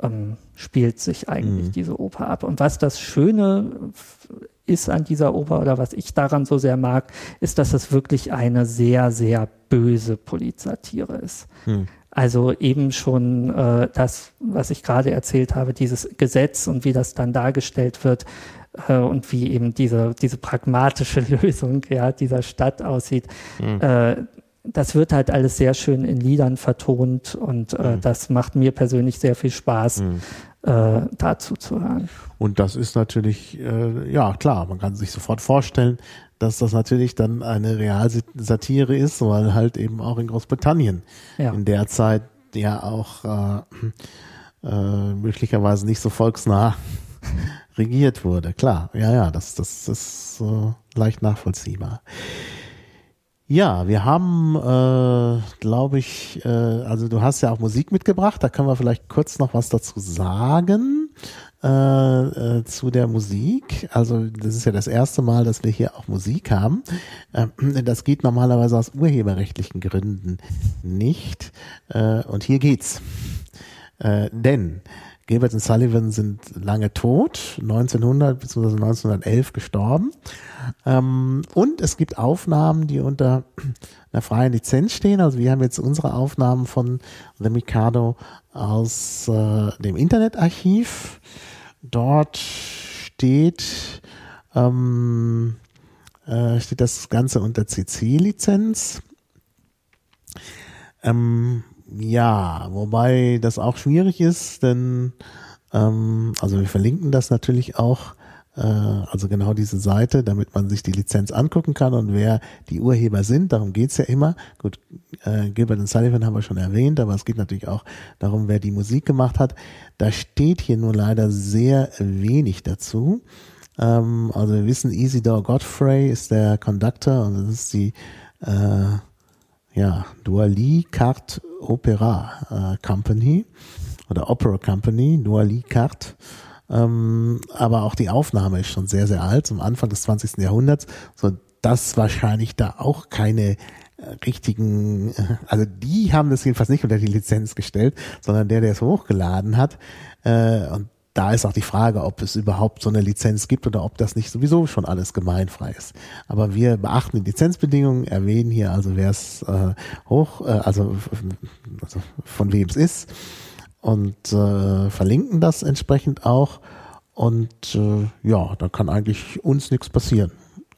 ähm, 0.00 0.36
spielt 0.54 1.00
sich 1.00 1.28
eigentlich 1.28 1.68
mhm. 1.68 1.72
diese 1.72 2.00
Oper 2.00 2.28
ab. 2.28 2.44
Und 2.44 2.60
was 2.60 2.78
das 2.78 3.00
Schöne 3.00 3.92
ist 4.66 4.88
an 4.88 5.04
dieser 5.04 5.34
Oper 5.34 5.60
oder 5.60 5.78
was 5.78 5.92
ich 5.92 6.14
daran 6.14 6.44
so 6.44 6.58
sehr 6.58 6.76
mag, 6.76 7.12
ist, 7.40 7.58
dass 7.58 7.72
es 7.72 7.90
wirklich 7.90 8.32
eine 8.32 8.64
sehr, 8.64 9.10
sehr 9.10 9.48
böse 9.68 10.16
Polizatire 10.16 11.16
ist. 11.16 11.48
Mhm. 11.66 11.88
Also 12.14 12.52
eben 12.52 12.92
schon 12.92 13.48
äh, 13.56 13.88
das, 13.92 14.32
was 14.38 14.68
ich 14.68 14.82
gerade 14.82 15.10
erzählt 15.10 15.54
habe, 15.54 15.72
dieses 15.72 16.10
Gesetz 16.18 16.66
und 16.66 16.84
wie 16.84 16.92
das 16.92 17.14
dann 17.14 17.32
dargestellt 17.32 18.04
wird 18.04 18.26
äh, 18.86 18.98
und 18.98 19.32
wie 19.32 19.50
eben 19.50 19.72
diese, 19.72 20.14
diese 20.20 20.36
pragmatische 20.36 21.20
Lösung 21.42 21.80
ja, 21.88 22.12
dieser 22.12 22.42
Stadt 22.42 22.82
aussieht. 22.82 23.28
Mhm. 23.58 23.80
Äh, 23.80 24.16
das 24.64 24.94
wird 24.94 25.12
halt 25.12 25.30
alles 25.30 25.56
sehr 25.56 25.72
schön 25.72 26.04
in 26.04 26.20
Liedern 26.20 26.58
vertont 26.58 27.34
und 27.34 27.72
äh, 27.72 27.96
mhm. 27.96 28.00
das 28.02 28.28
macht 28.28 28.56
mir 28.56 28.72
persönlich 28.72 29.18
sehr 29.18 29.34
viel 29.34 29.50
Spaß, 29.50 30.02
mhm. 30.02 30.20
äh, 30.62 31.02
dazu 31.16 31.54
zu 31.54 31.80
hören. 31.80 32.10
Und 32.38 32.58
das 32.58 32.76
ist 32.76 32.94
natürlich, 32.94 33.58
äh, 33.58 34.12
ja 34.12 34.34
klar, 34.34 34.66
man 34.66 34.78
kann 34.78 34.94
sich 34.94 35.10
sofort 35.10 35.40
vorstellen, 35.40 35.96
dass 36.42 36.58
das 36.58 36.72
natürlich 36.72 37.14
dann 37.14 37.42
eine 37.44 37.78
Realsatire 37.78 38.96
ist, 38.96 39.22
weil 39.22 39.54
halt 39.54 39.76
eben 39.76 40.00
auch 40.00 40.18
in 40.18 40.26
Großbritannien 40.26 41.02
ja. 41.38 41.52
in 41.52 41.64
der 41.64 41.86
Zeit 41.86 42.22
ja 42.52 42.82
auch 42.82 43.24
äh, 43.24 43.62
äh, 44.66 45.14
möglicherweise 45.14 45.86
nicht 45.86 46.00
so 46.00 46.10
volksnah 46.10 46.74
regiert 47.78 48.24
wurde. 48.24 48.52
Klar, 48.54 48.90
ja, 48.92 49.12
ja, 49.12 49.30
das, 49.30 49.54
das 49.54 49.88
ist 49.88 50.40
äh, 50.40 50.72
leicht 50.98 51.22
nachvollziehbar. 51.22 52.02
Ja, 53.46 53.86
wir 53.86 54.04
haben, 54.04 54.56
äh, 54.56 55.42
glaube 55.60 55.98
ich, 55.98 56.44
äh, 56.44 56.48
also 56.48 57.06
du 57.06 57.20
hast 57.20 57.40
ja 57.42 57.52
auch 57.52 57.60
Musik 57.60 57.92
mitgebracht, 57.92 58.42
da 58.42 58.48
können 58.48 58.66
wir 58.66 58.76
vielleicht 58.76 59.08
kurz 59.08 59.38
noch 59.38 59.54
was 59.54 59.68
dazu 59.68 60.00
sagen 60.00 61.01
äh, 61.62 61.68
äh, 62.58 62.64
zu 62.64 62.90
der 62.90 63.06
Musik. 63.06 63.88
Also 63.92 64.26
das 64.26 64.56
ist 64.56 64.64
ja 64.64 64.72
das 64.72 64.88
erste 64.88 65.22
Mal, 65.22 65.44
dass 65.44 65.62
wir 65.62 65.70
hier 65.70 65.96
auch 65.96 66.08
Musik 66.08 66.50
haben. 66.50 66.82
Äh, 67.32 67.46
das 67.82 68.04
geht 68.04 68.24
normalerweise 68.24 68.76
aus 68.76 68.92
urheberrechtlichen 68.94 69.80
Gründen 69.80 70.38
nicht. 70.82 71.52
Äh, 71.88 72.24
und 72.24 72.42
hier 72.42 72.58
geht's. 72.58 73.00
Äh, 73.98 74.28
denn 74.32 74.80
Gilbert 75.26 75.54
und 75.54 75.60
Sullivan 75.60 76.10
sind 76.10 76.40
lange 76.54 76.92
tot, 76.92 77.58
1900 77.60 78.38
bzw. 78.38 78.72
1911 78.74 79.52
gestorben. 79.52 80.12
Ähm, 80.84 81.42
und 81.54 81.80
es 81.80 81.96
gibt 81.96 82.18
Aufnahmen, 82.18 82.86
die 82.86 83.00
unter 83.00 83.44
einer 84.12 84.22
freien 84.22 84.52
Lizenz 84.52 84.92
stehen. 84.92 85.20
Also 85.20 85.38
wir 85.38 85.50
haben 85.50 85.62
jetzt 85.62 85.78
unsere 85.78 86.14
Aufnahmen 86.14 86.66
von 86.66 86.98
The 87.38 87.50
Mikado 87.50 88.16
aus 88.52 89.28
äh, 89.28 89.70
dem 89.78 89.96
Internetarchiv. 89.96 91.20
Dort 91.82 92.36
steht, 92.36 94.02
ähm, 94.54 95.56
äh, 96.26 96.60
steht 96.60 96.80
das 96.80 97.08
Ganze 97.08 97.40
unter 97.40 97.66
CC-Lizenz. 97.66 99.02
Ähm, 101.04 101.64
ja, 101.98 102.68
wobei 102.70 103.38
das 103.40 103.58
auch 103.58 103.76
schwierig 103.76 104.20
ist, 104.20 104.62
denn 104.62 105.12
ähm, 105.72 106.32
also 106.40 106.60
wir 106.60 106.68
verlinken 106.68 107.10
das 107.10 107.30
natürlich 107.30 107.76
auch, 107.76 108.14
äh, 108.56 108.60
also 108.60 109.28
genau 109.28 109.54
diese 109.54 109.78
Seite, 109.78 110.22
damit 110.22 110.54
man 110.54 110.68
sich 110.68 110.82
die 110.82 110.92
Lizenz 110.92 111.30
angucken 111.30 111.74
kann 111.74 111.94
und 111.94 112.12
wer 112.12 112.40
die 112.68 112.80
Urheber 112.80 113.24
sind, 113.24 113.52
darum 113.52 113.72
geht's 113.72 113.96
ja 113.96 114.04
immer. 114.04 114.36
Gut, 114.58 114.78
äh, 115.24 115.50
Gilbert 115.50 115.78
und 115.78 115.88
Sullivan 115.88 116.24
haben 116.24 116.34
wir 116.34 116.42
schon 116.42 116.58
erwähnt, 116.58 117.00
aber 117.00 117.14
es 117.14 117.24
geht 117.24 117.38
natürlich 117.38 117.68
auch 117.68 117.84
darum, 118.18 118.48
wer 118.48 118.58
die 118.58 118.70
Musik 118.70 119.06
gemacht 119.06 119.38
hat. 119.38 119.54
Da 119.98 120.12
steht 120.12 120.60
hier 120.60 120.76
nur 120.76 120.94
leider 120.94 121.30
sehr 121.30 121.90
wenig 121.98 122.62
dazu. 122.62 123.22
Ähm, 123.78 124.30
also 124.34 124.54
wir 124.54 124.66
wissen, 124.66 124.90
Isidore 124.90 125.42
Godfrey 125.42 126.10
ist 126.10 126.30
der 126.30 126.58
Conductor 126.58 127.26
und 127.26 127.34
das 127.34 127.48
ist 127.48 127.72
die 127.72 127.92
äh, 128.40 128.98
ja, 129.74 130.06
Duali 130.24 130.86
Carte 130.90 131.40
Opera 131.60 132.74
äh, 132.74 132.86
Company 132.86 133.46
oder 134.10 134.28
Opera 134.28 134.58
Company, 134.58 135.22
Duali 135.22 135.62
Carte. 135.62 136.14
Ähm, 136.68 137.40
aber 137.54 137.82
auch 137.82 137.94
die 137.94 138.08
Aufnahme 138.10 138.60
ist 138.60 138.68
schon 138.68 138.86
sehr, 138.86 139.06
sehr 139.06 139.22
alt, 139.22 139.46
zum 139.46 139.60
Anfang 139.60 139.88
des 139.88 140.02
20. 140.02 140.38
Jahrhunderts, 140.38 140.86
so 141.14 141.32
dass 141.60 141.96
wahrscheinlich 141.96 142.56
da 142.56 142.74
auch 142.78 143.08
keine 143.08 143.56
äh, 143.96 144.16
richtigen, 144.26 145.10
äh, 145.10 145.36
also 145.46 145.64
die 145.64 146.12
haben 146.12 146.30
das 146.30 146.44
jedenfalls 146.44 146.68
nicht 146.68 146.82
unter 146.82 146.98
die 146.98 147.06
Lizenz 147.06 147.54
gestellt, 147.54 147.94
sondern 148.20 148.48
der, 148.48 148.60
der 148.60 148.72
es 148.72 148.80
hochgeladen 148.80 149.56
hat. 149.56 149.78
Äh, 150.24 150.66
und 150.68 150.88
da 151.14 151.32
ist 151.32 151.44
auch 151.44 151.52
die 151.52 151.60
Frage, 151.60 152.02
ob 152.04 152.22
es 152.22 152.36
überhaupt 152.36 152.82
so 152.82 152.88
eine 152.88 153.00
Lizenz 153.00 153.46
gibt 153.46 153.66
oder 153.66 153.84
ob 153.84 153.98
das 153.98 154.16
nicht 154.16 154.30
sowieso 154.30 154.66
schon 154.66 154.84
alles 154.86 155.12
gemeinfrei 155.12 155.72
ist. 155.72 155.94
Aber 156.26 156.54
wir 156.54 156.78
beachten 156.78 157.18
die 157.18 157.30
Lizenzbedingungen, 157.30 158.06
erwähnen 158.06 158.50
hier 158.50 158.72
also, 158.72 158.96
wer 158.96 159.10
es 159.10 159.42
äh, 159.42 159.74
hoch, 160.08 160.40
äh, 160.40 160.50
also, 160.50 160.96
also 161.82 162.00
von 162.24 162.52
wem 162.52 162.68
es 162.68 162.76
ist 162.76 163.12
und 163.82 164.32
äh, 164.32 164.88
verlinken 164.88 165.40
das 165.40 165.62
entsprechend 165.62 166.24
auch. 166.24 166.60
Und 167.14 167.74
äh, 167.74 168.08
ja, 168.22 168.54
da 168.56 168.70
kann 168.70 168.88
eigentlich 168.88 169.44
uns 169.44 169.70
nichts 169.70 169.90
passieren. 169.90 170.32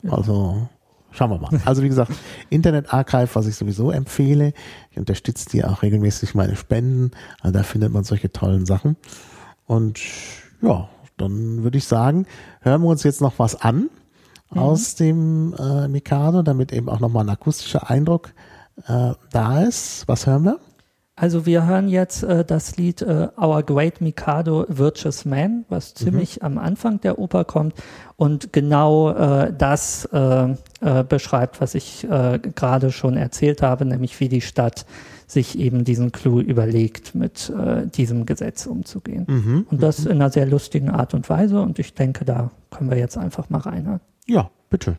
Also 0.08 0.68
schauen 1.12 1.30
wir 1.30 1.38
mal. 1.38 1.60
Also 1.64 1.84
wie 1.84 1.88
gesagt, 1.88 2.12
Internet 2.50 2.92
Archive, 2.92 3.28
was 3.34 3.46
ich 3.46 3.54
sowieso 3.54 3.92
empfehle. 3.92 4.52
Ich 4.90 4.98
unterstütze 4.98 5.48
die 5.48 5.64
auch 5.64 5.82
regelmäßig 5.82 6.34
meine 6.34 6.56
Spenden. 6.56 7.12
Also 7.40 7.56
da 7.56 7.62
findet 7.62 7.92
man 7.92 8.02
solche 8.02 8.32
tollen 8.32 8.66
Sachen. 8.66 8.96
Und 9.66 10.00
ja, 10.62 10.88
dann 11.16 11.62
würde 11.62 11.78
ich 11.78 11.84
sagen, 11.84 12.26
hören 12.60 12.82
wir 12.82 12.88
uns 12.88 13.02
jetzt 13.02 13.20
noch 13.20 13.38
was 13.38 13.60
an 13.60 13.90
mhm. 14.50 14.58
aus 14.58 14.94
dem 14.94 15.54
äh, 15.58 15.88
Mikado, 15.88 16.42
damit 16.42 16.72
eben 16.72 16.88
auch 16.88 17.00
nochmal 17.00 17.24
ein 17.24 17.30
akustischer 17.30 17.90
Eindruck 17.90 18.30
äh, 18.86 19.12
da 19.30 19.62
ist. 19.62 20.08
Was 20.08 20.26
hören 20.26 20.44
wir? 20.44 20.58
Also 21.16 21.46
wir 21.46 21.64
hören 21.64 21.88
jetzt 21.88 22.24
äh, 22.24 22.44
das 22.44 22.76
Lied 22.76 23.00
äh, 23.00 23.28
Our 23.40 23.62
Great 23.62 24.00
Mikado 24.00 24.66
Virtuous 24.68 25.24
Man, 25.24 25.64
was 25.68 25.90
mhm. 25.90 25.96
ziemlich 25.96 26.42
am 26.42 26.58
Anfang 26.58 27.00
der 27.00 27.20
Oper 27.20 27.44
kommt 27.44 27.74
und 28.16 28.52
genau 28.52 29.10
äh, 29.10 29.52
das 29.56 30.06
äh, 30.06 30.56
äh, 30.80 31.04
beschreibt, 31.08 31.60
was 31.60 31.76
ich 31.76 32.02
äh, 32.10 32.40
gerade 32.40 32.90
schon 32.90 33.16
erzählt 33.16 33.62
habe, 33.62 33.84
nämlich 33.84 34.18
wie 34.18 34.28
die 34.28 34.40
Stadt 34.40 34.86
sich 35.26 35.58
eben 35.58 35.84
diesen 35.84 36.12
Clou 36.12 36.40
überlegt, 36.40 37.14
mit 37.14 37.50
äh, 37.50 37.86
diesem 37.86 38.26
Gesetz 38.26 38.66
umzugehen. 38.66 39.26
Mhm, 39.28 39.66
und 39.70 39.82
das 39.82 40.04
mhm. 40.04 40.12
in 40.12 40.16
einer 40.16 40.30
sehr 40.30 40.46
lustigen 40.46 40.90
Art 40.90 41.14
und 41.14 41.28
Weise. 41.28 41.60
Und 41.60 41.78
ich 41.78 41.94
denke, 41.94 42.24
da 42.24 42.50
können 42.70 42.90
wir 42.90 42.98
jetzt 42.98 43.16
einfach 43.16 43.50
mal 43.50 43.58
reinhören. 43.58 44.00
Ja, 44.26 44.50
bitte. 44.70 44.96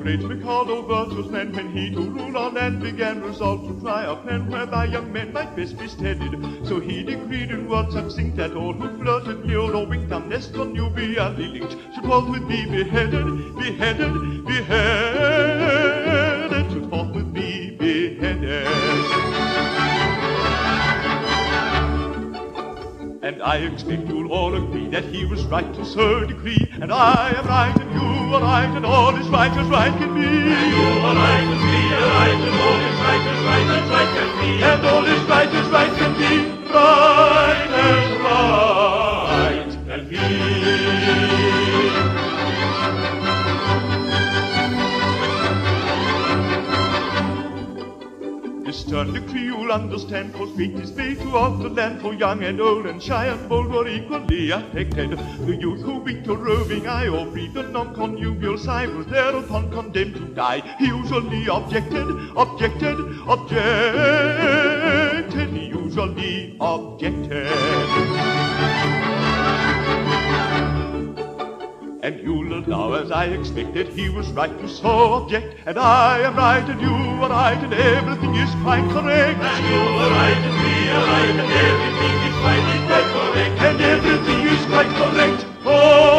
Great 0.00 0.22
Mikado 0.22 0.80
virtuous 0.80 1.28
men 1.28 1.52
when 1.52 1.70
he 1.76 1.90
to 1.90 2.00
rule 2.00 2.38
on 2.38 2.54
land 2.54 2.80
began 2.80 3.20
resolved 3.20 3.68
to 3.68 3.78
try 3.82 4.04
a 4.04 4.16
plan 4.16 4.48
whereby 4.50 4.86
young 4.86 5.12
men 5.12 5.30
might 5.30 5.54
best 5.54 5.78
be 5.78 5.86
steadied. 5.86 6.66
So 6.66 6.80
he 6.80 7.02
decreed 7.02 7.50
in 7.50 7.68
words 7.68 7.92
succinct 7.92 8.36
that 8.36 8.56
all 8.56 8.72
who 8.72 8.96
flirted, 8.96 9.44
kneeled 9.44 9.74
or 9.74 9.86
winked 9.86 10.08
nest 10.08 10.56
on 10.56 10.72
nubially 10.72 11.18
linked 11.36 11.76
should 11.94 12.04
forthwith 12.04 12.48
be 12.48 12.64
beheaded, 12.64 13.54
beheaded, 13.56 14.46
beheaded, 14.46 15.39
And 23.40 23.48
I 23.48 23.56
expect 23.56 24.06
you'll 24.06 24.30
all 24.30 24.54
agree 24.54 24.88
that 24.88 25.04
he 25.04 25.24
was 25.24 25.42
right 25.46 25.72
to 25.74 25.82
so 25.82 26.26
decree. 26.26 26.68
And 26.78 26.92
I 26.92 27.30
am 27.30 27.46
right 27.46 27.74
and 27.80 27.90
you 27.90 28.34
are 28.34 28.42
right 28.42 28.68
and 28.76 28.84
all 28.84 29.16
is 29.16 29.26
right 29.28 29.50
as 29.50 29.66
right 29.68 29.96
can 29.98 30.14
be. 30.14 30.26
And 30.26 30.72
you 30.76 30.82
are 31.08 31.14
right 31.14 31.48
and 31.48 31.62
we 31.64 31.80
are 31.96 32.04
right 32.20 32.36
and 32.36 32.56
all 32.60 32.80
is 32.84 32.98
right 33.00 33.24
as 33.32 33.40
right 33.48 33.68
as 33.78 33.88
right 33.88 34.10
can 34.12 34.30
be. 34.42 34.62
And 34.62 34.86
all 34.86 35.06
is 35.06 35.22
right 35.22 35.48
as 35.48 35.68
right 35.70 35.92
can 35.96 36.12
be. 36.18 36.50
Right 36.68 37.70
as 37.72 38.20
right 38.20 38.59
This 48.90 48.98
stern 48.98 49.12
decree 49.14 49.44
you'll 49.44 49.70
understand, 49.70 50.32
for 50.34 50.48
great 50.48 50.74
dismay 50.74 51.14
throughout 51.14 51.62
the 51.62 51.68
land, 51.68 52.00
for 52.00 52.12
young 52.12 52.42
and 52.42 52.60
old 52.60 52.86
and 52.86 53.00
shy 53.00 53.26
and 53.26 53.48
bold 53.48 53.70
were 53.70 53.86
equally 53.86 54.50
affected. 54.50 55.12
The 55.46 55.54
youth 55.54 55.82
who 55.82 55.98
winked 56.00 56.26
a 56.26 56.34
roving 56.34 56.88
eye 56.88 57.06
or 57.06 57.24
breathed 57.24 57.56
a 57.56 57.62
non-connubial 57.62 58.58
sigh 58.58 58.88
was 58.88 59.06
thereupon 59.06 59.70
condemned 59.70 60.14
to 60.16 60.26
die. 60.34 60.62
He 60.80 60.86
usually 60.86 61.46
objected, 61.46 62.08
objected, 62.36 62.98
objected, 63.28 63.70
he 65.50 65.66
usually 65.66 66.56
objected. 66.60 67.46
And 72.10 72.24
you'll 72.24 72.58
allow, 72.58 72.94
as 72.94 73.12
I 73.12 73.26
expected, 73.26 73.86
he 73.90 74.08
was 74.08 74.26
right 74.32 74.50
to 74.58 74.68
so 74.68 74.88
object. 74.88 75.54
And 75.64 75.78
I 75.78 76.18
am 76.22 76.34
right, 76.34 76.68
and 76.68 76.80
you 76.80 76.88
are 76.90 77.30
right, 77.30 77.56
and 77.56 77.72
everything 77.72 78.34
is 78.34 78.50
quite 78.64 78.82
correct. 78.90 79.38
And 79.38 79.64
you 79.70 79.80
are 80.02 80.10
right, 80.10 80.40
and 80.48 80.56
we 80.58 80.90
are 80.90 81.06
right, 81.06 81.30
and 81.30 81.52
everything 81.70 82.16
is 82.26 82.34
quite, 82.42 82.66
quite 82.90 83.08
correct. 83.14 83.60
And 83.62 83.80
everything 83.80 84.40
is 84.54 84.66
quite 84.66 84.90
correct. 84.98 85.46
All 85.64 86.09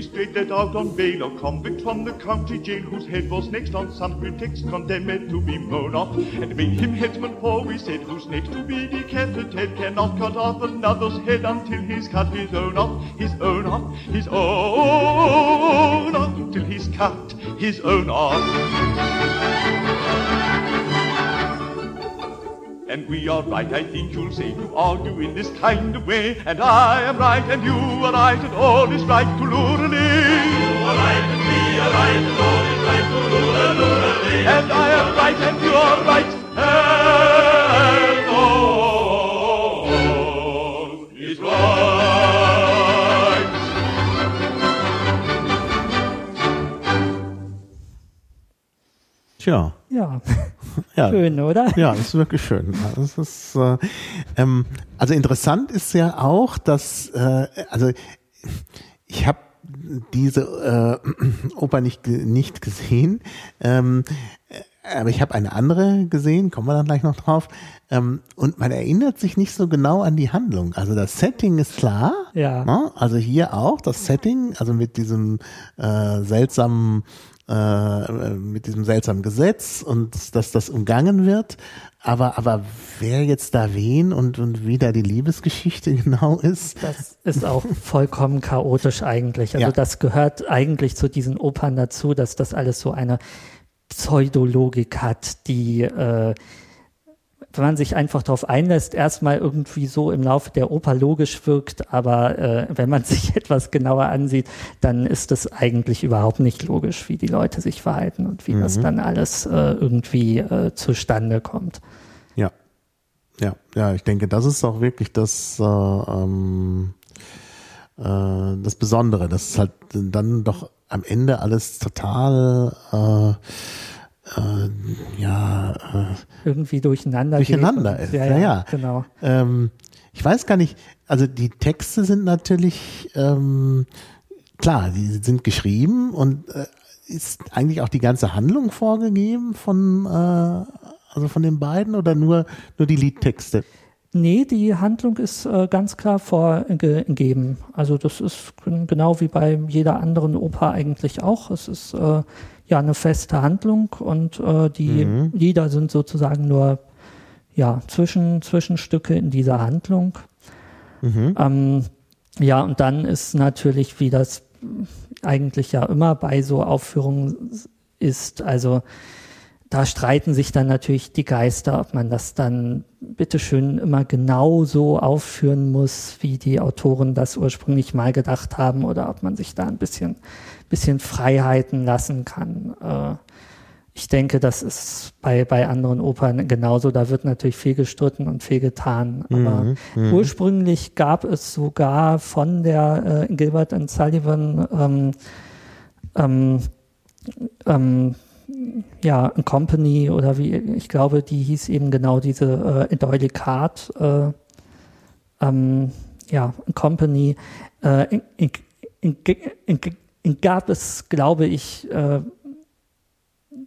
we 0.00 0.06
straight 0.06 0.34
let 0.34 0.50
out 0.50 0.74
on 0.76 0.96
bail, 0.96 1.24
a 1.24 1.38
convict 1.38 1.82
from 1.82 2.04
the 2.04 2.12
county 2.14 2.58
jail, 2.58 2.80
whose 2.80 3.06
head 3.06 3.28
was 3.28 3.48
next 3.48 3.74
on 3.74 3.92
some 3.92 4.18
pretext 4.18 4.66
condemned 4.70 5.28
to 5.28 5.42
be 5.42 5.58
mown 5.58 5.94
off, 5.94 6.16
and 6.16 6.56
made 6.56 6.80
him 6.80 6.94
headsman, 6.94 7.38
for 7.38 7.62
we 7.62 7.76
said, 7.76 8.00
who's 8.00 8.26
next 8.26 8.50
to 8.50 8.62
be 8.62 8.86
decapitated, 8.86 9.76
cannot 9.76 10.16
cut 10.16 10.38
off 10.38 10.62
another's 10.62 11.18
head 11.26 11.44
until 11.44 11.82
he's 11.82 12.08
cut 12.08 12.28
his 12.28 12.54
own 12.54 12.78
off, 12.78 13.04
his 13.18 13.32
own 13.42 13.66
off, 13.66 13.94
his 14.06 14.26
own 14.28 16.16
off, 16.16 16.52
till 16.54 16.64
he's 16.64 16.88
cut 16.88 17.32
his 17.58 17.80
own 17.80 18.08
off. 18.08 19.99
And 22.90 23.06
we 23.08 23.28
are 23.28 23.42
right, 23.42 23.72
I 23.72 23.84
think 23.84 24.12
you'll 24.12 24.32
say, 24.32 24.52
to 24.52 24.74
argue 24.74 25.20
in 25.20 25.32
this 25.32 25.48
kind 25.60 25.94
of 25.94 26.08
way. 26.08 26.42
And 26.44 26.60
I 26.60 27.02
am 27.02 27.18
right, 27.18 27.44
and 27.44 27.62
you 27.62 27.70
are 27.70 28.12
right, 28.12 28.36
and 28.36 28.52
all 28.52 28.90
is 28.90 29.04
right 29.04 29.38
to 29.38 29.44
lurely. 29.44 29.96
You 29.96 30.86
are 30.88 30.96
right, 30.96 31.22
and 31.30 31.40
we 31.46 31.78
are 31.78 31.92
right, 31.92 32.16
and 32.16 32.38
all 32.46 32.66
is 32.66 32.82
right 32.90 33.06
to 33.12 33.18
lurely. 33.30 34.42
And 34.44 34.72
I 34.72 34.88
am 34.90 35.14
right, 35.16 35.36
and 35.36 35.62
you 35.62 35.72
are 35.72 36.02
right, 36.02 36.32
and 36.58 38.26
all 38.34 38.66
is 41.14 41.38
right. 41.38 41.70
Tja, 49.38 49.74
Ja, 49.88 50.20
ja. 50.96 51.10
schön, 51.10 51.40
oder? 51.40 51.76
Ja, 51.76 51.92
das 51.92 52.00
ist 52.00 52.14
wirklich 52.14 52.42
schön. 52.42 52.74
Das 52.96 53.18
ist, 53.18 53.54
äh, 53.56 53.78
ähm, 54.36 54.66
also 54.98 55.14
interessant 55.14 55.70
ist 55.70 55.92
ja 55.92 56.18
auch, 56.18 56.58
dass, 56.58 57.08
äh, 57.10 57.46
also 57.70 57.90
ich 59.06 59.26
habe 59.26 59.38
diese 60.12 61.00
äh, 61.02 61.54
Oper 61.56 61.80
nicht, 61.80 62.06
nicht 62.06 62.60
gesehen, 62.60 63.20
ähm, 63.60 64.04
äh, 64.48 64.60
aber 64.98 65.10
ich 65.10 65.20
habe 65.20 65.34
eine 65.34 65.52
andere 65.52 66.06
gesehen, 66.06 66.50
kommen 66.50 66.66
wir 66.66 66.74
dann 66.74 66.86
gleich 66.86 67.02
noch 67.02 67.16
drauf. 67.16 67.48
Ähm, 67.90 68.20
und 68.36 68.58
man 68.58 68.70
erinnert 68.70 69.18
sich 69.18 69.36
nicht 69.36 69.52
so 69.52 69.68
genau 69.68 70.02
an 70.02 70.16
die 70.16 70.30
Handlung. 70.30 70.72
Also 70.74 70.94
das 70.94 71.18
Setting 71.18 71.58
ist 71.58 71.76
klar. 71.76 72.12
Ja. 72.34 72.64
Ne? 72.64 72.90
Also 72.94 73.16
hier 73.16 73.54
auch 73.54 73.80
das 73.80 74.06
Setting, 74.06 74.54
also 74.58 74.72
mit 74.72 74.96
diesem 74.96 75.38
äh, 75.76 76.22
seltsamen 76.22 77.04
äh, 77.50 78.30
mit 78.34 78.66
diesem 78.66 78.84
seltsamen 78.84 79.22
Gesetz 79.22 79.82
und 79.82 80.36
dass 80.36 80.52
das 80.52 80.68
umgangen 80.70 81.26
wird. 81.26 81.56
Aber, 82.00 82.38
aber 82.38 82.64
wer 83.00 83.24
jetzt 83.24 83.54
da 83.54 83.74
wen 83.74 84.12
und, 84.12 84.38
und 84.38 84.66
wie 84.66 84.78
da 84.78 84.92
die 84.92 85.02
Liebesgeschichte 85.02 85.94
genau 86.04 86.38
ist, 86.38 86.82
Das 86.82 87.18
ist 87.24 87.44
auch 87.44 87.64
vollkommen 87.82 88.40
chaotisch 88.40 89.02
eigentlich. 89.02 89.54
Also 89.54 89.66
Ja. 89.66 89.72
das 89.72 89.98
gehört 89.98 90.48
eigentlich 90.48 90.94
zu 90.96 91.08
diesen 91.08 91.36
Opern 91.36 91.74
dazu, 91.76 92.14
dass 92.14 92.36
das 92.36 92.54
alles 92.54 92.80
so 92.80 92.92
eine 92.92 93.18
Pseudologik 93.88 94.98
hat, 94.98 95.46
die, 95.48 95.82
äh, 95.82 96.34
wenn 97.52 97.64
man 97.64 97.76
sich 97.76 97.96
einfach 97.96 98.22
darauf 98.22 98.48
einlässt, 98.48 98.94
erstmal 98.94 99.38
irgendwie 99.38 99.86
so 99.86 100.12
im 100.12 100.22
Laufe 100.22 100.50
der 100.50 100.70
Oper 100.70 100.94
logisch 100.94 101.46
wirkt, 101.46 101.92
aber 101.92 102.38
äh, 102.38 102.66
wenn 102.74 102.88
man 102.88 103.04
sich 103.04 103.36
etwas 103.36 103.70
genauer 103.70 104.04
ansieht, 104.06 104.48
dann 104.80 105.06
ist 105.06 105.32
es 105.32 105.50
eigentlich 105.50 106.04
überhaupt 106.04 106.40
nicht 106.40 106.62
logisch, 106.64 107.08
wie 107.08 107.16
die 107.16 107.26
Leute 107.26 107.60
sich 107.60 107.82
verhalten 107.82 108.26
und 108.26 108.46
wie 108.46 108.54
das 108.54 108.78
dann 108.78 109.00
alles 109.00 109.46
äh, 109.46 109.50
irgendwie 109.50 110.38
äh, 110.38 110.74
zustande 110.74 111.40
kommt. 111.40 111.80
ja. 112.36 112.50
Ja, 113.40 113.54
ja, 113.74 113.94
ich 113.94 114.04
denke, 114.04 114.28
das 114.28 114.44
ist 114.44 114.64
auch 114.64 114.82
wirklich 114.82 115.14
das, 115.14 115.58
äh, 115.58 115.64
ähm, 115.64 116.92
äh, 117.96 118.02
das 118.62 118.74
Besondere, 118.74 119.30
dass 119.30 119.50
es 119.50 119.58
halt 119.58 119.72
dann 119.92 120.44
doch 120.44 120.70
am 120.90 121.04
Ende 121.04 121.38
alles 121.38 121.78
total 121.78 122.76
äh, 122.92 123.34
äh, 124.36 125.20
ja 125.20 125.72
äh, 125.72 126.48
Irgendwie 126.48 126.80
durcheinander. 126.80 127.38
Durcheinander 127.38 127.94
geht. 127.94 128.04
ist, 128.04 128.14
Ja, 128.14 128.24
ja, 128.26 128.38
ja, 128.38 128.64
genau. 128.70 129.04
Ähm, 129.22 129.70
ich 130.12 130.24
weiß 130.24 130.46
gar 130.46 130.56
nicht, 130.56 130.76
also 131.06 131.26
die 131.26 131.50
Texte 131.50 132.04
sind 132.04 132.24
natürlich, 132.24 133.10
ähm, 133.14 133.86
klar, 134.58 134.90
die 134.90 135.06
sind 135.22 135.44
geschrieben 135.44 136.12
und 136.12 136.48
äh, 136.48 136.66
ist 137.06 137.40
eigentlich 137.52 137.80
auch 137.80 137.88
die 137.88 137.98
ganze 137.98 138.34
Handlung 138.34 138.70
vorgegeben 138.70 139.54
von, 139.54 140.06
äh, 140.06 140.08
also 140.08 141.28
von 141.28 141.42
den 141.42 141.58
beiden 141.58 141.94
oder 141.94 142.14
nur, 142.14 142.46
nur 142.78 142.86
die 142.86 142.96
Liedtexte? 142.96 143.64
Nee, 144.12 144.44
die 144.44 144.74
Handlung 144.74 145.18
ist 145.18 145.46
äh, 145.46 145.68
ganz 145.68 145.96
klar 145.96 146.18
vorgegeben. 146.18 147.58
Also 147.72 147.96
das 147.96 148.20
ist 148.20 148.54
genau 148.88 149.20
wie 149.20 149.28
bei 149.28 149.60
jeder 149.68 150.00
anderen 150.00 150.34
Oper 150.34 150.72
eigentlich 150.72 151.22
auch. 151.22 151.50
Es 151.52 151.68
ist 151.68 151.94
äh, 151.94 152.22
ja 152.70 152.78
eine 152.78 152.94
feste 152.94 153.42
Handlung 153.42 153.90
und 153.98 154.40
äh, 154.40 154.70
die 154.70 155.04
Lieder 155.32 155.68
sind 155.68 155.90
sozusagen 155.90 156.48
nur 156.48 156.78
ja 157.54 157.80
Zwischen, 157.88 158.42
Zwischenstücke 158.42 159.14
in 159.14 159.30
dieser 159.30 159.60
Handlung. 159.60 160.18
Ähm, 161.36 161.84
ja, 162.38 162.62
und 162.62 162.80
dann 162.80 163.04
ist 163.04 163.34
natürlich, 163.34 164.00
wie 164.00 164.10
das 164.10 164.42
eigentlich 165.22 165.72
ja 165.72 165.84
immer 165.84 166.14
bei 166.14 166.42
so 166.42 166.62
Aufführungen 166.62 167.50
ist, 167.98 168.42
also 168.42 168.82
da 169.70 169.86
streiten 169.86 170.34
sich 170.34 170.50
dann 170.50 170.66
natürlich 170.66 171.12
die 171.12 171.24
Geister, 171.24 171.78
ob 171.80 171.94
man 171.94 172.10
das 172.10 172.34
dann 172.34 172.84
bitteschön 173.00 173.78
immer 173.78 174.04
genau 174.04 174.64
so 174.64 174.98
aufführen 174.98 175.70
muss, 175.70 176.16
wie 176.20 176.38
die 176.38 176.58
Autoren 176.58 177.14
das 177.14 177.36
ursprünglich 177.36 177.94
mal 177.94 178.12
gedacht 178.12 178.58
haben, 178.58 178.84
oder 178.84 179.08
ob 179.08 179.22
man 179.22 179.36
sich 179.36 179.54
da 179.54 179.66
ein 179.66 179.78
bisschen, 179.78 180.16
bisschen 180.70 181.00
Freiheiten 181.00 181.84
lassen 181.84 182.24
kann. 182.24 182.74
Äh, 182.80 183.16
ich 183.92 184.08
denke, 184.08 184.40
das 184.40 184.62
ist 184.62 185.12
bei, 185.20 185.44
bei 185.44 185.68
anderen 185.68 186.00
Opern 186.00 186.48
genauso. 186.48 186.90
Da 186.90 187.10
wird 187.10 187.26
natürlich 187.26 187.56
viel 187.56 187.74
gestritten 187.74 188.28
und 188.28 188.42
viel 188.42 188.60
getan. 188.60 189.26
Aber 189.30 189.74
ursprünglich 190.12 190.94
gab 190.94 191.24
es 191.24 191.52
sogar 191.52 192.18
von 192.18 192.62
der 192.62 193.26
äh, 193.28 193.34
Gilbert 193.34 193.74
and 193.74 193.90
Sullivan 193.90 194.66
ähm, 194.72 195.10
ähm, 196.16 196.60
ähm, 197.66 198.14
ja, 199.04 199.32
ein 199.34 199.44
Company 199.44 200.08
oder 200.08 200.38
wie, 200.38 200.54
ich 200.54 200.88
glaube, 200.88 201.22
die 201.22 201.42
hieß 201.42 201.68
eben 201.68 201.90
genau 201.90 202.20
diese 202.20 202.88
äh, 202.90 202.96
Doyle 202.96 203.28
Card, 203.28 203.92
äh, 203.98 204.32
ähm, 205.40 205.92
ja, 206.30 206.54
Company. 206.74 207.36
Äh, 207.82 208.20
in, 208.36 208.50
in, 209.00 209.16
in 209.66 209.80
gab 210.40 210.68
es, 210.68 211.08
glaube 211.08 211.46
ich, 211.46 211.90
äh, 211.90 212.20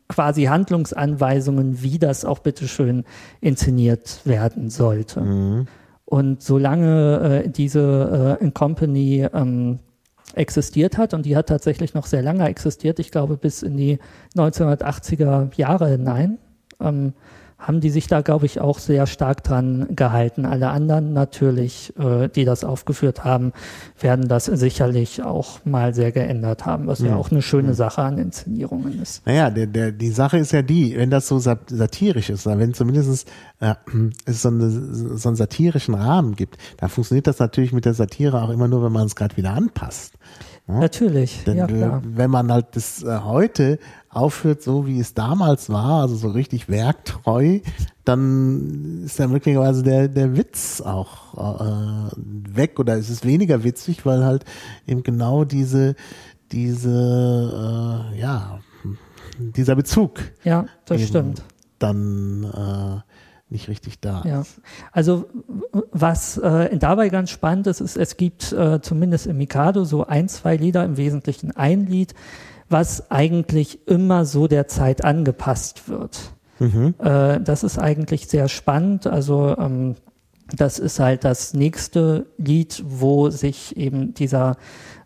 quasi 0.07 0.43
Handlungsanweisungen, 0.43 1.81
wie 1.81 1.97
das 1.97 2.25
auch 2.25 2.39
bitteschön 2.39 3.05
inszeniert 3.41 4.21
werden 4.25 4.69
sollte. 4.69 5.21
Und 6.05 6.43
solange 6.43 7.43
äh, 7.45 7.49
diese 7.49 8.37
äh, 8.39 8.51
Company 8.51 9.27
ähm, 9.33 9.79
existiert 10.35 10.97
hat, 10.97 11.13
und 11.13 11.25
die 11.25 11.35
hat 11.35 11.47
tatsächlich 11.49 11.93
noch 11.93 12.05
sehr 12.05 12.21
lange 12.21 12.47
existiert, 12.47 12.99
ich 12.99 13.11
glaube 13.11 13.37
bis 13.37 13.63
in 13.63 13.77
die 13.77 13.99
1980er 14.35 15.55
Jahre 15.55 15.89
hinein, 15.89 16.37
ähm, 16.79 17.13
haben 17.63 17.79
die 17.79 17.89
sich 17.89 18.07
da, 18.07 18.21
glaube 18.21 18.45
ich, 18.45 18.59
auch 18.59 18.77
sehr 18.77 19.07
stark 19.07 19.43
dran 19.43 19.87
gehalten. 19.95 20.45
Alle 20.45 20.69
anderen 20.69 21.13
natürlich, 21.13 21.93
äh, 21.97 22.27
die 22.27 22.43
das 22.43 22.63
aufgeführt 22.63 23.23
haben, 23.23 23.53
werden 23.99 24.27
das 24.27 24.45
sicherlich 24.45 25.23
auch 25.23 25.63
mal 25.65 25.93
sehr 25.93 26.11
geändert 26.11 26.65
haben, 26.65 26.87
was 26.87 26.99
ja 26.99 27.15
auch 27.15 27.31
eine 27.31 27.41
schöne 27.41 27.73
Sache 27.73 28.01
an 28.01 28.17
Inszenierungen 28.17 29.01
ist. 29.01 29.25
Naja, 29.25 29.49
der, 29.49 29.67
der, 29.67 29.91
die 29.93 30.09
Sache 30.11 30.37
ist 30.37 30.51
ja 30.51 30.61
die, 30.61 30.95
wenn 30.97 31.09
das 31.09 31.27
so 31.27 31.39
sat- 31.39 31.69
satirisch 31.69 32.29
ist, 32.29 32.45
wenn 32.45 32.73
zumindest 32.73 33.31
äh, 33.61 33.75
es 34.25 34.41
so, 34.41 34.49
eine, 34.49 34.69
so 34.69 35.29
einen 35.29 35.35
satirischen 35.37 35.95
Rahmen 35.95 36.35
gibt, 36.35 36.57
dann 36.77 36.89
funktioniert 36.89 37.27
das 37.27 37.39
natürlich 37.39 37.71
mit 37.71 37.85
der 37.85 37.93
Satire 37.93 38.41
auch 38.41 38.49
immer 38.49 38.67
nur, 38.67 38.83
wenn 38.83 38.91
man 38.91 39.05
es 39.05 39.15
gerade 39.15 39.37
wieder 39.37 39.53
anpasst. 39.53 40.15
Natürlich, 40.65 41.43
Denn 41.45 41.57
ja 41.57 41.65
äh, 41.65 41.73
klar. 41.73 42.01
wenn 42.05 42.29
man 42.29 42.51
halt 42.51 42.67
das 42.73 43.03
äh, 43.03 43.19
heute 43.19 43.79
aufführt, 44.15 44.61
so 44.61 44.87
wie 44.87 44.99
es 44.99 45.13
damals 45.13 45.69
war, 45.69 46.01
also 46.01 46.15
so 46.15 46.29
richtig 46.29 46.69
werktreu, 46.69 47.59
dann 48.05 49.03
ist 49.05 49.19
da 49.19 49.27
möglicherweise 49.27 49.83
der, 49.83 50.07
der 50.07 50.35
Witz 50.35 50.81
auch 50.81 51.33
äh, 51.61 52.11
weg 52.17 52.79
oder 52.79 52.97
es 52.97 53.09
ist 53.09 53.25
weniger 53.25 53.63
witzig, 53.63 54.05
weil 54.05 54.25
halt 54.25 54.45
eben 54.87 55.03
genau 55.03 55.43
diese, 55.45 55.95
diese, 56.51 58.11
äh, 58.13 58.19
ja, 58.19 58.59
dieser 59.37 59.75
Bezug 59.75 60.19
Ja, 60.43 60.65
das 60.85 61.01
stimmt. 61.01 61.43
dann 61.79 62.43
äh, 62.43 63.01
nicht 63.49 63.69
richtig 63.69 63.99
da 63.99 64.23
Ja, 64.25 64.43
also 64.91 65.25
was 65.91 66.37
äh, 66.37 66.77
dabei 66.77 67.09
ganz 67.09 67.29
spannend 67.29 67.67
ist, 67.67 67.81
ist, 67.81 67.97
es 67.97 68.17
gibt 68.17 68.51
äh, 68.51 68.81
zumindest 68.81 69.27
im 69.27 69.37
Mikado 69.37 69.85
so 69.85 70.05
ein, 70.05 70.27
zwei 70.27 70.57
Lieder, 70.57 70.83
im 70.83 70.97
Wesentlichen 70.97 71.51
ein 71.51 71.85
Lied, 71.85 72.13
was 72.69 73.11
eigentlich 73.11 73.87
immer 73.87 74.25
so 74.25 74.47
der 74.47 74.67
Zeit 74.67 75.03
angepasst 75.03 75.89
wird. 75.89 76.33
Äh, 76.99 77.41
das 77.41 77.63
ist 77.63 77.77
eigentlich 77.79 78.27
sehr 78.27 78.47
spannend. 78.47 79.07
Also 79.07 79.55
ähm, 79.57 79.95
das 80.55 80.79
ist 80.79 80.99
halt 80.99 81.23
das 81.23 81.53
nächste 81.53 82.27
Lied, 82.37 82.83
wo 82.85 83.29
sich 83.29 83.75
eben 83.77 84.13
dieser 84.13 84.57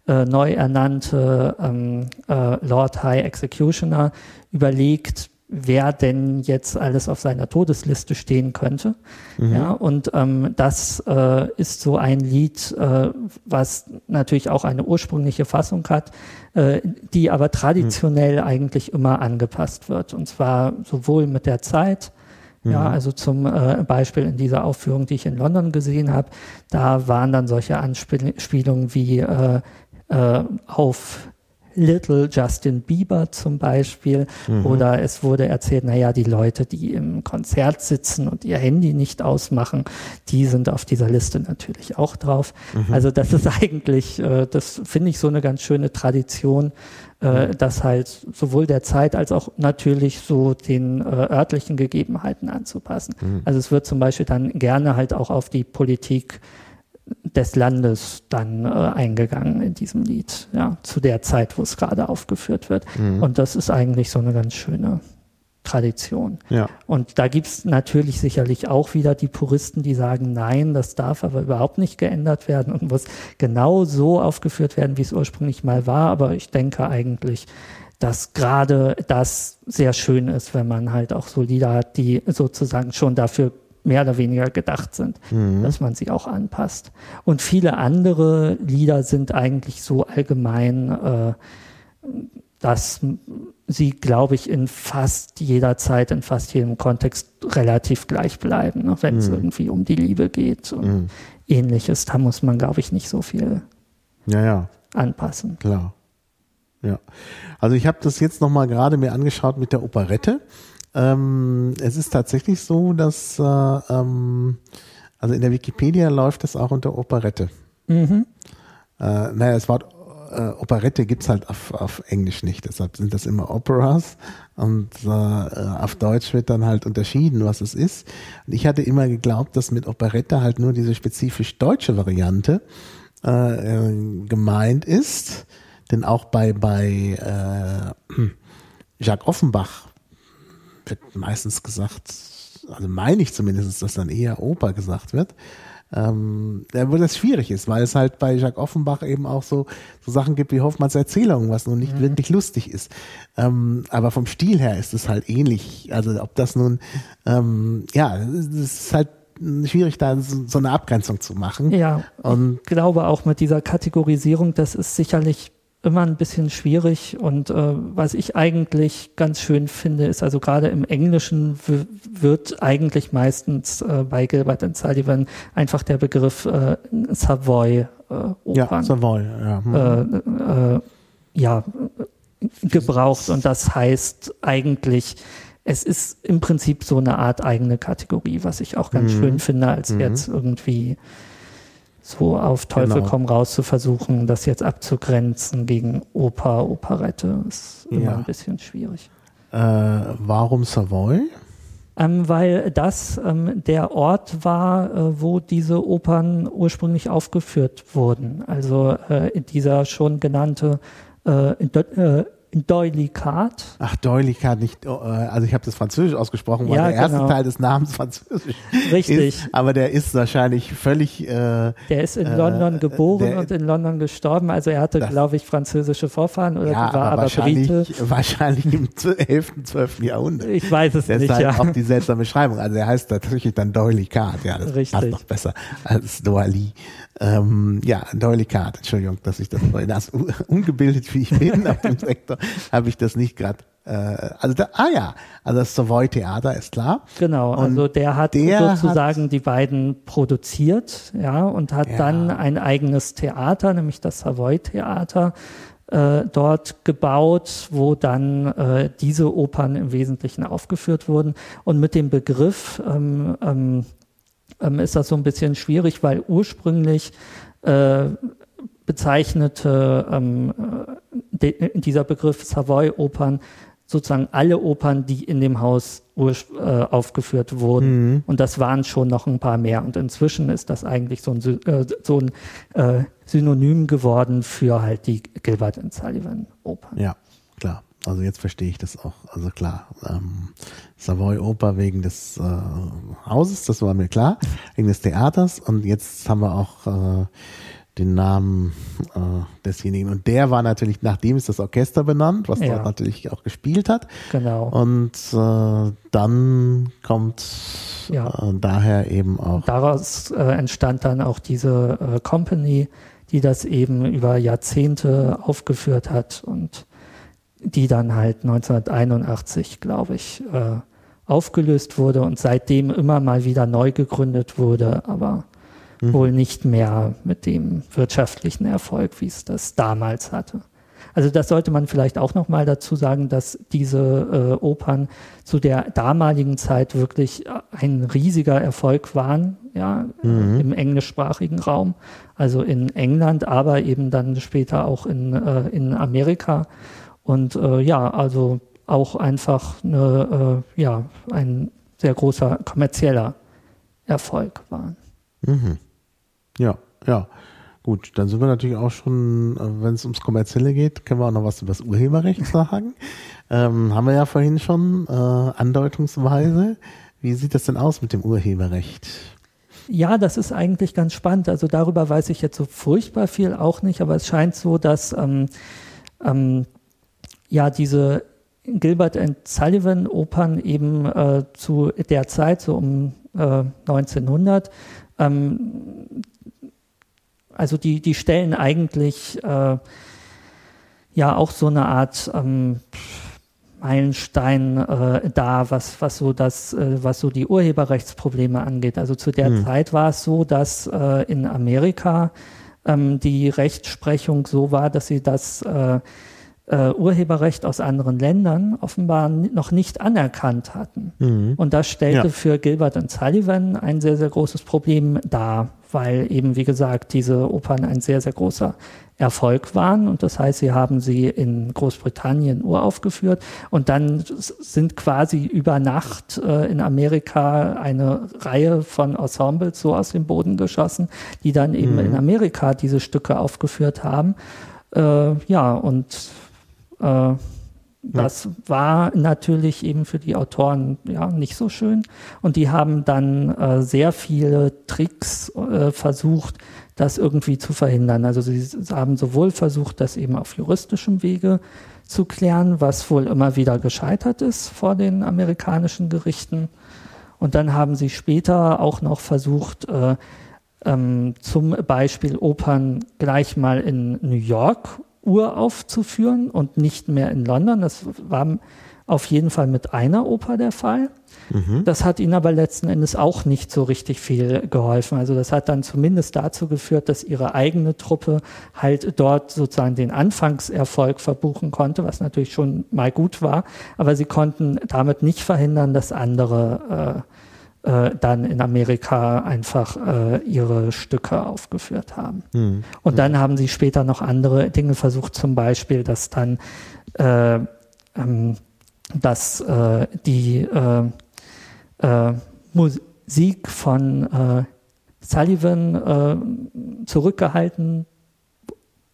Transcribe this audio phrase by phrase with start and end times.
[0.07, 4.11] äh, neu ernannte ähm, äh, Lord High Executioner
[4.51, 8.95] überlegt, wer denn jetzt alles auf seiner Todesliste stehen könnte.
[9.37, 9.53] Mhm.
[9.53, 13.09] Ja, und ähm, das äh, ist so ein Lied, äh,
[13.45, 16.11] was natürlich auch eine ursprüngliche Fassung hat,
[16.53, 16.81] äh,
[17.13, 18.47] die aber traditionell mhm.
[18.47, 20.13] eigentlich immer angepasst wird.
[20.13, 22.11] Und zwar sowohl mit der Zeit,
[22.63, 22.71] mhm.
[22.73, 26.29] ja, also zum äh, Beispiel in dieser Aufführung, die ich in London gesehen habe,
[26.69, 29.61] da waren dann solche Anspielungen wie äh,
[30.09, 31.29] äh, auf
[31.77, 34.25] Little Justin Bieber zum Beispiel.
[34.47, 34.65] Mhm.
[34.65, 39.21] Oder es wurde erzählt, naja, die Leute, die im Konzert sitzen und ihr Handy nicht
[39.21, 39.85] ausmachen,
[40.29, 42.53] die sind auf dieser Liste natürlich auch drauf.
[42.73, 42.93] Mhm.
[42.93, 46.71] Also das ist eigentlich, äh, das finde ich so eine ganz schöne Tradition,
[47.21, 47.57] äh, mhm.
[47.57, 53.15] das halt sowohl der Zeit als auch natürlich so den äh, örtlichen Gegebenheiten anzupassen.
[53.21, 53.41] Mhm.
[53.45, 56.41] Also es wird zum Beispiel dann gerne halt auch auf die Politik
[57.23, 62.09] des Landes dann äh, eingegangen in diesem Lied, ja, zu der Zeit, wo es gerade
[62.09, 62.85] aufgeführt wird.
[62.97, 63.23] Mhm.
[63.23, 64.99] Und das ist eigentlich so eine ganz schöne
[65.63, 66.39] Tradition.
[66.49, 66.69] Ja.
[66.85, 71.41] Und da gibt's natürlich sicherlich auch wieder die Puristen, die sagen, nein, das darf aber
[71.41, 73.03] überhaupt nicht geändert werden und muss
[73.37, 76.09] genau so aufgeführt werden, wie es ursprünglich mal war.
[76.09, 77.47] Aber ich denke eigentlich,
[77.99, 82.93] dass gerade das sehr schön ist, wenn man halt auch so Lieder hat, die sozusagen
[82.93, 83.51] schon dafür
[83.87, 85.63] mehr oder weniger gedacht sind, mhm.
[85.63, 86.91] dass man sie auch anpasst.
[87.23, 91.33] Und viele andere Lieder sind eigentlich so allgemein, äh,
[92.59, 93.01] dass
[93.67, 98.97] sie, glaube ich, in fast jeder Zeit, in fast jedem Kontext relativ gleich bleiben, ne?
[99.01, 99.35] wenn es mhm.
[99.35, 101.07] irgendwie um die Liebe geht und mhm.
[101.47, 102.05] ähnliches.
[102.05, 103.61] Da muss man, glaube ich, nicht so viel
[104.25, 104.69] ja, ja.
[104.93, 105.57] anpassen.
[105.59, 105.93] Klar.
[106.81, 106.99] Ja.
[107.59, 110.41] Also ich habe das jetzt nochmal gerade mir angeschaut mit der Operette.
[110.97, 114.57] Ähm, es ist tatsächlich so, dass äh, ähm,
[115.19, 117.49] also in der Wikipedia läuft es auch unter Operette.
[117.85, 118.25] Mhm.
[118.99, 119.85] Äh, naja, das Wort
[120.31, 124.17] äh, Operette gibt's halt auf, auf Englisch nicht, deshalb sind das immer Operas
[124.55, 128.07] und äh, auf Deutsch wird dann halt unterschieden, was es ist.
[128.47, 132.63] Und ich hatte immer geglaubt, dass mit Operette halt nur diese spezifisch deutsche Variante
[133.23, 135.45] äh, äh gemeint ist,
[135.91, 138.19] denn auch bei bei äh,
[138.99, 139.89] Jacques Offenbach
[140.89, 142.13] wird meistens gesagt,
[142.69, 145.33] also meine ich zumindest, dass dann eher Oper gesagt wird.
[145.93, 149.67] Ähm, wo das schwierig ist, weil es halt bei Jacques Offenbach eben auch so,
[150.05, 152.01] so Sachen gibt wie Hoffmanns Erzählung, was nun nicht mhm.
[152.01, 152.91] wirklich lustig ist.
[153.37, 155.87] Ähm, aber vom Stil her ist es halt ähnlich.
[155.93, 156.79] Also ob das nun,
[157.25, 159.07] ähm, ja, es ist halt
[159.63, 161.71] schwierig, da so eine Abgrenzung zu machen.
[161.71, 165.51] Ja, und ich glaube auch mit dieser Kategorisierung, das ist sicherlich
[165.83, 170.67] immer ein bisschen schwierig und äh, was ich eigentlich ganz schön finde, ist also gerade
[170.67, 176.77] im Englischen wird eigentlich meistens äh, bei Gilbert and Sullivan einfach der Begriff äh,
[177.11, 178.13] Savoy äh,
[178.43, 179.63] Opern, ja, Savoy, ja.
[179.63, 179.75] Hm.
[179.75, 180.79] Äh, äh,
[181.33, 181.63] ja
[182.63, 185.15] gebraucht und das heißt eigentlich
[185.63, 189.19] es ist im Prinzip so eine Art eigene Kategorie, was ich auch ganz mhm.
[189.19, 189.99] schön finde, als mhm.
[189.99, 190.97] jetzt irgendwie
[192.07, 193.09] so auf Teufel genau.
[193.09, 198.15] komm raus zu versuchen, das jetzt abzugrenzen gegen Oper, Operette, ist immer ja.
[198.15, 199.09] ein bisschen schwierig.
[199.51, 201.19] Äh, warum Savoy?
[201.97, 208.43] Ähm, weil das ähm, der Ort war, äh, wo diese Opern ursprünglich aufgeführt wurden.
[208.47, 210.79] Also äh, dieser schon genannte
[211.25, 211.55] äh,
[212.51, 213.65] äh Doilicat.
[213.79, 217.29] Ach, Doilicat, nicht, äh, also ich habe das französisch ausgesprochen, weil ja, der erste genau.
[217.29, 218.55] Teil des Namens französisch
[218.91, 219.17] Richtig.
[219.17, 219.49] ist.
[219.51, 221.27] Aber der ist wahrscheinlich völlig.
[221.27, 224.49] Äh, der ist in äh, London geboren der, und in London gestorben.
[224.49, 227.93] Also er hatte, glaube ich, französische Vorfahren oder ja, war aber, wahrscheinlich, Brite.
[228.09, 230.03] Wahrscheinlich im 11., 12.
[230.03, 230.49] Jahrhundert.
[230.49, 231.29] Ich weiß es Deshalb nicht.
[231.29, 231.63] Deshalb ja.
[231.63, 232.59] auch die seltsame Beschreibung.
[232.59, 234.43] Also er heißt tatsächlich dann Doilicat.
[234.43, 234.91] Ja, das Richtig.
[234.99, 236.73] passt noch besser als Doali.
[237.19, 240.09] Ähm, ja, Doilicat, Entschuldigung, dass ich das, das
[240.47, 242.37] ungebildet wie ich bin auf dem Sektor,
[242.71, 246.73] habe ich das nicht gerade äh, also da, ah ja, also das Savoy Theater ist
[246.73, 247.03] klar.
[247.17, 251.97] Genau, und also der hat der sozusagen hat, die beiden produziert, ja, und hat ja.
[251.97, 255.33] dann ein eigenes Theater, nämlich das Savoy Theater,
[255.87, 261.33] äh, dort gebaut, wo dann äh, diese Opern im Wesentlichen aufgeführt wurden.
[261.63, 263.85] Und mit dem Begriff ähm, ähm,
[264.61, 267.11] ähm, ist das so ein bisschen schwierig, weil ursprünglich
[267.61, 268.05] äh,
[268.85, 273.39] bezeichnete ähm, äh, de, dieser Begriff Savoy-Opern
[273.87, 276.31] sozusagen alle Opern, die in dem Haus äh,
[276.61, 278.11] aufgeführt wurden.
[278.11, 278.23] Mhm.
[278.27, 279.83] Und das waren schon noch ein paar mehr.
[279.83, 282.31] Und inzwischen ist das eigentlich so ein, äh, so ein
[282.73, 286.99] äh, Synonym geworden für halt die Gilbert and Sullivan Opern.
[286.99, 287.15] Ja,
[288.07, 289.13] Also jetzt verstehe ich das auch.
[289.31, 290.49] Also klar, ähm,
[290.97, 292.41] Savoy Oper wegen des äh,
[293.25, 294.37] Hauses, das war mir klar,
[294.75, 295.59] wegen des Theaters.
[295.59, 297.25] Und jetzt haben wir auch äh,
[297.97, 298.73] den Namen
[299.15, 299.19] äh,
[299.65, 300.09] desjenigen.
[300.09, 302.75] Und der war natürlich, nachdem ist das Orchester benannt, was Ja.
[302.75, 304.07] dort natürlich auch gespielt hat.
[304.31, 304.69] Genau.
[304.69, 307.43] Und äh, dann kommt
[308.09, 308.27] Ja.
[308.29, 309.65] äh, daher eben auch.
[309.65, 312.87] Daraus äh, entstand dann auch diese äh, Company,
[313.31, 316.85] die das eben über Jahrzehnte aufgeführt hat und
[317.59, 320.79] die dann halt 1981, glaube ich, äh,
[321.25, 325.43] aufgelöst wurde und seitdem immer mal wieder neu gegründet wurde, aber
[326.01, 330.61] wohl nicht mehr mit dem wirtschaftlichen Erfolg, wie es das damals hatte.
[331.13, 335.07] Also das sollte man vielleicht auch noch mal dazu sagen, dass diese äh, Opern
[335.43, 341.95] zu der damaligen Zeit wirklich ein riesiger Erfolg waren, ja, äh, im englischsprachigen Raum,
[342.35, 346.67] also in England, aber eben dann später auch in, äh, in Amerika.
[347.27, 353.35] Und äh, ja, also auch einfach eine, äh, ja, ein sehr großer kommerzieller
[354.05, 354.95] Erfolg waren.
[355.41, 355.77] Mhm.
[356.57, 357.27] Ja, ja.
[357.83, 361.27] Gut, dann sind wir natürlich auch schon, äh, wenn es ums Kommerzielle geht, können wir
[361.27, 362.95] auch noch was über das Urheberrecht sagen.
[363.49, 366.77] Ähm, haben wir ja vorhin schon äh, andeutungsweise.
[367.19, 369.05] Wie sieht das denn aus mit dem Urheberrecht?
[369.89, 371.49] Ja, das ist eigentlich ganz spannend.
[371.49, 375.11] Also darüber weiß ich jetzt so furchtbar viel auch nicht, aber es scheint so, dass
[375.11, 375.47] ähm,
[376.23, 376.65] ähm,
[377.49, 378.23] ja diese
[378.63, 384.69] Gilbert and Sullivan Opern eben äh, zu der Zeit, so um äh, 1900,
[385.19, 385.71] ähm,
[387.53, 389.77] also die, die stellen eigentlich äh,
[391.13, 392.81] ja auch so eine Art ähm,
[393.79, 398.97] Meilenstein äh, dar, was, was so das, äh, was so die Urheberrechtsprobleme angeht.
[398.97, 402.31] Also zu der Zeit war es so, dass äh, in Amerika
[402.85, 405.99] ähm, die Rechtsprechung so war, dass sie das äh,
[406.69, 411.13] äh, Urheberrecht aus anderen Ländern offenbar noch nicht anerkannt hatten.
[411.57, 412.29] Und das stellte Ja.
[412.29, 417.49] für Gilbert und Sullivan ein sehr, sehr großes Problem dar, weil eben, wie gesagt, diese
[417.53, 418.75] Opern ein sehr, sehr großer
[419.19, 420.09] Erfolg waren.
[420.09, 423.41] Und das heißt, sie haben sie in Großbritannien uraufgeführt
[423.71, 430.09] und dann sind quasi über Nacht äh, in Amerika eine Reihe von Ensembles so aus
[430.11, 431.07] dem Boden geschossen,
[431.43, 434.35] die dann eben in Amerika diese Stücke aufgeführt haben.
[434.93, 436.29] Äh, ja, und
[436.99, 437.33] äh,
[438.03, 442.03] das war natürlich eben für die Autoren ja nicht so schön.
[442.41, 446.57] Und die haben dann äh, sehr viele Tricks äh, versucht,
[446.95, 448.25] das irgendwie zu verhindern.
[448.25, 451.59] Also sie haben sowohl versucht, das eben auf juristischem Wege
[452.03, 456.69] zu klären, was wohl immer wieder gescheitert ist vor den amerikanischen Gerichten.
[457.39, 460.15] Und dann haben sie später auch noch versucht, äh,
[460.85, 467.81] ähm, zum Beispiel Opern gleich mal in New York uraufzuführen und nicht mehr in London.
[467.81, 468.57] Das war
[469.05, 471.09] auf jeden Fall mit einer Oper der Fall.
[471.85, 475.17] Das hat ihnen aber letzten Endes auch nicht so richtig viel geholfen.
[475.17, 478.41] Also das hat dann zumindest dazu geführt, dass ihre eigene Truppe
[478.73, 483.63] halt dort sozusagen den Anfangserfolg verbuchen konnte, was natürlich schon mal gut war.
[483.97, 487.36] Aber sie konnten damit nicht verhindern, dass andere äh,
[487.87, 492.43] äh, dann in Amerika einfach äh, ihre Stücke aufgeführt haben.
[493.01, 496.57] Und dann haben sie später noch andere Dinge versucht, zum Beispiel, dass dann
[497.13, 497.59] äh,
[498.15, 498.57] ähm,
[499.13, 501.03] dass äh, die äh,
[501.99, 502.33] äh,
[502.73, 504.65] Musik von
[505.21, 506.69] Sullivan
[507.05, 508.05] zurückgehalten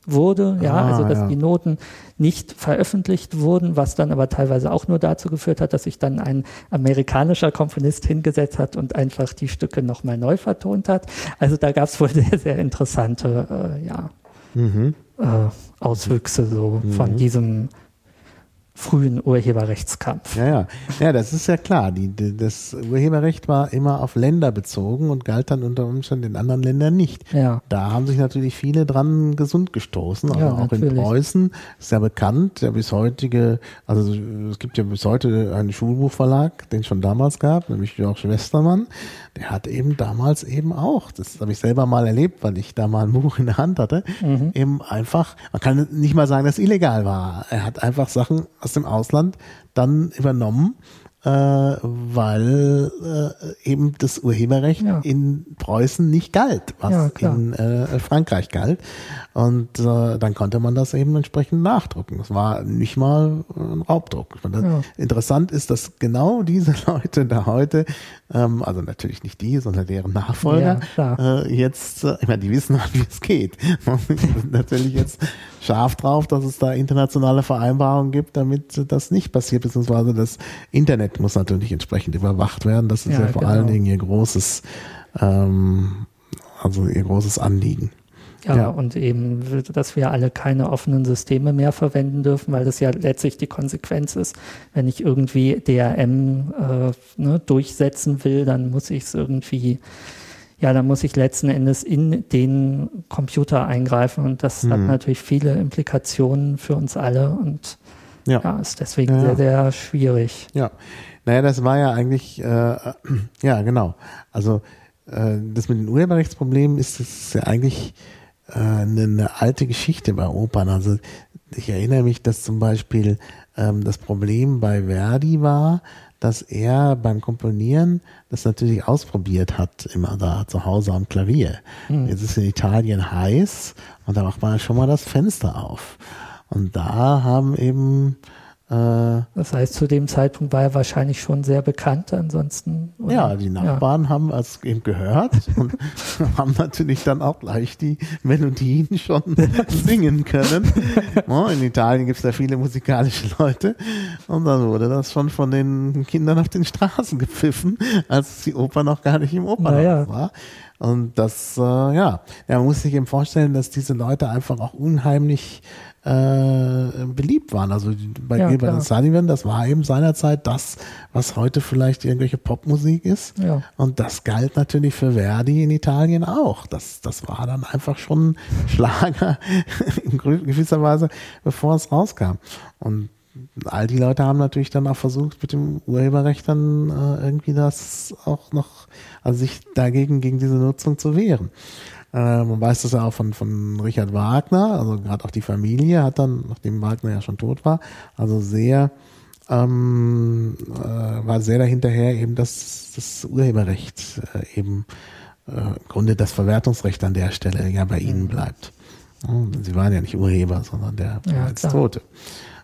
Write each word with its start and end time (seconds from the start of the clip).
wurde, 0.05 0.57
ja, 0.61 0.73
Ah, 0.73 0.91
also 0.91 1.03
dass 1.07 1.19
ja. 1.19 1.27
die 1.27 1.35
Noten 1.35 1.77
nicht 2.17 2.51
veröffentlicht 2.53 3.39
wurden, 3.39 3.75
was 3.75 3.95
dann 3.95 4.11
aber 4.11 4.29
teilweise 4.29 4.71
auch 4.71 4.87
nur 4.87 4.99
dazu 4.99 5.29
geführt 5.29 5.61
hat, 5.61 5.73
dass 5.73 5.83
sich 5.83 5.97
dann 5.99 6.19
ein 6.19 6.43
amerikanischer 6.69 7.51
Komponist 7.51 8.05
hingesetzt 8.05 8.59
hat 8.59 8.75
und 8.75 8.95
einfach 8.95 9.33
die 9.33 9.47
Stücke 9.47 9.81
nochmal 9.81 10.17
neu 10.17 10.37
vertont 10.37 10.89
hat. 10.89 11.07
Also 11.39 11.57
da 11.57 11.71
gab 11.71 11.85
es 11.85 11.99
wohl 11.99 12.09
sehr, 12.13 12.37
sehr 12.37 12.57
interessante 12.59 13.79
äh, 13.81 13.87
ja, 13.87 14.09
Mhm. 14.55 14.93
äh, 15.17 15.25
Auswüchse 15.79 16.45
so 16.45 16.81
von 16.95 17.15
diesem 17.15 17.69
frühen 18.75 19.21
Urheberrechtskampf. 19.23 20.35
Ja, 20.35 20.45
ja. 20.47 20.67
Ja, 20.99 21.13
das 21.13 21.31
ist 21.31 21.45
ja 21.47 21.57
klar. 21.57 21.91
Die, 21.91 22.07
die, 22.07 22.35
das 22.35 22.73
Urheberrecht 22.73 23.47
war 23.47 23.71
immer 23.71 24.01
auf 24.01 24.15
Länder 24.15 24.51
bezogen 24.51 25.11
und 25.11 25.25
galt 25.25 25.51
dann 25.51 25.61
unter 25.61 25.85
Umständen 25.85 26.25
in 26.25 26.35
anderen 26.35 26.63
Ländern 26.63 26.95
nicht. 26.95 27.31
Ja. 27.33 27.61
Da 27.69 27.91
haben 27.91 28.07
sich 28.07 28.17
natürlich 28.17 28.55
viele 28.55 28.85
dran 28.87 29.35
gesund 29.35 29.73
gestoßen. 29.73 30.29
Also 30.31 30.39
Ja, 30.41 30.51
auch 30.53 30.71
in 30.71 30.79
natürlich. 30.81 30.95
Preußen 30.95 31.51
ist 31.79 31.91
ja 31.91 31.99
bekannt, 31.99 32.61
der 32.63 32.71
bis 32.71 32.91
heutige, 32.91 33.59
also 33.85 34.11
es 34.49 34.57
gibt 34.57 34.77
ja 34.79 34.83
bis 34.83 35.05
heute 35.05 35.55
einen 35.55 35.71
Schulbuchverlag, 35.71 36.67
den 36.71 36.79
es 36.81 36.87
schon 36.87 37.01
damals 37.01 37.37
gab, 37.37 37.69
nämlich 37.69 37.95
Georg 37.95 38.23
Westermann. 38.27 38.87
Der 39.37 39.51
hat 39.51 39.67
eben 39.67 39.97
damals 39.97 40.43
eben 40.43 40.73
auch, 40.73 41.11
das 41.11 41.39
habe 41.41 41.51
ich 41.51 41.59
selber 41.59 41.85
mal 41.85 42.07
erlebt, 42.07 42.43
weil 42.43 42.57
ich 42.57 42.73
da 42.73 42.87
mal 42.87 43.03
ein 43.05 43.11
Buch 43.13 43.37
in 43.37 43.45
der 43.45 43.57
Hand 43.57 43.77
hatte, 43.77 44.03
Mhm. 44.21 44.51
eben 44.55 44.81
einfach, 44.81 45.35
man 45.51 45.59
kann 45.59 45.87
nicht 45.91 46.15
mal 46.15 46.27
sagen, 46.27 46.45
dass 46.45 46.57
es 46.57 46.63
illegal 46.63 47.05
war. 47.05 47.45
Er 47.51 47.63
hat 47.65 47.81
einfach 47.83 48.09
Sachen 48.09 48.47
aus 48.63 48.73
dem 48.73 48.85
Ausland 48.85 49.37
dann 49.73 50.09
übernommen, 50.17 50.75
äh, 51.25 51.29
weil 51.29 52.91
äh, 53.01 53.69
eben 53.69 53.93
das 53.97 54.19
Urheberrecht 54.19 54.81
Ja. 54.81 54.99
in 55.03 55.45
Preußen 55.57 56.09
nicht 56.09 56.33
galt, 56.33 56.75
was 56.81 56.91
Ja, 57.21 57.29
in 57.31 57.53
äh, 57.53 57.97
Frankreich 57.99 58.49
galt. 58.49 58.81
Und 59.33 59.79
äh, 59.79 60.17
dann 60.19 60.33
konnte 60.33 60.59
man 60.59 60.75
das 60.75 60.93
eben 60.93 61.15
entsprechend 61.15 61.61
nachdrucken. 61.63 62.17
Das 62.17 62.29
war 62.29 62.63
nicht 62.63 62.97
mal 62.97 63.45
ein 63.55 63.81
Raubdruck. 63.83 64.35
Ja. 64.51 64.81
Interessant 64.97 65.51
ist, 65.51 65.69
dass 65.69 65.93
genau 65.97 66.43
diese 66.43 66.73
Leute 66.87 67.25
da 67.25 67.45
heute, 67.45 67.85
ähm, 68.33 68.63
also 68.63 68.81
natürlich 68.81 69.23
nicht 69.23 69.41
die, 69.41 69.59
sondern 69.59 69.85
deren 69.85 70.13
Nachfolger, 70.13 70.79
Ja, 70.97 71.15
äh, 71.43 71.53
jetzt, 71.53 72.03
äh, 72.03 72.17
ich 72.21 72.27
meine, 72.27 72.39
die 72.39 72.49
wissen 72.49 72.81
halt, 72.81 72.93
wie 72.93 73.05
es 73.09 73.21
geht. 73.21 73.57
Natürlich 74.51 74.93
jetzt 74.93 75.21
scharf 75.61 75.95
drauf, 75.95 76.27
dass 76.27 76.43
es 76.43 76.57
da 76.57 76.73
internationale 76.73 77.43
Vereinbarungen 77.43 78.11
gibt, 78.11 78.35
damit 78.35 78.91
das 78.91 79.11
nicht 79.11 79.31
passiert, 79.31 79.63
beziehungsweise 79.63 80.13
das 80.13 80.37
Internet 80.71 81.19
muss 81.19 81.35
natürlich 81.35 81.71
entsprechend 81.71 82.15
überwacht 82.15 82.65
werden. 82.65 82.87
Das 82.89 83.05
ist 83.05 83.13
ja, 83.13 83.21
Ja, 83.21 83.27
vor 83.27 83.41
genau. 83.41 83.53
allen 83.53 83.67
Dingen 83.67 83.85
ihr 83.85 83.97
großes, 83.97 84.63
ähm, 85.19 86.07
also 86.61 86.87
ihr 86.87 87.03
großes 87.03 87.39
Anliegen. 87.39 87.91
Ja, 88.45 88.55
Ja. 88.57 88.67
und 88.67 88.95
eben, 88.97 89.41
dass 89.71 89.95
wir 89.95 90.11
alle 90.11 90.29
keine 90.29 90.69
offenen 90.69 91.05
Systeme 91.05 91.53
mehr 91.53 91.71
verwenden 91.71 92.23
dürfen, 92.23 92.51
weil 92.51 92.65
das 92.65 92.79
ja 92.81 92.89
letztlich 92.91 93.37
die 93.37 93.47
Konsequenz 93.47 94.15
ist. 94.17 94.35
Wenn 94.73 94.87
ich 94.87 95.01
irgendwie 95.03 95.61
DRM 95.65 96.53
äh, 96.59 96.91
ne, 97.21 97.39
durchsetzen 97.39 98.23
will, 98.25 98.43
dann 98.45 98.69
muss 98.69 98.89
ich 98.89 99.03
es 99.03 99.13
irgendwie, 99.13 99.79
ja, 100.59 100.73
dann 100.73 100.87
muss 100.87 101.03
ich 101.03 101.15
letzten 101.15 101.49
Endes 101.49 101.83
in 101.83 102.27
den 102.29 102.89
Computer 103.09 103.65
eingreifen 103.65 104.25
und 104.25 104.43
das 104.43 104.63
hat 104.63 104.79
Mhm. 104.79 104.87
natürlich 104.87 105.21
viele 105.21 105.53
Implikationen 105.53 106.57
für 106.57 106.75
uns 106.75 106.97
alle 106.97 107.29
und 107.29 107.77
Ja. 108.27 108.41
ja, 108.43 108.59
ist 108.59 108.79
deswegen 108.79 109.13
Ja, 109.15 109.21
sehr, 109.21 109.35
sehr 109.35 109.71
schwierig. 109.71 110.47
Ja, 110.53 110.71
naja, 111.25 111.41
das 111.41 111.63
war 111.63 111.77
ja 111.77 111.91
eigentlich, 111.91 112.41
äh, 112.43 112.45
ja, 113.41 113.61
genau. 113.63 113.95
Also 114.31 114.61
äh, 115.05 115.37
das 115.53 115.67
mit 115.69 115.77
den 115.79 115.87
Urheberrechtsproblemen 115.89 116.77
ist, 116.77 116.99
ist 117.01 117.33
ja 117.35 117.43
eigentlich 117.43 117.93
äh, 118.47 118.59
eine, 118.59 119.03
eine 119.03 119.41
alte 119.41 119.67
Geschichte 119.67 120.13
bei 120.13 120.27
Opern. 120.27 120.69
Also 120.69 120.97
ich 121.55 121.69
erinnere 121.69 122.03
mich, 122.03 122.21
dass 122.21 122.43
zum 122.43 122.59
Beispiel 122.59 123.17
ähm, 123.57 123.83
das 123.83 123.97
Problem 123.97 124.59
bei 124.59 124.83
Verdi 124.83 125.41
war, 125.41 125.81
dass 126.19 126.41
er 126.41 126.95
beim 126.95 127.19
Komponieren 127.19 128.01
das 128.29 128.45
natürlich 128.45 128.87
ausprobiert 128.87 129.57
hat, 129.57 129.85
immer 129.93 130.15
da 130.17 130.47
zu 130.47 130.65
Hause 130.65 130.93
am 130.93 131.09
Klavier. 131.09 131.57
Jetzt 132.07 132.23
ist 132.23 132.37
in 132.37 132.45
Italien 132.45 133.11
heiß 133.11 133.75
und 134.05 134.15
da 134.15 134.23
macht 134.23 134.41
man 134.41 134.57
schon 134.57 134.77
mal 134.77 134.87
das 134.87 135.03
Fenster 135.03 135.61
auf. 135.61 135.97
Und 136.49 136.75
da 136.75 137.23
haben 137.23 137.57
eben 137.57 138.15
Das 139.35 139.53
heißt, 139.53 139.73
zu 139.73 139.87
dem 139.87 140.07
Zeitpunkt 140.07 140.53
war 140.53 140.63
er 140.63 140.73
wahrscheinlich 140.73 141.21
schon 141.21 141.43
sehr 141.43 141.61
bekannt, 141.61 142.13
ansonsten. 142.13 142.93
oder? 142.97 143.13
Ja, 143.13 143.35
die 143.35 143.49
Nachbarn 143.49 144.09
haben 144.09 144.31
es 144.31 144.63
eben 144.63 144.83
gehört 144.83 145.33
und 145.55 145.73
haben 146.37 146.55
natürlich 146.57 147.03
dann 147.03 147.21
auch 147.21 147.39
gleich 147.39 147.77
die 147.77 147.97
Melodien 148.23 148.97
schon 148.97 149.21
singen 149.67 150.23
können. 150.25 150.71
Ja, 151.27 151.47
in 151.51 151.61
Italien 151.63 152.05
gibt 152.05 152.17
es 152.17 152.23
da 152.23 152.31
viele 152.31 152.57
musikalische 152.57 153.27
Leute 153.37 153.75
und 154.27 154.45
dann 154.45 154.67
wurde 154.67 154.89
das 154.89 155.11
schon 155.11 155.29
von 155.29 155.51
den 155.51 156.05
Kindern 156.07 156.39
auf 156.39 156.49
den 156.49 156.65
Straßen 156.65 157.19
gepfiffen, 157.19 157.77
als 158.07 158.43
die 158.43 158.55
Oper 158.55 158.83
noch 158.83 159.01
gar 159.01 159.19
nicht 159.19 159.33
im 159.33 159.45
Opernhaus 159.45 159.73
Naja. 159.73 160.07
war. 160.07 160.31
Und 160.79 161.17
das, 161.17 161.57
äh, 161.57 161.61
ja, 161.61 162.21
ja, 162.47 162.57
man 162.57 162.65
muss 162.65 162.81
sich 162.81 162.93
eben 162.93 163.05
vorstellen, 163.07 163.53
dass 163.53 163.69
diese 163.69 163.93
Leute 163.93 164.29
einfach 164.29 164.59
auch 164.59 164.73
unheimlich 164.73 165.61
äh, 166.05 167.05
beliebt 167.05 167.53
waren. 167.53 167.71
Also 167.71 167.93
bei 168.27 168.37
Ja, 168.37 168.49
Gilbert 168.49 168.69
klar. 168.69 168.75
und 168.75 168.83
Sullivan, 168.83 169.27
das 169.27 169.45
war 169.45 169.67
eben 169.67 169.83
seinerzeit 169.83 170.45
das, 170.47 170.77
was 171.13 171.35
heute 171.35 171.61
vielleicht 171.61 172.03
irgendwelche 172.03 172.37
Popmusik 172.37 173.05
ist. 173.05 173.37
Ja. 173.39 173.61
Und 173.77 173.99
das 173.99 174.23
galt 174.23 174.55
natürlich 174.55 174.93
für 174.93 175.13
Verdi 175.13 175.63
in 175.63 175.71
Italien 175.71 176.23
auch. 176.23 176.67
Das, 176.67 176.99
das 177.01 177.27
war 177.27 177.47
dann 177.47 177.63
einfach 177.63 177.97
schon 177.97 178.35
Schlager 178.67 179.39
in 180.03 180.17
gewisser 180.17 180.81
Weise, 180.81 181.09
bevor 181.43 181.75
es 181.75 181.91
rauskam. 181.91 182.33
Und 182.79 183.09
all 183.65 183.87
die 183.87 183.97
Leute 183.97 184.23
haben 184.23 184.39
natürlich 184.39 184.69
dann 184.69 184.87
auch 184.87 184.97
versucht, 184.97 185.41
mit 185.41 185.53
dem 185.53 185.81
Urheberrecht 185.87 186.47
dann 186.47 186.89
äh, 186.89 187.25
irgendwie 187.25 187.53
das 187.53 188.13
auch 188.25 188.51
noch, 188.51 188.87
also 189.21 189.39
sich 189.39 189.61
dagegen, 189.73 190.21
gegen 190.21 190.39
diese 190.39 190.55
Nutzung 190.55 190.97
zu 190.97 191.15
wehren. 191.15 191.49
Äh, 192.13 192.43
man 192.43 192.61
weiß 192.61 192.83
das 192.83 192.91
ja 192.91 193.03
auch 193.03 193.13
von, 193.13 193.33
von 193.33 193.79
Richard 193.79 194.13
Wagner, 194.13 194.79
also 194.79 194.99
gerade 194.99 195.25
auch 195.25 195.31
die 195.31 195.41
Familie 195.41 196.03
hat 196.03 196.19
dann, 196.19 196.45
nachdem 196.47 196.81
Wagner 196.81 197.11
ja 197.11 197.21
schon 197.21 197.37
tot 197.37 197.65
war, 197.65 197.79
also 198.15 198.39
sehr, 198.39 198.91
ähm, 199.49 200.55
äh, 200.75 201.27
war 201.27 201.41
sehr 201.41 201.57
dahinterher, 201.57 202.13
eben 202.13 202.35
das, 202.35 202.91
das 202.95 203.25
Urheberrecht 203.25 204.21
äh, 204.33 204.59
eben 204.59 204.85
äh, 205.47 205.59
im 205.59 205.87
Grunde 205.89 206.15
das 206.15 206.31
Verwertungsrecht 206.31 207.03
an 207.03 207.15
der 207.15 207.31
Stelle 207.31 207.67
ja 207.69 207.83
bei 207.85 207.99
ihnen 207.99 208.27
bleibt. 208.27 208.73
Ja, 209.27 209.33
Sie 209.61 209.73
waren 209.73 209.93
ja 209.93 210.01
nicht 210.01 210.15
Urheber, 210.15 210.63
sondern 210.63 210.95
der 210.95 211.21
Ja, 211.27 211.45
als. 211.45 211.61
Tote. 211.61 212.01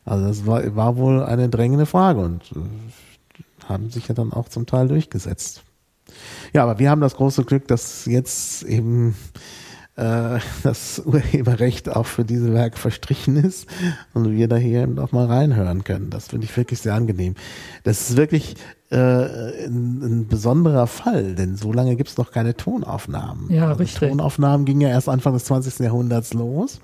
Also 0.05 0.27
das 0.27 0.45
war, 0.45 0.75
war 0.75 0.97
wohl 0.97 1.23
eine 1.23 1.49
drängende 1.49 1.85
Frage 1.85 2.19
und 2.21 2.43
äh, 2.51 3.67
haben 3.67 3.89
sich 3.89 4.07
ja 4.07 4.13
dann 4.13 4.31
auch 4.31 4.49
zum 4.49 4.65
Teil 4.65 4.87
durchgesetzt. 4.87 5.63
Ja, 6.53 6.63
aber 6.63 6.79
wir 6.79 6.89
haben 6.89 7.01
das 7.01 7.15
große 7.15 7.43
Glück, 7.43 7.67
dass 7.67 8.05
jetzt 8.05 8.63
eben 8.63 9.15
äh, 9.99 10.39
das 10.63 11.01
Urheberrecht 11.05 11.89
auch 11.89 12.05
für 12.05 12.23
diese 12.23 12.53
Werke 12.53 12.77
verstrichen 12.77 13.35
ist 13.35 13.67
und 14.13 14.31
wir 14.31 14.47
da 14.47 14.55
hier 14.55 14.83
eben 14.83 14.97
auch 14.99 15.11
mal 15.11 15.25
reinhören 15.25 15.83
können. 15.83 16.09
Das 16.09 16.29
finde 16.29 16.45
ich 16.45 16.55
wirklich 16.55 16.79
sehr 16.79 16.93
angenehm. 16.93 17.35
Das 17.83 18.09
ist 18.09 18.17
wirklich 18.17 18.55
äh, 18.91 18.95
ein, 18.95 20.01
ein 20.01 20.27
besonderer 20.27 20.87
Fall, 20.87 21.35
denn 21.35 21.55
so 21.57 21.73
lange 21.73 21.95
gibt 21.95 22.09
es 22.09 22.17
noch 22.17 22.31
keine 22.31 22.55
Tonaufnahmen. 22.55 23.51
Ja, 23.51 23.67
Also 23.67 23.79
richtig. 23.79 24.09
Tonaufnahmen 24.09 24.65
gingen 24.65 24.81
ja 24.81 24.89
erst 24.89 25.09
Anfang 25.09 25.33
des 25.33 25.45
20. 25.45 25.79
Jahrhunderts 25.79 26.33
los. 26.33 26.79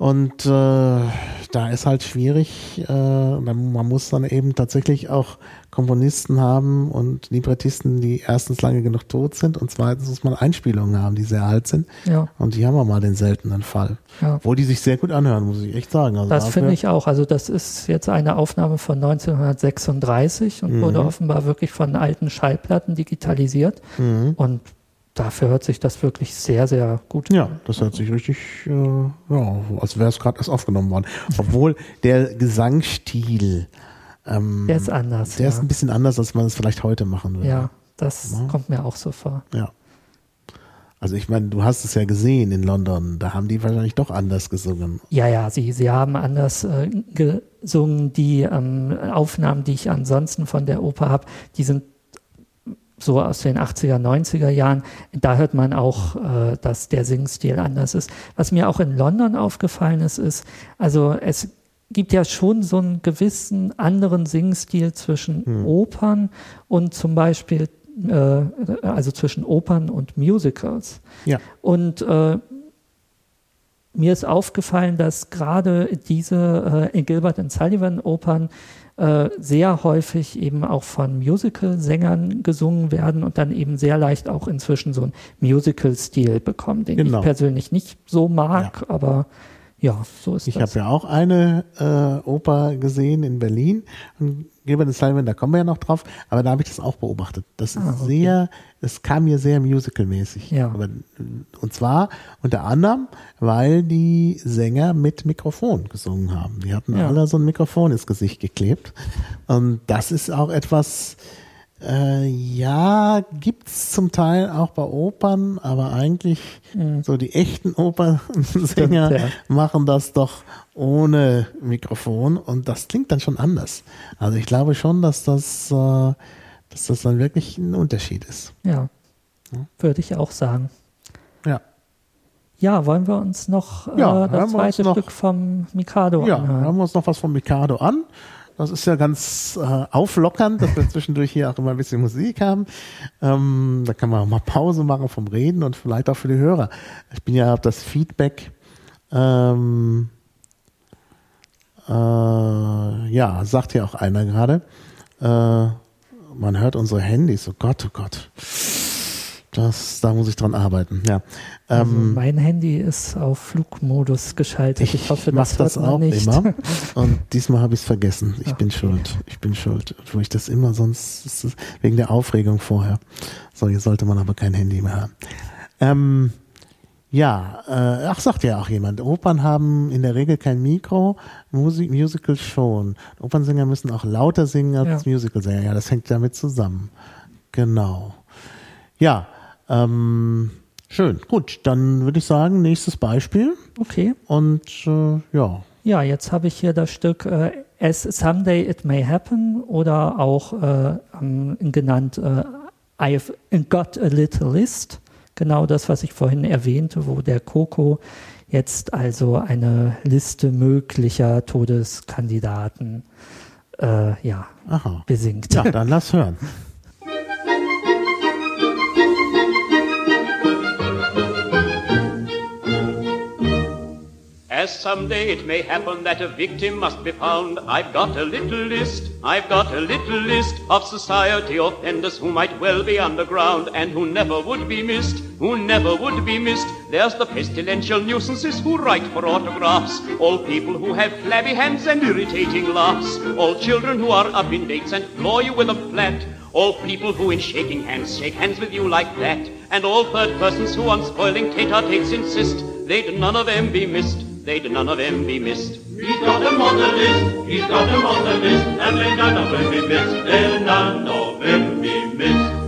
Und 0.00 0.46
äh, 0.46 0.48
da 0.48 1.68
ist 1.70 1.84
halt 1.84 2.02
schwierig, 2.02 2.82
äh, 2.88 2.92
man 3.38 3.86
muss 3.86 4.08
dann 4.08 4.24
eben 4.24 4.54
tatsächlich 4.54 5.10
auch 5.10 5.36
Komponisten 5.70 6.40
haben 6.40 6.90
und 6.90 7.28
Librettisten, 7.28 8.00
die 8.00 8.22
erstens 8.26 8.62
lange 8.62 8.80
genug 8.80 9.10
tot 9.10 9.34
sind 9.34 9.58
und 9.58 9.70
zweitens 9.70 10.08
muss 10.08 10.24
man 10.24 10.32
Einspielungen 10.32 11.02
haben, 11.02 11.16
die 11.16 11.24
sehr 11.24 11.42
alt 11.42 11.66
sind. 11.66 11.86
Ja. 12.06 12.28
Und 12.38 12.54
die 12.54 12.66
haben 12.66 12.76
wir 12.76 12.84
mal 12.86 13.00
den 13.00 13.14
seltenen 13.14 13.60
Fall. 13.62 13.98
Ja. 14.22 14.40
Wo 14.42 14.54
die 14.54 14.64
sich 14.64 14.80
sehr 14.80 14.96
gut 14.96 15.12
anhören, 15.12 15.44
muss 15.44 15.60
ich 15.60 15.74
echt 15.76 15.90
sagen. 15.90 16.16
Also 16.16 16.30
Das 16.30 16.48
finde 16.48 16.72
ich 16.72 16.86
auch. 16.86 17.06
Also 17.06 17.26
das 17.26 17.50
ist 17.50 17.86
jetzt 17.86 18.08
eine 18.08 18.36
Aufnahme 18.36 18.78
von 18.78 18.96
1936 19.04 20.62
und 20.62 20.78
Mhm. 20.78 20.80
wurde 20.80 21.04
offenbar 21.04 21.44
wirklich 21.44 21.72
von 21.72 21.94
alten 21.94 22.30
Schallplatten 22.30 22.94
digitalisiert. 22.94 23.82
Mhm. 23.98 24.32
Und 24.34 24.60
dafür 25.14 25.48
hört 25.48 25.64
sich 25.64 25.80
das 25.80 26.02
wirklich 26.02 26.34
sehr, 26.34 26.66
sehr 26.66 27.00
gut 27.08 27.32
Ja, 27.32 27.46
an. 27.46 27.60
das 27.66 27.80
hört 27.80 27.94
sich 27.94 28.10
richtig, 28.12 28.38
äh, 28.66 28.70
ja, 28.70 29.60
als 29.80 29.98
wäre 29.98 30.08
es 30.08 30.18
gerade 30.18 30.38
erst 30.38 30.48
aufgenommen 30.50 30.90
worden. 30.90 31.06
Obwohl 31.38 31.76
der 32.02 32.34
Gesangsstil, 32.34 33.68
ähm, 34.26 34.66
Der 34.68 34.76
ist 34.76 34.90
anders. 34.90 35.36
der 35.36 35.44
ja. 35.44 35.48
ist 35.52 35.60
ein 35.60 35.68
bisschen 35.68 35.90
anders, 35.90 36.18
als 36.18 36.34
man 36.34 36.46
es 36.46 36.54
vielleicht 36.54 36.82
heute 36.82 37.04
machen 37.04 37.34
würde. 37.36 37.48
ja, 37.48 37.70
das 37.96 38.32
Ja. 38.32 38.46
kommt 38.46 38.68
mir 38.68 38.84
auch 38.84 38.96
so 38.96 39.12
vor. 39.12 39.42
Ja. 39.54 39.70
Also 41.02 41.16
ich 41.16 41.30
meine, 41.30 41.48
du 41.48 41.64
hast 41.64 41.86
es 41.86 41.94
ja 41.94 42.04
gesehen 42.04 42.52
in 42.52 42.62
London, 42.62 43.18
da 43.18 43.32
haben 43.32 43.48
die 43.48 43.62
wahrscheinlich 43.62 43.94
doch 43.94 44.10
anders 44.10 44.50
gesungen. 44.50 45.00
Ja, 45.08 45.26
ja, 45.28 45.48
sie, 45.48 45.72
sie 45.72 45.88
haben 45.90 46.14
anders 46.14 46.62
äh, 46.64 46.90
gesungen. 47.14 48.12
Die 48.12 48.42
ähm, 48.42 48.94
Aufnahmen, 49.10 49.64
die 49.64 49.72
ich 49.72 49.88
ansonsten 49.90 50.44
von 50.44 50.66
der 50.66 50.82
Oper 50.82 51.08
habe, 51.08 51.26
die 51.56 51.64
sind 51.64 51.84
so 53.02 53.20
aus 53.20 53.40
den 53.40 53.58
80er, 53.58 53.96
90er 53.96 54.48
Jahren. 54.48 54.82
Da 55.12 55.36
hört 55.36 55.54
man 55.54 55.72
auch, 55.72 56.16
äh, 56.16 56.56
dass 56.60 56.88
der 56.88 57.04
Singstil 57.04 57.58
anders 57.58 57.94
ist. 57.94 58.10
Was 58.36 58.52
mir 58.52 58.68
auch 58.68 58.80
in 58.80 58.96
London 58.96 59.36
aufgefallen 59.36 60.00
ist, 60.00 60.18
ist, 60.18 60.44
also 60.78 61.16
es 61.20 61.48
gibt 61.90 62.12
ja 62.12 62.24
schon 62.24 62.62
so 62.62 62.78
einen 62.78 63.02
gewissen 63.02 63.78
anderen 63.78 64.26
Singstil 64.26 64.92
zwischen 64.92 65.64
Opern 65.64 66.30
und 66.68 66.94
zum 66.94 67.14
Beispiel, 67.14 67.68
äh, 68.08 68.42
also 68.82 69.10
zwischen 69.10 69.44
Opern 69.44 69.90
und 69.90 70.16
Musicals. 70.16 71.00
Ja. 71.24 71.38
Und 71.60 72.02
äh, 72.02 72.38
mir 73.92 74.12
ist 74.12 74.24
aufgefallen, 74.24 74.96
dass 74.96 75.30
gerade 75.30 75.88
diese 76.08 76.90
äh, 76.92 77.02
Gilbert 77.02 77.38
and 77.38 77.50
Sullivan 77.50 77.98
Opern 77.98 78.48
äh, 79.00 79.30
sehr 79.38 79.82
häufig 79.82 80.38
eben 80.38 80.62
auch 80.62 80.82
von 80.82 81.18
Musical-Sängern 81.18 82.42
gesungen 82.42 82.92
werden 82.92 83.24
und 83.24 83.38
dann 83.38 83.50
eben 83.50 83.78
sehr 83.78 83.96
leicht 83.96 84.28
auch 84.28 84.46
inzwischen 84.46 84.92
so 84.92 85.02
einen 85.04 85.12
Musical-Stil 85.40 86.40
bekommen, 86.40 86.84
den 86.84 86.98
Genau. 86.98 87.18
ich 87.18 87.24
persönlich 87.24 87.72
nicht 87.72 87.96
so 88.06 88.28
mag, 88.28 88.84
aber 88.88 89.26
ja, 89.80 90.02
so 90.22 90.36
ist 90.36 90.46
Ich 90.46 90.54
das. 90.54 90.70
habe 90.76 90.80
ja 90.80 90.88
auch 90.90 91.04
eine 91.04 91.64
äh, 91.78 92.28
Oper 92.28 92.76
gesehen 92.76 93.22
in 93.22 93.38
Berlin. 93.38 93.82
Und 94.18 94.46
Gilbert 94.66 94.94
Sullivan, 94.94 95.24
da 95.26 95.32
kommen 95.34 95.54
wir 95.54 95.58
ja 95.58 95.64
noch 95.64 95.78
drauf, 95.78 96.04
aber 96.28 96.42
da 96.42 96.50
habe 96.50 96.62
ich 96.62 96.68
das 96.68 96.78
auch 96.80 96.96
beobachtet. 96.96 97.44
Das 97.56 97.70
ist 97.76 97.82
Ah, 97.82 97.96
okay. 97.98 98.06
sehr, 98.06 98.50
es 98.82 99.00
kam 99.02 99.24
mir 99.24 99.38
sehr 99.38 99.58
musicalmäßig. 99.58 100.50
Ja. 100.50 100.66
Aber, 100.66 100.88
und 101.60 101.72
zwar 101.72 102.10
unter 102.42 102.64
anderem, 102.64 103.08
weil 103.40 103.82
die 103.82 104.38
Sänger 104.44 104.92
mit 104.92 105.24
Mikrofon 105.24 105.88
gesungen 105.88 106.38
haben. 106.38 106.60
Die 106.60 106.74
hatten 106.74 106.96
Ja. 106.96 107.08
alle 107.08 107.26
so 107.26 107.38
ein 107.38 107.44
Mikrofon 107.44 107.90
ins 107.90 108.06
Gesicht 108.06 108.40
geklebt. 108.40 108.92
Und 109.46 109.80
das 109.86 110.12
ist 110.12 110.30
auch 110.30 110.50
etwas, 110.50 111.16
äh, 111.82 112.26
ja, 112.26 113.22
gibt's 113.40 113.90
zum 113.92 114.12
Teil 114.12 114.50
auch 114.50 114.70
bei 114.70 114.82
Opern, 114.82 115.58
aber 115.58 115.92
eigentlich 115.92 116.40
so 117.02 117.16
die 117.16 117.32
echten 117.34 117.72
Opernsänger 117.74 118.66
Stimmt, 118.66 118.92
ja. 118.94 119.28
machen 119.48 119.86
das 119.86 120.12
doch 120.12 120.42
ohne 120.74 121.46
Mikrofon 121.60 122.36
und 122.36 122.68
das 122.68 122.88
klingt 122.88 123.10
dann 123.12 123.20
schon 123.20 123.38
anders. 123.38 123.82
Also 124.18 124.36
ich 124.38 124.46
glaube 124.46 124.74
schon, 124.74 125.02
dass 125.02 125.24
das, 125.24 125.70
äh, 125.70 125.74
dass 126.68 126.86
das 126.88 127.02
dann 127.02 127.18
wirklich 127.18 127.58
ein 127.58 127.74
Unterschied 127.74 128.24
ist. 128.24 128.52
ja, 128.64 128.88
würde 129.78 130.00
ich 130.00 130.14
auch 130.16 130.30
sagen. 130.30 130.70
Ja. 131.44 131.60
Ja, 132.58 132.84
wollen 132.86 133.06
wir 133.08 133.16
uns 133.16 133.48
noch 133.48 133.88
äh, 133.88 133.98
Ja, 133.98 134.28
das 134.28 134.50
zweite 134.52 134.84
Stück 134.84 135.10
vom 135.10 135.66
Mikado 135.72 136.26
Ja, 136.26 136.36
anhören? 136.36 136.60
hören 136.64 136.76
wir 136.76 136.82
uns 136.82 136.94
noch 136.94 137.06
was 137.06 137.18
von 137.18 137.32
Mikado 137.32 137.76
an. 137.76 138.04
Das 138.60 138.70
ist 138.70 138.84
ja 138.84 138.96
ganz 138.96 139.58
äh, 139.60 139.86
auflockernd, 139.90 140.60
dass 140.60 140.76
wir 140.76 140.86
zwischendurch 140.88 141.32
hier 141.32 141.48
auch 141.48 141.56
immer 141.56 141.70
ein 141.70 141.78
bisschen 141.78 142.00
Musik 142.00 142.42
haben. 142.42 142.66
Ähm, 143.22 143.84
da 143.86 143.94
kann 143.94 144.10
man 144.10 144.20
auch 144.20 144.26
mal 144.26 144.40
Pause 144.40 144.84
machen 144.84 145.08
vom 145.08 145.28
Reden 145.28 145.62
und 145.62 145.76
vielleicht 145.76 146.10
auch 146.10 146.16
für 146.16 146.28
die 146.28 146.34
Hörer. 146.34 146.68
Ich 147.14 147.22
bin 147.22 147.34
ja 147.34 147.54
auf 147.54 147.60
das 147.62 147.82
Feedback. 147.82 148.52
Ähm, 149.10 150.10
äh, 151.88 151.92
ja, 151.92 153.44
sagt 153.44 153.72
ja 153.72 153.84
auch 153.84 153.94
einer 153.94 154.26
gerade. 154.26 154.60
Äh, 155.20 155.24
man 156.34 156.58
hört 156.58 156.76
unsere 156.76 157.00
Handys. 157.00 157.48
Oh 157.48 157.54
Gott, 157.58 157.86
oh 157.86 157.90
Gott. 157.92 158.30
Das, 159.52 160.00
da 160.00 160.14
muss 160.14 160.28
ich 160.28 160.36
dran 160.36 160.54
arbeiten. 160.54 161.02
Ja. 161.08 161.22
Also 161.66 161.92
ähm, 161.92 162.14
mein 162.14 162.38
Handy 162.38 162.76
ist 162.76 163.16
auf 163.16 163.38
Flugmodus 163.38 164.36
geschaltet. 164.36 164.86
Ich, 164.86 164.94
ich 164.94 165.10
hoffe, 165.10 165.32
das, 165.32 165.56
das 165.56 165.76
auch 165.76 165.98
nicht. 165.98 166.24
immer. 166.24 166.54
Und 166.94 167.18
diesmal 167.32 167.60
habe 167.60 167.74
ich 167.74 167.80
es 167.80 167.86
vergessen. 167.86 168.36
Ich 168.40 168.52
Ach, 168.52 168.58
bin 168.58 168.70
schuld. 168.70 169.18
Ich 169.26 169.40
bin 169.40 169.56
schuld. 169.56 169.96
Wo 170.12 170.20
ich 170.20 170.28
das 170.28 170.48
immer 170.48 170.72
sonst 170.72 171.48
wegen 171.80 171.96
der 171.96 172.12
Aufregung 172.12 172.60
vorher. 172.60 173.00
So, 173.52 173.68
hier 173.68 173.80
sollte 173.80 174.04
man 174.04 174.18
aber 174.18 174.34
kein 174.34 174.54
Handy 174.54 174.82
mehr 174.82 175.00
haben. 175.00 175.12
Ähm, 175.80 176.32
ja, 177.10 177.64
äh, 177.66 178.06
ach, 178.06 178.20
sagt 178.20 178.44
ja 178.44 178.60
auch 178.60 178.68
jemand. 178.68 179.00
Opern 179.00 179.42
haben 179.42 179.90
in 179.90 180.02
der 180.02 180.14
Regel 180.14 180.36
kein 180.36 180.62
Mikro, 180.62 181.16
Musik, 181.50 181.90
Musical 181.90 182.36
schon. 182.36 182.94
Opernsänger 183.18 183.66
müssen 183.66 183.90
auch 183.90 184.04
lauter 184.04 184.46
singen 184.46 184.76
als 184.76 185.04
ja. 185.04 185.12
Musicalsänger. 185.12 185.62
Ja, 185.62 185.74
das 185.74 185.90
hängt 185.90 186.08
damit 186.08 186.36
zusammen. 186.36 186.90
Genau. 187.50 188.14
Ja, 189.00 189.26
ähm, 189.70 190.50
schön. 190.88 191.20
Gut, 191.28 191.60
dann 191.62 192.02
würde 192.02 192.18
ich 192.18 192.24
sagen, 192.24 192.60
nächstes 192.60 192.96
Beispiel. 192.96 193.54
Okay. 193.78 194.14
Und 194.26 194.86
äh, 194.86 195.20
ja. 195.32 195.62
Ja, 195.82 196.02
jetzt 196.02 196.32
habe 196.32 196.48
ich 196.48 196.54
hier 196.54 196.74
das 196.74 196.90
Stück 196.90 197.24
äh, 197.24 197.52
As 197.80 198.02
Someday 198.02 198.68
It 198.68 198.84
May 198.84 199.02
Happen 199.04 199.62
oder 199.62 200.18
auch 200.18 200.52
äh, 200.62 200.98
genannt 201.60 202.18
äh, 202.18 202.44
I've 202.98 203.32
Got 203.70 203.96
a 203.96 204.08
Little 204.08 204.52
List. 204.52 205.00
Genau 205.34 205.64
das, 205.64 205.88
was 205.88 206.02
ich 206.02 206.12
vorhin 206.12 206.44
erwähnte, 206.44 207.06
wo 207.06 207.22
der 207.22 207.40
Coco 207.40 207.98
jetzt 208.48 208.92
also 208.92 209.36
eine 209.36 209.96
Liste 210.02 210.52
möglicher 210.52 211.46
Todeskandidaten 211.46 213.04
äh, 213.78 214.20
ja, 214.26 214.46
Aha. 214.68 215.02
besingt. 215.06 215.54
Ja, 215.54 215.62
dann 215.62 215.88
lass 215.88 216.12
hören. 216.12 216.36
As 224.60 224.78
someday 224.78 225.30
it 225.30 225.46
may 225.46 225.62
happen 225.62 226.04
that 226.04 226.20
a 226.20 226.28
victim 226.28 226.78
must 226.78 227.02
be 227.02 227.12
found, 227.12 227.58
I've 227.60 227.94
got 227.94 228.14
a 228.18 228.24
little 228.24 228.58
list, 228.58 229.10
I've 229.24 229.48
got 229.48 229.72
a 229.72 229.80
little 229.80 230.20
list 230.20 230.54
of 230.68 230.86
society 230.86 231.56
offenders 231.56 232.18
who 232.18 232.30
might 232.30 232.60
well 232.60 232.82
be 232.82 232.98
underground 232.98 233.70
and 233.72 233.90
who 233.90 234.04
never 234.04 234.38
would 234.38 234.68
be 234.68 234.82
missed, 234.82 235.24
who 235.38 235.56
never 235.56 235.96
would 235.96 236.26
be 236.26 236.38
missed. 236.38 236.66
There's 236.90 237.14
the 237.14 237.24
pestilential 237.24 238.02
nuisances 238.02 238.60
who 238.60 238.76
write 238.76 239.06
for 239.14 239.24
autographs, 239.24 239.98
all 240.18 240.44
people 240.44 240.76
who 240.76 240.92
have 240.92 241.18
flabby 241.20 241.54
hands 241.54 241.86
and 241.86 242.02
irritating 242.02 242.74
laughs, 242.74 243.16
all 243.38 243.58
children 243.58 243.98
who 243.98 244.10
are 244.10 244.26
up 244.26 244.52
in 244.52 244.68
dates 244.68 244.92
and 244.92 245.06
floor 245.16 245.42
you 245.42 245.54
with 245.54 245.70
a 245.70 245.74
flat, 245.74 246.22
all 246.52 246.74
people 246.82 247.14
who 247.14 247.30
in 247.30 247.38
shaking 247.38 247.82
hands 247.84 248.18
shake 248.18 248.34
hands 248.34 248.60
with 248.60 248.74
you 248.74 248.86
like 248.86 249.16
that, 249.20 249.40
and 249.70 249.86
all 249.86 250.04
third 250.04 250.38
persons 250.38 250.74
who 250.74 250.86
on 250.90 251.02
spoiling 251.06 251.50
tete-a-tetes 251.50 252.12
insist, 252.12 252.62
they'd 252.86 253.18
none 253.18 253.36
of 253.36 253.46
them 253.46 253.72
be 253.72 253.86
missed 253.86 254.26
they'd 254.44 254.70
none 254.70 254.88
of 254.88 254.98
them 254.98 255.26
be 255.26 255.38
missed. 255.38 255.80
He's 255.88 256.18
got 256.20 256.40
them 256.40 256.60
on 256.60 256.76
the 256.76 256.88
list, 256.88 257.48
he's 257.48 257.66
got 257.66 257.86
them 257.86 258.06
on 258.06 258.24
the 258.24 258.34
list, 258.38 258.66
and 258.66 258.96
they'd 258.96 259.16
none 259.16 259.36
of 259.36 259.50
them 259.50 259.70
be 259.70 259.86
missed, 259.86 260.24
they'll 260.24 260.60
none 260.60 261.08
of 261.08 261.40
them 261.40 261.80
be 261.80 262.06
missed. 262.14 262.59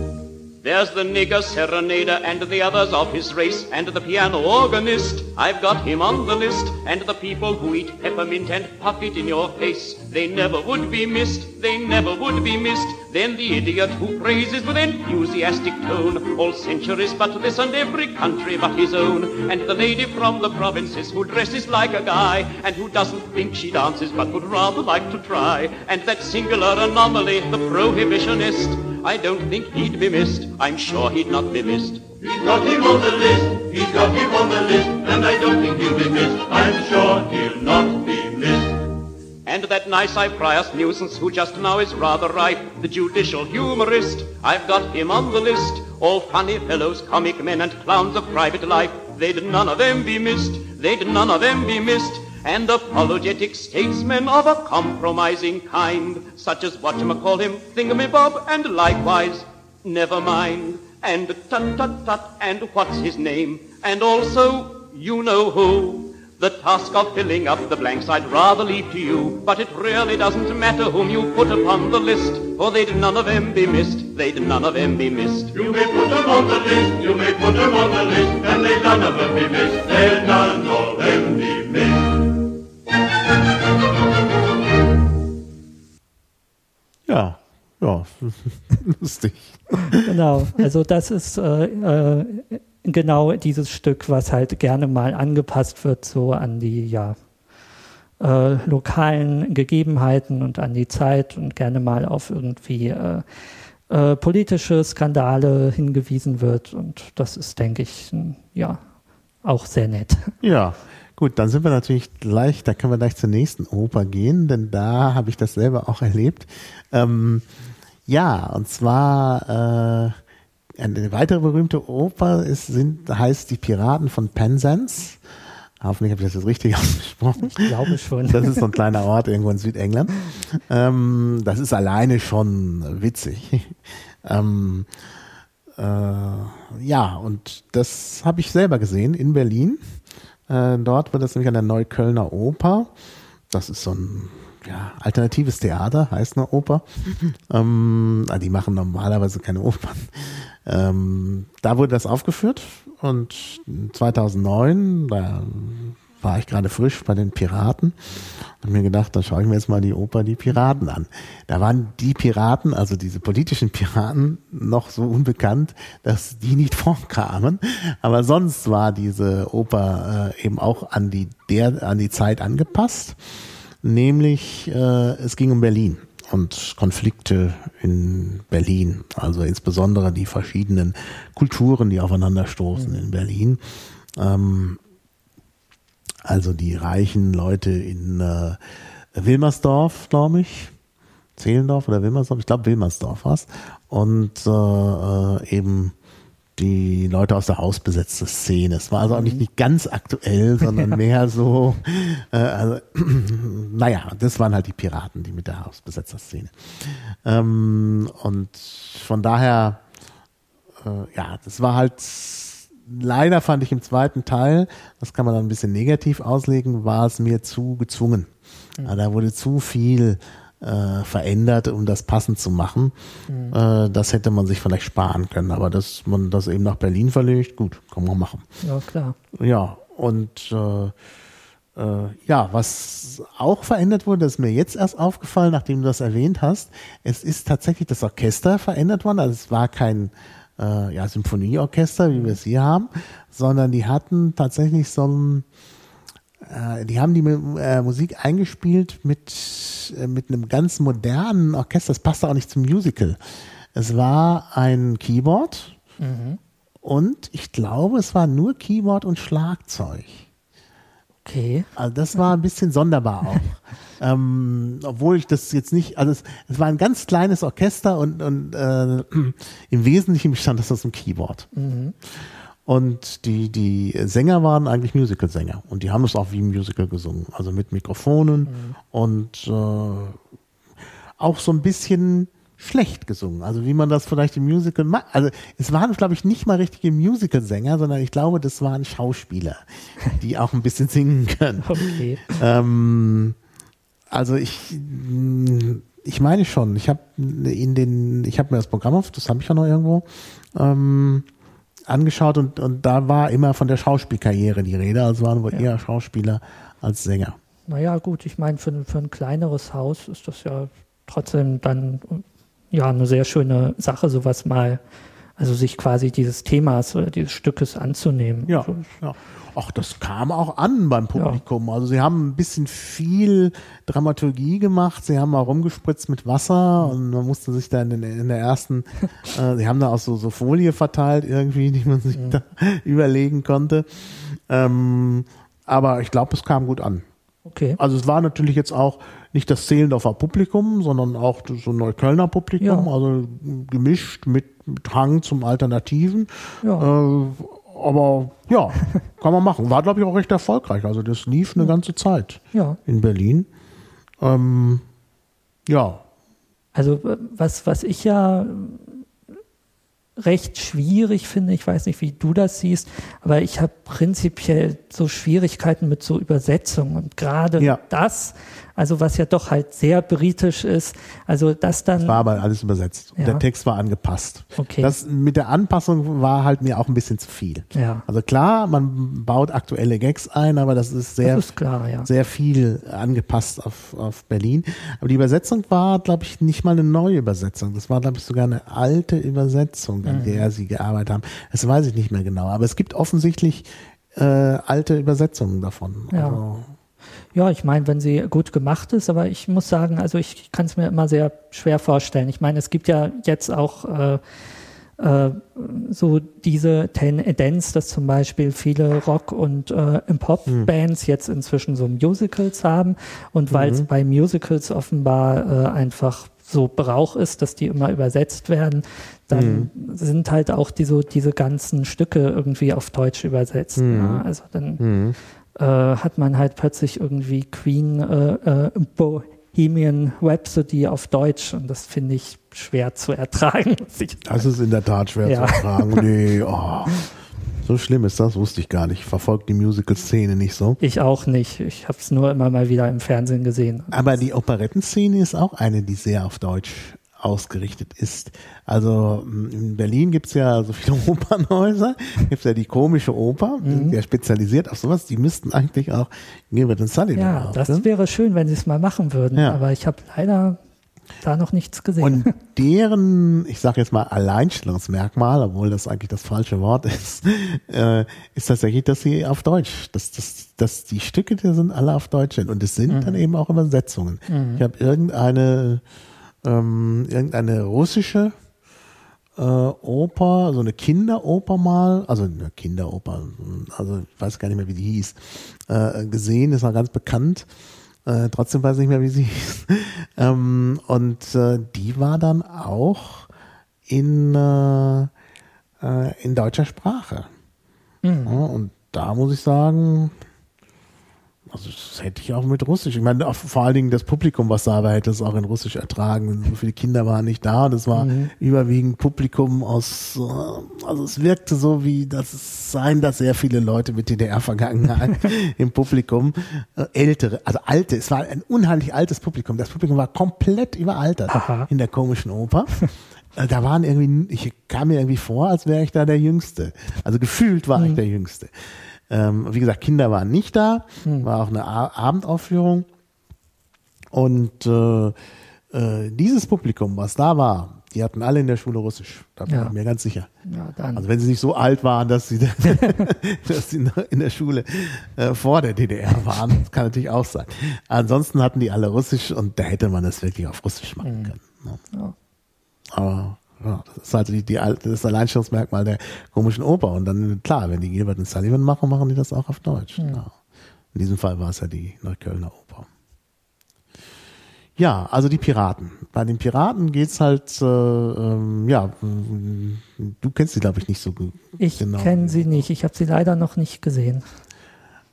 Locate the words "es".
141.23-141.33, 175.19-175.35, 198.75-198.91, 217.05-217.19, 237.03-237.23, 239.33-239.51, 242.33-242.43, 253.73-253.95, 257.97-258.13, 266.11-266.23, 266.49-266.59, 276.05-276.15, 285.57-285.71, 336.33-336.43, 337.97-338.07, 372.01-372.07, 392.65-392.75, 400.65-400.77, 402.59-402.69, 413.71-413.81, 441.97-442.11, 458.53-458.65, 472.63-472.75, 505.11-505.21, 507.67-507.87, 511.03-511.21, 512.33-512.71, 517.97-518.09, 561.49-561.59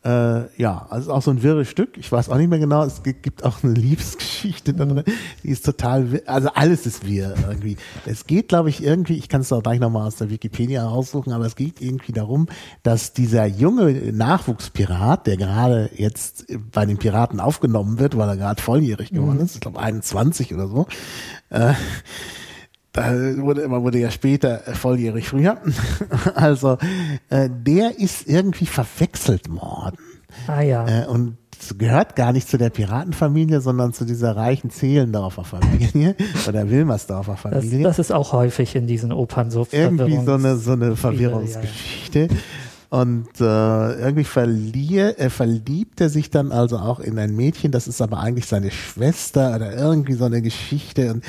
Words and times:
Äh, 0.03 0.45
ja, 0.57 0.87
also 0.89 1.13
auch 1.13 1.21
so 1.21 1.31
ein 1.31 1.43
wirres 1.43 1.69
Stück. 1.69 1.99
Ich 1.99 2.11
weiß 2.11 2.31
auch 2.31 2.39
nicht 2.39 2.49
mehr 2.49 2.59
genau. 2.59 2.85
Es 2.85 3.03
gibt 3.03 3.45
auch 3.45 3.63
eine 3.63 3.75
Liebesgeschichte 3.75 4.73
da 4.73 4.87
drin. 4.87 5.05
Die 5.43 5.49
ist 5.51 5.65
total, 5.65 6.23
also 6.25 6.49
alles 6.55 6.87
ist 6.87 7.07
wirr 7.07 7.35
irgendwie. 7.47 7.77
Es 8.07 8.27
geht, 8.27 8.49
glaube 8.49 8.71
ich, 8.71 8.83
irgendwie, 8.83 9.19
ich 9.19 9.29
kann 9.29 9.43
es 9.43 9.53
auch 9.53 9.63
gleich 9.63 9.79
nochmal 9.79 10.07
aus 10.07 10.17
der 10.17 10.31
Wikipedia 10.31 10.87
raussuchen, 10.87 11.35
aber 11.35 11.45
es 11.45 11.55
geht 11.55 11.83
irgendwie 11.83 12.13
darum, 12.13 12.47
dass 12.83 13.13
dieser 13.13 13.45
junge 13.45 13.93
Nachwuchspirat, 14.13 15.27
der 15.27 15.37
gerade 15.37 15.91
jetzt 15.95 16.47
bei 16.73 16.87
den 16.87 16.97
Piraten 16.97 17.39
aufgenommen 17.39 17.99
wird, 17.99 18.17
weil 18.17 18.29
er 18.29 18.37
gerade 18.39 18.63
volljährig 18.63 19.11
geworden 19.11 19.37
mhm. 19.37 19.45
ist, 19.45 19.57
ich 19.57 19.61
glaube 19.61 19.81
21 19.81 20.55
oder 20.55 20.67
so, 20.67 20.87
äh, 21.51 21.75
da 23.01 23.43
wurde, 23.43 23.69
man 23.69 23.83
wurde 23.83 23.99
ja 23.99 24.11
später 24.11 24.59
volljährig 24.59 25.29
früher. 25.29 25.59
Also 26.35 26.79
äh, 27.29 27.49
der 27.51 27.99
ist 27.99 28.29
irgendwie 28.29 28.67
verwechselt 28.67 29.51
worden. 29.51 29.99
Ah 30.47 30.63
ja. 30.63 30.87
Äh, 30.87 31.07
und 31.07 31.37
gehört 31.77 32.17
gar 32.17 32.33
nicht 32.33 32.49
zu 32.49 32.57
der 32.57 32.71
Piratenfamilie, 32.71 33.61
sondern 33.61 33.93
zu 33.93 34.05
dieser 34.05 34.37
reichen 34.37 34.71
Zehlendorfer 34.71 35.45
Familie 35.45 36.17
oder 36.49 36.71
Wilmersdorfer 36.71 37.37
Familie. 37.37 37.83
Das, 37.83 37.97
das, 37.97 38.07
ist 38.07 38.13
auch 38.13 38.33
häufig 38.33 38.75
in 38.77 38.87
diesen 38.87 39.13
Opern 39.13 39.51
so. 39.51 39.67
Irgendwie 39.71 40.19
so 40.25 40.35
eine, 40.35 40.57
so 40.57 40.73
eine 40.73 40.97
Verwirrungsgeschichte. 40.97 42.21
Ja, 42.21 42.27
ja. 42.27 42.37
Und 42.91 43.41
äh, 43.41 43.45
irgendwie 44.01 44.25
verlier, 44.25 45.17
äh, 45.21 45.31
verliebt 45.31 46.01
er 46.01 46.09
sich 46.09 46.29
dann 46.29 46.51
also 46.51 46.77
auch 46.77 46.99
in 46.99 47.21
ein 47.21 47.37
Mädchen, 47.37 47.71
das 47.71 47.87
ist 47.87 48.03
aber 48.03 48.19
eigentlich 48.19 48.47
seine 48.47 48.73
Schwester 48.73 49.55
oder 49.55 49.73
irgendwie 49.77 50.15
so 50.15 50.25
eine 50.25 50.43
Geschichte. 50.43 51.13
Und 51.13 51.25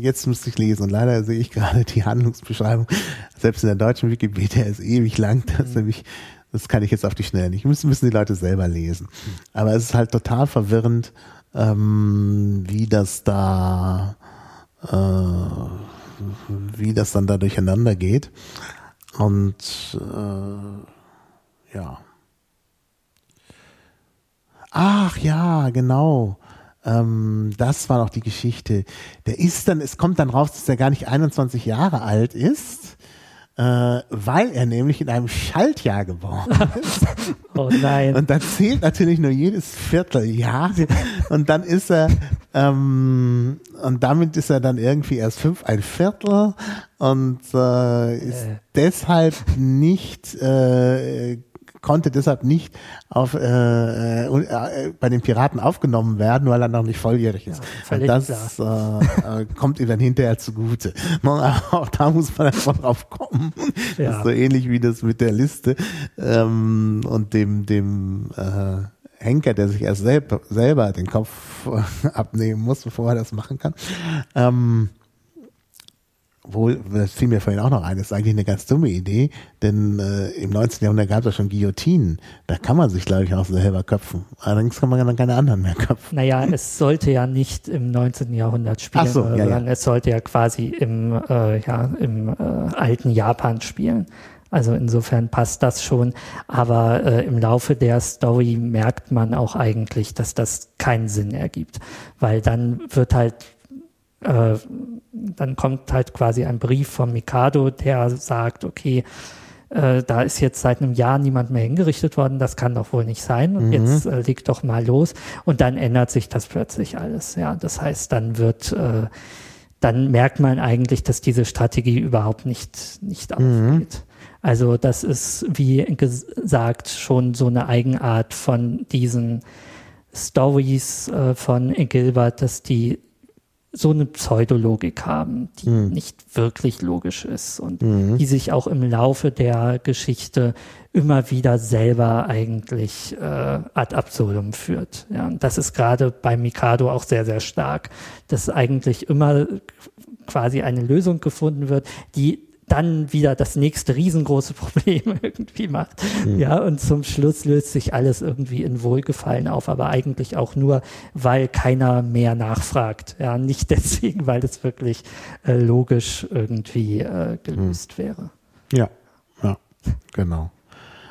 jetzt 0.00 0.28
müsste 0.28 0.50
ich 0.50 0.58
lesen 0.58 0.84
und 0.84 0.90
leider 0.90 1.24
sehe 1.24 1.40
ich 1.40 1.50
gerade 1.50 1.84
die 1.84 2.04
Handlungsbeschreibung, 2.04 2.86
selbst 3.36 3.64
in 3.64 3.68
der 3.68 3.76
deutschen 3.76 4.10
Wikipedia 4.10 4.62
ist 4.64 4.80
ewig 4.80 5.18
lang, 5.18 5.42
das 5.58 5.70
mhm. 5.70 5.74
nämlich 5.74 6.04
das 6.52 6.68
kann 6.68 6.82
ich 6.82 6.90
jetzt 6.90 7.04
auf 7.04 7.14
die 7.14 7.24
Schnelle 7.24 7.50
nicht. 7.50 7.64
Müssen, 7.64 7.88
müssen 7.88 8.06
die 8.06 8.16
Leute 8.16 8.34
selber 8.34 8.68
lesen. 8.68 9.08
Aber 9.52 9.74
es 9.74 9.84
ist 9.84 9.94
halt 9.94 10.12
total 10.12 10.46
verwirrend, 10.46 11.12
ähm, 11.54 12.64
wie 12.66 12.86
das 12.86 13.24
da, 13.24 14.16
äh, 14.82 15.66
wie 16.76 16.94
das 16.94 17.12
dann 17.12 17.26
da 17.26 17.36
durcheinander 17.36 17.96
geht. 17.96 18.30
Und 19.18 19.98
äh, 20.00 21.76
ja. 21.76 21.98
Ach 24.70 25.16
ja, 25.18 25.70
genau. 25.70 26.38
Ähm, 26.84 27.52
das 27.56 27.88
war 27.88 27.98
noch 27.98 28.10
die 28.10 28.20
Geschichte. 28.20 28.84
Der 29.26 29.38
ist 29.38 29.68
dann, 29.68 29.80
es 29.80 29.96
kommt 29.96 30.18
dann 30.18 30.30
raus, 30.30 30.52
dass 30.52 30.68
er 30.68 30.76
gar 30.76 30.90
nicht 30.90 31.08
21 31.08 31.66
Jahre 31.66 32.02
alt 32.02 32.34
ist 32.34 32.97
äh, 33.58 34.02
weil 34.10 34.52
er 34.52 34.66
nämlich 34.66 35.00
in 35.00 35.08
einem 35.08 35.26
Schaltjahr 35.26 36.04
geboren 36.04 36.48
ist. 36.80 37.04
oh 37.56 37.68
nein. 37.82 38.14
Und 38.14 38.30
dann 38.30 38.40
zählt 38.40 38.82
natürlich 38.82 39.18
nur 39.18 39.32
jedes 39.32 39.74
Vierteljahr. 39.74 40.70
Und 41.28 41.48
dann 41.48 41.64
ist 41.64 41.90
er, 41.90 42.08
ähm, 42.54 43.60
und 43.82 44.02
damit 44.04 44.36
ist 44.36 44.50
er 44.50 44.60
dann 44.60 44.78
irgendwie 44.78 45.16
erst 45.16 45.40
fünf, 45.40 45.64
ein 45.64 45.82
Viertel 45.82 46.54
und 46.98 47.40
äh, 47.52 48.18
ist 48.18 48.44
äh. 48.44 48.56
deshalb 48.76 49.34
nicht 49.56 50.36
äh, 50.36 51.38
konnte 51.80 52.10
deshalb 52.10 52.44
nicht 52.44 52.76
auf, 53.08 53.34
äh, 53.34 54.26
äh, 54.26 54.92
bei 54.98 55.08
den 55.08 55.20
Piraten 55.20 55.60
aufgenommen 55.60 56.18
werden, 56.18 56.48
weil 56.48 56.62
er 56.62 56.68
noch 56.68 56.82
nicht 56.82 56.98
volljährig 56.98 57.46
ist. 57.46 57.62
Ja, 57.90 57.96
Und 57.96 58.06
das 58.06 58.58
äh, 58.58 58.62
äh, 58.62 59.46
kommt 59.56 59.80
ihm 59.80 59.88
dann 59.88 60.00
hinterher 60.00 60.38
zugute. 60.38 60.92
Auch 61.70 61.88
da 61.88 62.10
muss 62.10 62.36
man 62.36 62.48
davon 62.48 62.76
drauf 62.76 63.08
kommen. 63.10 63.52
Ja. 63.96 64.10
Das 64.10 64.16
ist 64.18 64.22
so 64.24 64.30
ähnlich 64.30 64.68
wie 64.68 64.80
das 64.80 65.02
mit 65.02 65.20
der 65.20 65.32
Liste 65.32 65.76
ähm, 66.16 67.02
und 67.06 67.34
dem, 67.34 67.66
dem 67.66 68.30
äh, 68.36 68.78
Henker, 69.18 69.54
der 69.54 69.68
sich 69.68 69.82
erst 69.82 70.02
selb, 70.02 70.40
selber 70.48 70.92
den 70.92 71.06
Kopf 71.06 71.66
abnehmen 72.12 72.62
muss, 72.62 72.82
bevor 72.82 73.10
er 73.10 73.14
das 73.16 73.32
machen 73.32 73.58
kann. 73.58 73.74
Ähm, 74.34 74.90
Wohl, 76.50 76.80
das 76.92 77.12
fiel 77.12 77.28
mir 77.28 77.40
vorhin 77.40 77.60
auch 77.60 77.70
noch 77.70 77.82
ein, 77.82 77.98
das 77.98 78.06
ist 78.06 78.12
eigentlich 78.12 78.34
eine 78.34 78.44
ganz 78.44 78.66
dumme 78.66 78.88
Idee, 78.88 79.30
denn 79.62 79.98
äh, 79.98 80.30
im 80.30 80.50
19. 80.50 80.84
Jahrhundert 80.84 81.08
gab 81.08 81.20
es 81.20 81.24
ja 81.26 81.32
schon 81.32 81.48
Guillotinen. 81.48 82.18
Da 82.46 82.56
kann 82.56 82.76
man 82.76 82.90
sich, 82.90 83.04
glaube 83.04 83.24
ich, 83.24 83.34
auch 83.34 83.44
selber 83.44 83.82
köpfen. 83.82 84.24
Allerdings 84.38 84.80
kann 84.80 84.88
man 84.88 85.06
dann 85.06 85.16
keine 85.16 85.34
anderen 85.34 85.62
mehr 85.62 85.74
köpfen. 85.74 86.16
Naja, 86.16 86.44
es 86.44 86.78
sollte 86.78 87.10
ja 87.10 87.26
nicht 87.26 87.68
im 87.68 87.90
19. 87.90 88.32
Jahrhundert 88.32 88.80
spielen, 88.80 89.04
Ach 89.06 89.12
so, 89.12 89.24
ja, 89.24 89.36
sondern 89.36 89.66
ja. 89.66 89.72
es 89.72 89.82
sollte 89.82 90.10
ja 90.10 90.20
quasi 90.20 90.66
im, 90.66 91.20
äh, 91.28 91.60
ja, 91.60 91.90
im 91.98 92.28
äh, 92.28 92.32
alten 92.76 93.10
Japan 93.10 93.60
spielen. 93.60 94.06
Also 94.50 94.72
insofern 94.74 95.28
passt 95.28 95.62
das 95.62 95.82
schon. 95.82 96.14
Aber 96.46 97.04
äh, 97.04 97.24
im 97.24 97.38
Laufe 97.38 97.76
der 97.76 98.00
Story 98.00 98.56
merkt 98.56 99.12
man 99.12 99.34
auch 99.34 99.56
eigentlich, 99.56 100.14
dass 100.14 100.34
das 100.34 100.70
keinen 100.78 101.08
Sinn 101.08 101.32
ergibt. 101.32 101.80
Weil 102.18 102.40
dann 102.40 102.80
wird 102.90 103.14
halt 103.14 103.34
äh, 104.20 104.54
dann 105.12 105.56
kommt 105.56 105.92
halt 105.92 106.12
quasi 106.12 106.44
ein 106.44 106.58
Brief 106.58 106.88
vom 106.88 107.12
Mikado, 107.12 107.70
der 107.70 108.10
sagt, 108.10 108.64
okay, 108.64 109.04
äh, 109.70 110.02
da 110.02 110.22
ist 110.22 110.40
jetzt 110.40 110.60
seit 110.60 110.80
einem 110.80 110.94
Jahr 110.94 111.18
niemand 111.18 111.50
mehr 111.50 111.62
hingerichtet 111.62 112.16
worden, 112.16 112.38
das 112.38 112.56
kann 112.56 112.74
doch 112.74 112.92
wohl 112.92 113.04
nicht 113.04 113.22
sein. 113.22 113.56
Und 113.56 113.72
jetzt 113.72 114.06
äh, 114.06 114.20
leg 114.20 114.44
doch 114.44 114.62
mal 114.62 114.84
los. 114.84 115.14
Und 115.44 115.60
dann 115.60 115.76
ändert 115.76 116.10
sich 116.10 116.28
das 116.28 116.46
plötzlich 116.46 116.98
alles. 116.98 117.34
Ja, 117.34 117.54
das 117.54 117.80
heißt, 117.80 118.10
dann 118.12 118.38
wird, 118.38 118.72
äh, 118.72 119.06
dann 119.80 120.10
merkt 120.10 120.40
man 120.40 120.58
eigentlich, 120.58 121.02
dass 121.02 121.20
diese 121.20 121.44
Strategie 121.44 121.98
überhaupt 121.98 122.46
nicht, 122.46 123.00
nicht 123.02 123.34
aufgeht. 123.34 124.04
Also 124.40 124.76
das 124.76 125.04
ist, 125.04 125.46
wie 125.50 125.84
gesagt, 125.84 126.88
schon 126.88 127.34
so 127.34 127.48
eine 127.48 127.68
Eigenart 127.68 128.34
von 128.34 128.86
diesen 128.90 129.42
Stories 130.14 131.08
äh, 131.08 131.34
von 131.34 131.72
Gilbert, 131.74 132.40
dass 132.40 132.62
die 132.62 133.00
so 133.70 133.90
eine 133.90 134.06
Pseudologik 134.06 135.04
haben, 135.04 135.50
die 135.58 135.68
nicht 135.68 136.36
wirklich 136.36 136.80
logisch 136.80 137.24
ist 137.26 137.60
und 137.60 137.82
die 137.82 138.26
sich 138.26 138.50
auch 138.52 138.66
im 138.66 138.82
Laufe 138.82 139.30
der 139.30 139.78
Geschichte 139.78 140.54
immer 140.92 141.30
wieder 141.30 141.58
selber 141.58 142.26
eigentlich 142.28 143.14
äh, 143.20 143.24
ad 143.24 143.94
absurdum 143.94 144.54
führt. 144.54 145.06
Ja, 145.10 145.26
und 145.26 145.44
das 145.44 145.58
ist 145.58 145.74
gerade 145.74 146.10
bei 146.10 146.36
Mikado 146.36 146.90
auch 146.90 147.02
sehr, 147.02 147.26
sehr 147.26 147.40
stark, 147.40 147.90
dass 148.26 148.48
eigentlich 148.48 149.08
immer 149.10 149.46
quasi 150.26 150.62
eine 150.62 150.80
Lösung 150.80 151.20
gefunden 151.20 151.68
wird, 151.68 151.86
die 152.14 152.47
dann 152.68 153.12
wieder 153.12 153.34
das 153.34 153.56
nächste 153.56 153.96
riesengroße 153.96 154.54
Problem 154.54 155.18
irgendwie 155.22 155.68
macht. 155.68 156.02
Ja, 156.36 156.58
und 156.58 156.80
zum 156.80 157.02
Schluss 157.02 157.44
löst 157.44 157.72
sich 157.72 157.94
alles 157.94 158.22
irgendwie 158.22 158.62
in 158.62 158.82
Wohlgefallen 158.82 159.48
auf, 159.48 159.68
aber 159.68 159.88
eigentlich 159.88 160.36
auch 160.36 160.56
nur, 160.56 160.82
weil 161.14 161.48
keiner 161.48 162.02
mehr 162.02 162.34
nachfragt. 162.34 163.16
Ja, 163.18 163.38
nicht 163.38 163.70
deswegen, 163.70 164.26
weil 164.26 164.44
es 164.44 164.62
wirklich 164.64 165.02
äh, 165.46 165.56
logisch 165.56 166.26
irgendwie 166.30 167.00
äh, 167.00 167.38
gelöst 167.42 167.98
wäre. 167.98 168.30
Ja, 168.72 168.90
ja, 169.42 169.56
genau. 170.12 170.50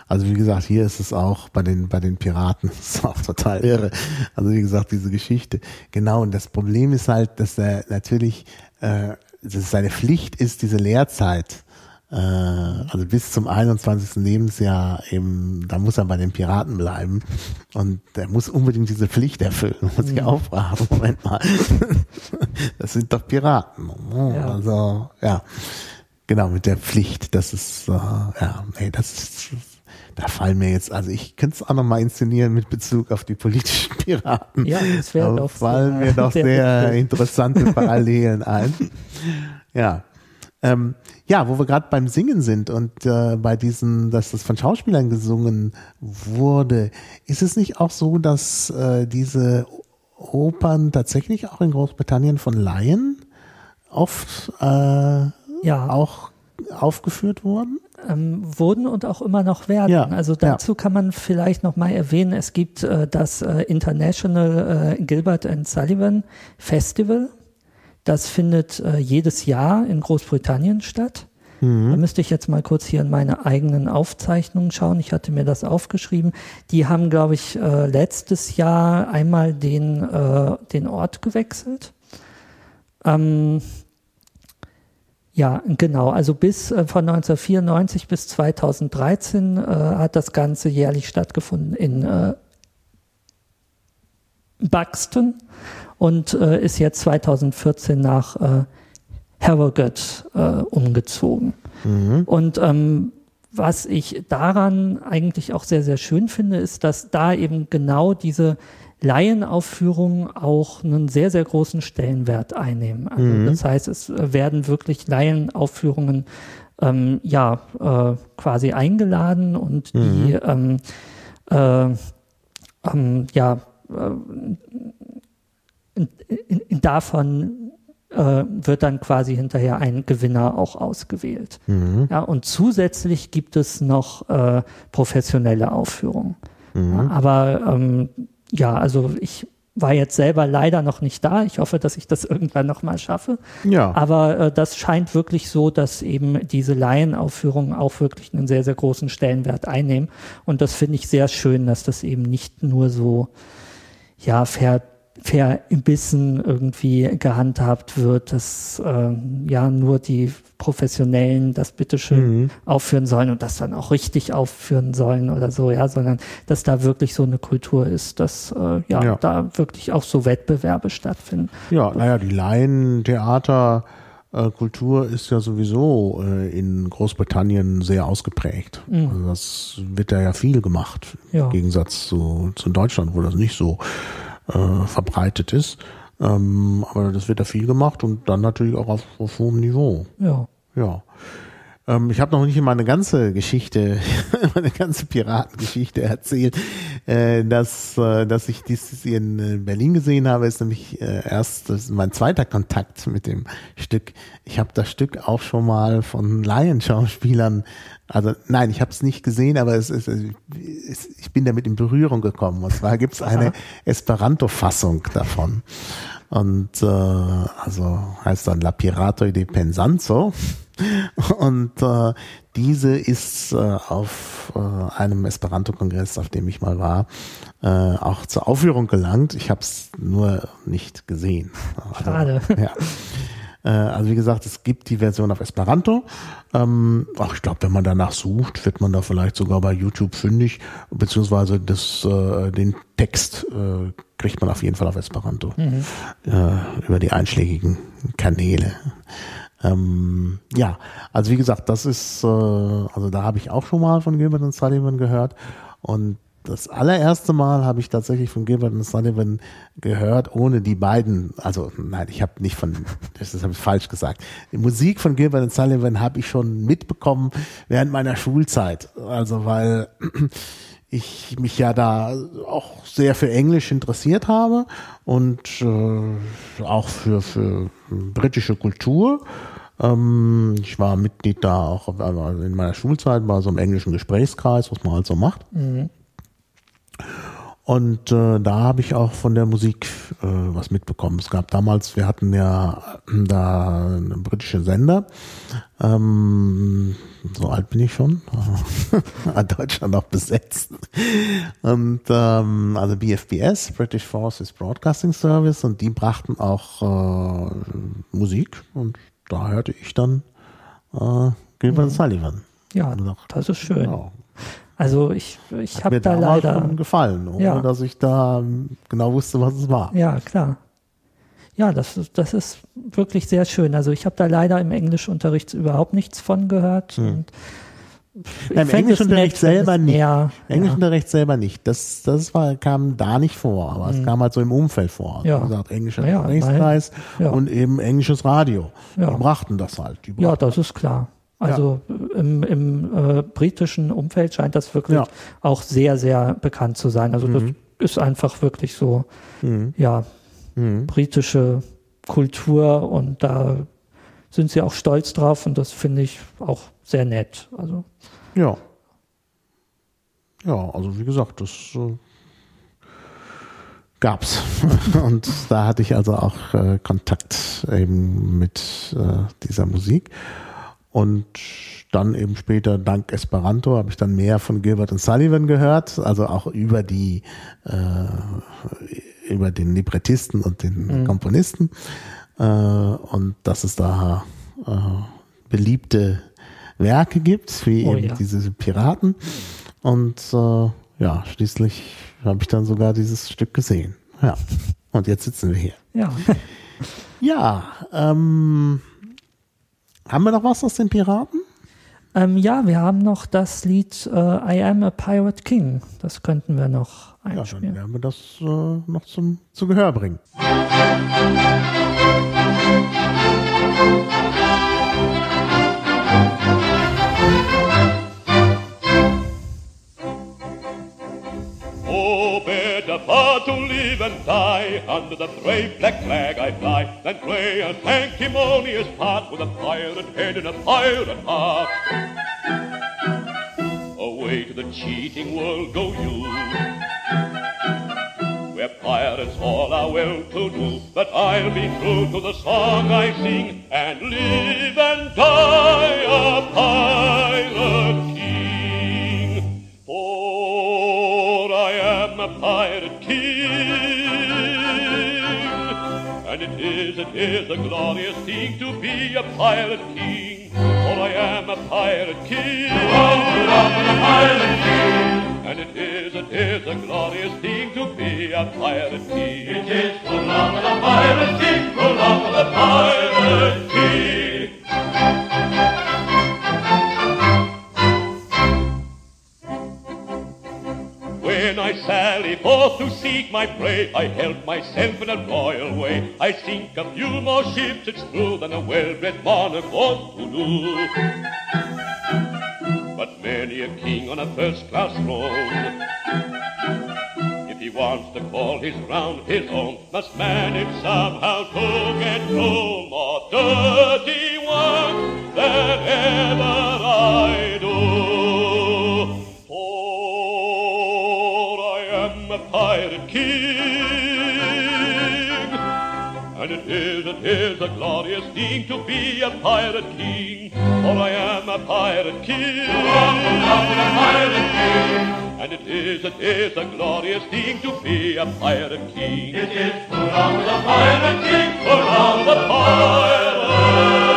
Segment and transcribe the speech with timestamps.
[0.10, 3.64] Also wie gesagt, hier ist es auch bei den bei den Piraten ist auch total
[3.64, 3.92] irre.
[4.36, 5.60] Also wie gesagt, diese Geschichte.
[5.92, 6.22] Genau.
[6.22, 8.46] Und das Problem ist halt, dass er natürlich,
[8.80, 9.16] äh,
[9.48, 11.64] seine Pflicht ist, diese Lehrzeit,
[12.12, 14.24] äh, also bis zum 21.
[14.24, 17.22] Lebensjahr eben, da muss er bei den Piraten bleiben
[17.74, 19.76] und er muss unbedingt diese Pflicht erfüllen.
[19.98, 20.88] Muss ich aufraten.
[20.90, 21.40] Moment mal,
[22.80, 23.92] das sind doch Piraten.
[24.12, 25.44] Also ja.
[26.28, 29.50] Genau, mit der Pflicht, das ist, äh, ja, nee, das ist,
[30.18, 33.36] da fallen mir jetzt, also ich könnte es auch nochmal inszenieren mit Bezug auf die
[33.36, 34.66] politischen Piraten.
[34.66, 38.74] Ja, das wäre doch fallen sehr- mir doch sehr interessante Parallelen ein.
[39.74, 40.04] Ja.
[40.64, 40.96] Ähm,
[41.28, 45.08] ja, wo wir gerade beim Singen sind und äh, bei diesen, dass das von Schauspielern
[45.12, 46.90] gesungen wurde,
[47.28, 49.68] ist es nicht auch so, dass äh, diese
[50.18, 53.22] Opern tatsächlich auch in Großbritannien von Laien
[53.92, 55.90] oft äh, Ja.
[55.90, 56.32] auch
[56.72, 57.80] aufgeführt wurden?
[58.08, 59.92] Ähm, wurden und auch immer noch werden.
[59.92, 64.96] Ja, also dazu kann man vielleicht noch mal erwähnen, es gibt äh, das äh, International
[64.98, 66.24] äh, Gilbert and Sullivan
[66.58, 67.30] Festival.
[68.04, 71.28] Das findet äh, jedes Jahr in Großbritannien statt.
[71.60, 75.00] Da müsste ich jetzt mal kurz hier in meine eigenen Aufzeichnungen schauen.
[75.00, 76.34] Ich hatte mir das aufgeschrieben.
[76.70, 81.94] Die haben, glaube ich, äh, letztes Jahr einmal den, äh, den Ort gewechselt.
[83.04, 83.62] Ähm,
[85.38, 86.10] ja, genau.
[86.10, 92.34] Also bis äh, von 1994 bis 2013 äh, hat das Ganze jährlich stattgefunden in äh,
[94.58, 95.36] Buxton
[96.00, 98.64] und äh, ist jetzt 2014 nach äh,
[99.40, 100.02] Harrogate
[100.34, 101.54] äh, umgezogen.
[102.26, 103.12] Und ähm,
[103.52, 108.58] was ich daran eigentlich auch sehr, sehr schön finde, ist, dass da eben genau diese
[109.02, 113.08] Laienaufführungen auch einen sehr, sehr großen Stellenwert einnehmen.
[113.08, 116.26] Also Das heißt, es äh, werden wirklich Laienaufführungen
[116.82, 120.78] ähm, ja äh, quasi eingeladen und die ähm,
[121.50, 121.90] äh,
[122.92, 124.12] ähm, ja äh,
[125.96, 126.08] in,
[126.68, 127.72] in, davon
[128.10, 131.60] äh, wird dann quasi hinterher ein Gewinner auch ausgewählt.
[132.10, 136.36] Ja, und zusätzlich gibt es noch äh, professionelle Aufführungen.
[136.76, 138.10] Ja, aber ähm,
[138.52, 139.48] ja, also ich
[139.80, 141.44] war jetzt selber leider noch nicht da.
[141.44, 143.38] Ich hoffe, dass ich das irgendwann noch mal schaffe.
[143.64, 143.94] Ja.
[143.96, 148.76] Aber äh, das scheint wirklich so, dass eben diese Laienaufführungen auch wirklich einen sehr, sehr
[148.76, 150.10] großen Stellenwert einnehmen.
[150.46, 153.30] Und das finde ich sehr schön, dass das eben nicht nur so,
[154.18, 154.82] ja, ver,
[155.22, 159.10] verbissen irgendwie gehandhabt wird, dass äh,
[159.50, 165.30] ja nur die Professionellen das bitteschön aufführen sollen und das dann auch richtig aufführen sollen
[165.30, 169.16] oder so, ja, sondern dass da wirklich so eine Kultur ist, dass äh, ja, Ja.
[169.20, 171.50] da wirklich auch so Wettbewerbe stattfinden.
[171.70, 173.84] Ja, naja, die Laientheaterkultur
[174.34, 178.82] äh, Kultur ist ja sowieso äh, in Großbritannien sehr ausgeprägt.
[178.92, 181.46] Also das wird da ja viel gemacht, Ja.
[181.46, 183.84] im Gegensatz zu, zu Deutschland, wo das nicht so äh,
[184.48, 185.78] verbreitet ist.
[186.20, 190.06] Ähm, aber das wird da viel gemacht und dann natürlich auch auf, auf hohem Niveau.
[190.20, 190.48] Ja.
[190.76, 191.04] Ja.
[191.88, 194.00] Ähm, ich habe noch nicht meine ganze Geschichte,
[194.56, 196.58] meine ganze Piratengeschichte erzählt.
[197.06, 201.70] Äh, dass, äh, dass ich dies in äh, Berlin gesehen habe, ist nämlich äh, erst
[201.70, 203.46] das ist mein zweiter Kontakt mit dem
[203.76, 204.14] Stück.
[204.44, 207.64] Ich habe das Stück auch schon mal von Laienschauspielern
[208.08, 211.76] also nein, ich habe es nicht gesehen, aber es ist, es, ich bin damit in
[211.76, 212.64] Berührung gekommen.
[212.64, 213.52] Und zwar gibt es eine
[213.86, 215.64] Esperanto-Fassung davon.
[216.30, 220.34] Und äh, also heißt dann La Pirato de Pensanzo.
[221.40, 222.14] Und äh,
[222.56, 227.08] diese ist äh, auf äh, einem Esperanto-Kongress, auf dem ich mal war,
[227.64, 229.34] äh, auch zur Aufführung gelangt.
[229.34, 231.52] Ich habe es nur nicht gesehen.
[231.76, 232.42] Also, Schade.
[232.58, 232.72] Ja.
[233.64, 236.04] Äh, also wie gesagt, es gibt die Version auf Esperanto.
[236.54, 240.16] Ähm, ach, ich glaube, wenn man danach sucht, wird man da vielleicht sogar bei YouTube
[240.16, 240.60] fündig,
[240.92, 245.84] beziehungsweise das, äh, den Text äh, kriegt man auf jeden Fall auf Esperanto Mhm.
[246.26, 247.78] äh, über die einschlägigen
[248.18, 248.74] Kanäle.
[249.64, 250.78] Ähm, ja,
[251.14, 254.42] also wie gesagt, das ist, äh, also da habe ich auch schon mal von Gilbert
[254.42, 255.36] und Sullivan gehört
[255.82, 259.40] und das allererste Mal habe ich tatsächlich von Gilbert und Sullivan
[259.80, 262.74] gehört, ohne die beiden, also nein, ich habe nicht von,
[263.20, 264.24] das habe ich falsch gesagt.
[264.52, 267.32] Die Musik von Gilbert und Sullivan habe ich schon mitbekommen
[267.68, 268.90] während meiner Schulzeit.
[268.98, 269.90] Also weil
[270.90, 272.16] ich mich ja da
[272.48, 274.66] auch sehr für Englisch interessiert habe
[275.04, 279.26] und äh, auch für, für britische Kultur.
[279.80, 284.84] Ähm, ich war Mitglied da auch in meiner Schulzeit bei so einem englischen Gesprächskreis, was
[284.84, 285.46] man halt so macht.
[287.64, 289.88] Und äh, da habe ich auch von der Musik
[290.22, 291.20] äh, was mitbekommen.
[291.20, 295.06] Es gab damals, wir hatten ja äh, da einen britischen Sender.
[295.82, 296.96] Ähm,
[297.38, 298.22] so alt bin ich schon.
[299.58, 300.72] Deutschland auch besetzt.
[301.62, 306.82] Und ähm, also BFBS, British Forces Broadcasting Service, und die brachten auch
[307.52, 307.52] äh,
[308.14, 310.24] Musik und da hörte ich dann
[310.94, 312.44] äh, Gilbert Sullivan.
[312.74, 313.92] Ja, auch- das ist schön.
[313.92, 314.10] Ja,
[314.78, 316.62] Also ich, ich habe da leider.
[316.76, 317.62] gefallen, ohne Ja.
[317.62, 318.44] dass ich da
[318.90, 319.92] genau wusste, was es war.
[319.96, 320.58] Ja, klar.
[321.56, 323.74] Ja, das, ist- das ist wirklich sehr schön.
[323.74, 326.92] Also ich habe da leider im Englischunterricht überhaupt nichts von gehört.
[326.94, 327.26] Hm.
[328.54, 329.96] Ja, Im Englischunterricht selber nicht.
[329.96, 331.68] mehr- Englischunterricht selber nicht.
[331.68, 335.20] Das, das war, kam da nicht vor, aber es kam halt so im Umfeld vor.
[335.20, 335.26] Mhm.
[335.28, 335.40] Ja.
[335.44, 337.30] Wie gesagt, englischer Ja, Gesprächskreis ja.
[337.30, 338.72] und eben englisches Radio.
[338.96, 339.12] Ja.
[339.12, 340.00] Die brachten das halt.
[340.08, 341.08] Die Ja, brachten das ist klar.
[341.40, 341.82] Also
[342.16, 345.08] im, im äh, britischen Umfeld scheint das wirklich Ja.
[345.42, 347.14] auch sehr, sehr bekannt zu sein.
[347.14, 347.44] Also das
[347.80, 349.06] ist einfach wirklich so,
[349.78, 350.04] ja,
[350.56, 351.62] britische
[352.08, 353.68] Kultur und da
[354.32, 357.50] sind sie auch stolz drauf und das finde ich auch sehr nett.
[357.56, 357.84] Also
[358.36, 358.58] Ja.
[360.44, 361.94] Ja, also wie gesagt, das äh,
[364.00, 364.42] gab's.
[365.04, 370.12] Und da hatte ich also auch äh, Kontakt eben mit äh, dieser Musik.
[370.98, 371.28] Und
[371.92, 376.26] dann eben später, dank Esperanto, habe ich dann mehr von Gilbert und Sullivan gehört, also
[376.26, 377.22] auch über die,
[377.66, 381.70] äh, über den Librettisten und den Komponisten.
[382.40, 384.26] Äh, und dass es da
[384.66, 384.72] äh,
[385.50, 386.24] beliebte
[386.80, 388.16] Werke gibt, wie Oh eben ja.
[388.16, 389.14] diese Piraten.
[389.84, 391.94] Und äh, ja, schließlich
[392.24, 393.94] habe ich dann sogar dieses Stück gesehen.
[394.24, 394.36] Ja.
[394.94, 395.74] Und jetzt sitzen wir hier.
[395.94, 396.12] ja,
[397.20, 398.82] Ja, ähm,
[400.10, 401.42] haben wir noch was aus den Piraten?
[402.16, 404.18] ähm, ja, wir haben noch das Lied äh,
[404.58, 405.82] I Am a Pirate King.
[406.02, 407.76] Das könnten wir noch Ja, dann einspielen.
[407.76, 410.20] werden wir das äh, noch zum zu Gehör bringen.
[421.90, 422.42] Oh,
[423.46, 423.67] to live
[424.08, 429.42] and die under the brave black flag I fly than play a sanctimonious part with
[429.42, 431.70] a pirate head and a pirate heart.
[434.00, 436.24] Away to the cheating world go you,
[438.56, 440.82] where pirates all are well to do.
[440.94, 448.16] But I'll be true to the song I sing and live and die a pirate
[448.16, 449.70] king.
[449.86, 452.87] For I am a pirate
[457.00, 460.50] it is a glorious thing to be a pirate king.
[460.50, 462.72] For I am a pirate king,
[465.46, 469.48] and it is, it is a glorious thing to be a pirate king.
[469.48, 474.64] It is for love of the pirate king, for love of the pirate king.
[482.18, 486.16] Sally forth to seek my prey, I help myself in a royal way.
[486.20, 490.76] I sink a few more ships, it's true, than a well-bred monarch ought to do.
[492.98, 495.84] but many a king on a first-class throne.
[497.52, 502.90] If he wants to call his round his own, must manage somehow to get through
[502.90, 508.17] more dirty work than ever I do.
[517.08, 520.52] It is, a glorious thing to be a pirate king.
[520.52, 522.68] For I am a pirate king.
[525.40, 529.36] And it is, it is a glorious thing to be a pirate king.
[529.36, 534.08] It is hurrah the pirate king, hurrah the pirate king.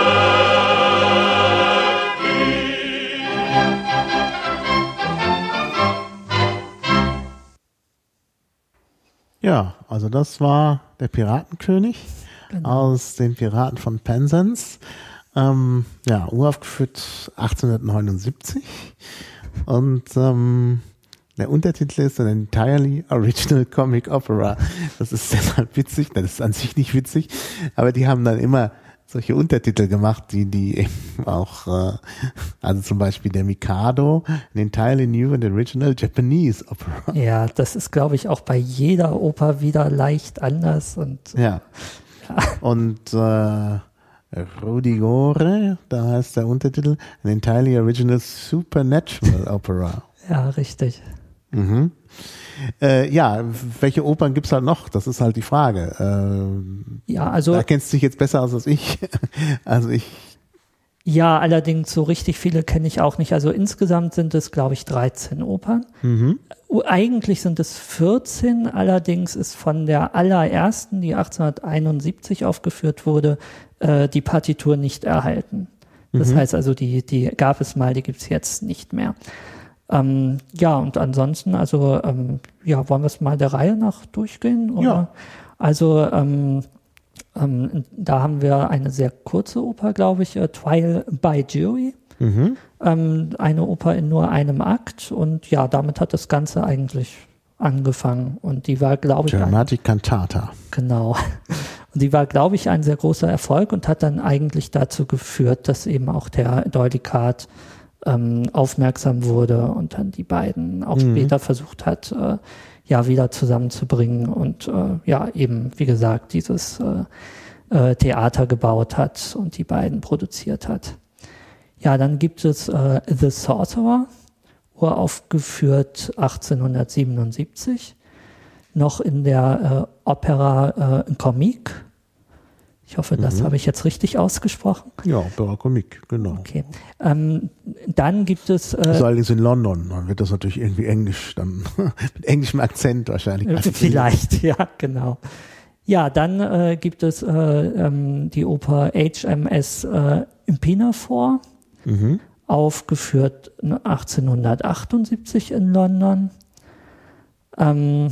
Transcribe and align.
Ja, 9.43 9.75
also 9.89 10.09
das 10.09 10.41
war 10.41 10.81
der 10.99 11.09
Piratenkönig 11.09 12.20
aus 12.63 13.17
den 13.17 13.35
Piraten 13.35 13.79
von 13.79 13.99
Penzance. 13.99 14.79
Ähm, 15.37 15.85
ja, 16.09 16.29
uraufgeführt 16.31 17.33
1879. 17.37 18.63
Und 19.67 20.05
ähm, 20.17 20.81
der 21.39 21.51
Untertitel 21.51 22.03
ist 22.03 22.21
ein 22.21 22.27
entirely 22.27 23.05
original 23.09 23.65
comic 23.65 24.09
opera. 24.09 24.57
Das 24.99 25.13
ist 25.13 25.33
deshalb 25.33 25.77
witzig, 25.77 26.11
das 26.13 26.25
ist 26.25 26.43
an 26.43 26.53
sich 26.53 26.77
nicht 26.77 26.95
witzig, 26.95 27.29
aber 27.77 27.93
die 27.93 28.07
haben 28.07 28.25
dann 28.25 28.39
immer 28.39 28.73
solche 29.07 29.35
Untertitel 29.35 29.89
gemacht, 29.89 30.25
die 30.31 30.47
die 30.47 30.79
eben 30.79 31.27
auch, 31.27 31.67
äh, 31.67 31.97
also 32.61 32.83
zum 32.83 32.99
Beispiel 32.99 33.33
der 33.33 33.43
Mikado, 33.43 34.23
an 34.27 34.41
entirely 34.55 35.07
new 35.07 35.33
and 35.35 35.45
original 35.45 35.95
Japanese 35.99 36.65
opera. 36.69 37.13
Ja, 37.15 37.47
das 37.47 37.75
ist, 37.75 37.91
glaube 37.91 38.15
ich, 38.15 38.29
auch 38.29 38.41
bei 38.41 38.57
jeder 38.57 39.21
Oper 39.21 39.61
wieder 39.61 39.91
leicht 39.91 40.43
anders 40.43 40.97
und 40.97 41.19
Ja. 41.37 41.61
Und 42.61 43.13
äh, 43.15 43.79
Rudigore, 44.63 45.79
da 45.89 46.05
heißt 46.05 46.37
der 46.37 46.47
Untertitel, 46.47 46.97
an 47.25 47.31
entirely 47.31 47.79
original 47.79 48.21
supernatural 48.21 49.49
opera. 49.51 50.03
ja, 50.29 50.51
richtig. 50.51 51.03
Mhm. 51.53 51.91
Äh, 52.81 53.11
ja, 53.13 53.43
welche 53.81 54.05
Opern 54.05 54.35
gibt's 54.35 54.53
halt 54.53 54.63
noch? 54.63 54.89
Das 54.89 55.07
ist 55.09 55.21
halt 55.21 55.35
die 55.37 55.43
Frage. 55.43 55.95
Äh, 57.09 57.13
Ja, 57.13 57.29
also 57.31 57.53
da 57.55 57.63
kennst 57.65 57.93
du 57.93 57.97
dich 57.97 58.03
jetzt 58.03 58.19
besser 58.19 58.43
aus 58.43 58.55
als 58.55 58.67
ich. 58.67 58.99
Also 59.65 59.89
ich, 59.89 60.07
Ja, 61.05 61.39
allerdings 61.39 61.93
so 61.93 62.03
richtig 62.03 62.39
viele 62.39 62.63
kenne 62.63 62.87
ich 62.87 63.01
auch 63.01 63.17
nicht. 63.17 63.33
Also 63.33 63.51
insgesamt 63.51 64.13
sind 64.15 64.35
es, 64.35 64.51
glaube 64.51 64.75
ich, 64.75 64.85
13 64.85 65.43
Opern. 65.43 65.87
U- 66.69 66.83
Eigentlich 66.87 67.41
sind 67.41 67.59
es 67.59 67.79
14, 67.79 68.67
allerdings 68.67 69.35
ist 69.35 69.55
von 69.57 69.87
der 69.87 70.15
allerersten, 70.15 71.01
die 71.01 71.15
1871 71.15 72.45
aufgeführt 72.45 73.07
wurde, 73.07 73.39
äh, 73.79 74.09
die 74.09 74.21
Partitur 74.21 74.77
nicht 74.77 75.05
erhalten. 75.05 75.69
Das 76.13 76.35
heißt 76.35 76.55
also, 76.55 76.75
die, 76.75 77.05
die 77.07 77.27
gab 77.37 77.61
es 77.61 77.77
mal, 77.77 77.95
die 77.95 78.03
gibt's 78.03 78.29
jetzt 78.29 78.63
nicht 78.63 78.93
mehr. 78.93 79.15
Ähm, 79.91 80.39
ja, 80.53 80.77
und 80.77 80.99
ansonsten, 80.99 81.55
also, 81.55 82.01
ähm, 82.05 82.41
ja, 82.65 82.89
wollen 82.89 83.03
wir 83.03 83.07
es 83.07 83.21
mal 83.21 83.37
der 83.37 83.53
Reihe 83.53 83.77
nach 83.77 84.07
durchgehen? 84.07 84.71
Oder? 84.71 84.83
Ja. 84.89 85.09
Also, 85.59 86.07
ähm, 86.13 86.63
ähm, 87.37 87.85
da 87.93 88.23
haben 88.23 88.43
wir 88.43 88.71
eine 88.71 88.91
sehr 88.91 89.11
kurze 89.11 89.65
Oper, 89.65 89.93
glaube 89.93 90.23
ich, 90.23 90.37
äh, 90.37 90.49
Trial 90.49 91.05
by 91.09 91.45
Jury. 91.49 91.95
Ähm, 92.83 93.31
eine 93.39 93.65
Oper 93.65 93.95
in 93.95 94.09
nur 94.09 94.31
einem 94.31 94.61
Akt. 94.61 95.11
Und 95.13 95.51
ja, 95.51 95.69
damit 95.69 96.01
hat 96.01 96.13
das 96.13 96.29
Ganze 96.29 96.65
eigentlich 96.65 97.17
angefangen. 97.59 98.39
Und 98.41 98.67
die 98.67 98.81
war, 98.81 98.97
glaube 98.97 99.29
ich, 99.29 99.35
Dramatic 99.35 99.85
Cantata. 99.85 100.51
genau. 100.71 101.17
Und 101.93 102.03
die 102.03 102.13
war, 102.13 102.27
glaube 102.27 102.55
ich, 102.55 102.71
ein 102.71 102.85
sehr 102.85 102.95
großer 102.95 103.29
Erfolg 103.29 103.73
und 103.73 103.89
hat 103.89 104.05
dann 104.05 104.21
eigentlich 104.21 104.71
dazu 104.71 105.07
geführt, 105.07 105.67
dass 105.67 105.89
eben 105.89 106.09
auch 106.09 106.29
der 106.29 106.69
Deulikat 106.69 107.49
ähm, 108.07 108.45
aufmerksam 108.53 109.25
wurde 109.25 109.67
und 109.67 109.95
dann 109.95 110.13
die 110.13 110.23
beiden 110.23 110.85
auch 110.85 111.01
später 111.01 111.41
versucht 111.41 111.87
hat, 111.87 112.13
äh, 112.13 112.39
ja, 112.91 113.07
wieder 113.07 113.31
zusammenzubringen 113.31 114.29
und 114.29 114.67
äh, 114.67 114.99
ja, 115.05 115.29
eben, 115.33 115.71
wie 115.77 115.87
gesagt, 115.87 116.33
dieses 116.33 116.81
äh, 116.81 117.05
äh, 117.71 117.95
Theater 117.95 118.49
gebaut 118.49 118.97
hat 118.99 119.37
und 119.39 119.57
die 119.57 119.65
beiden 119.65 120.01
produziert 120.01 120.67
hat. 120.67 120.99
Ja, 121.79 121.97
dann 121.97 122.19
gibt 122.19 122.45
es 122.45 122.69
äh, 122.69 123.01
The 123.07 123.31
Sorcerer, 123.31 124.09
uraufgeführt 124.75 126.11
1877, 126.17 127.95
noch 128.75 129.01
in 129.01 129.23
der 129.23 129.89
äh, 129.89 130.11
Opera 130.11 131.05
äh, 131.07 131.15
Comique. 131.15 131.71
Ich 132.91 132.99
hoffe, 132.99 133.17
das 133.17 133.41
habe 133.41 133.55
ich 133.55 133.67
jetzt 133.67 133.85
richtig 133.85 134.19
ausgesprochen. 134.19 134.91
Ja, 135.05 135.23
Comique, 135.57 136.03
genau. 136.09 136.33
Okay. 136.33 136.65
Ähm, 136.99 137.51
dann 137.87 138.25
gibt 138.25 138.51
es 138.51 138.73
Das 138.73 138.85
ist 138.97 139.01
äh, 139.01 139.05
allerdings 139.05 139.31
in 139.31 139.39
London. 139.39 139.89
Dann 139.91 140.09
wird 140.09 140.21
das 140.21 140.33
natürlich 140.33 140.61
irgendwie 140.61 140.87
Englisch, 140.87 141.37
dann 141.37 141.63
mit 141.77 142.27
englischem 142.27 142.59
Akzent 142.59 143.09
wahrscheinlich. 143.09 143.49
Äh, 143.49 143.63
Vielleicht, 143.63 144.43
ja, 144.43 144.57
genau. 144.79 145.19
Ja, 145.85 146.11
dann 146.11 146.41
äh, 146.41 146.77
gibt 146.81 147.05
es 147.05 147.23
äh, 147.23 147.31
ähm, 147.31 148.29
die 148.31 148.45
Oper 148.45 148.91
HMS 148.93 149.85
äh, 149.85 150.23
Pinafore, 150.61 151.39
aufgeführt 152.49 153.53
1878 153.63 155.53
in 155.53 155.73
London. 155.73 156.31
Ähm, 157.57 158.09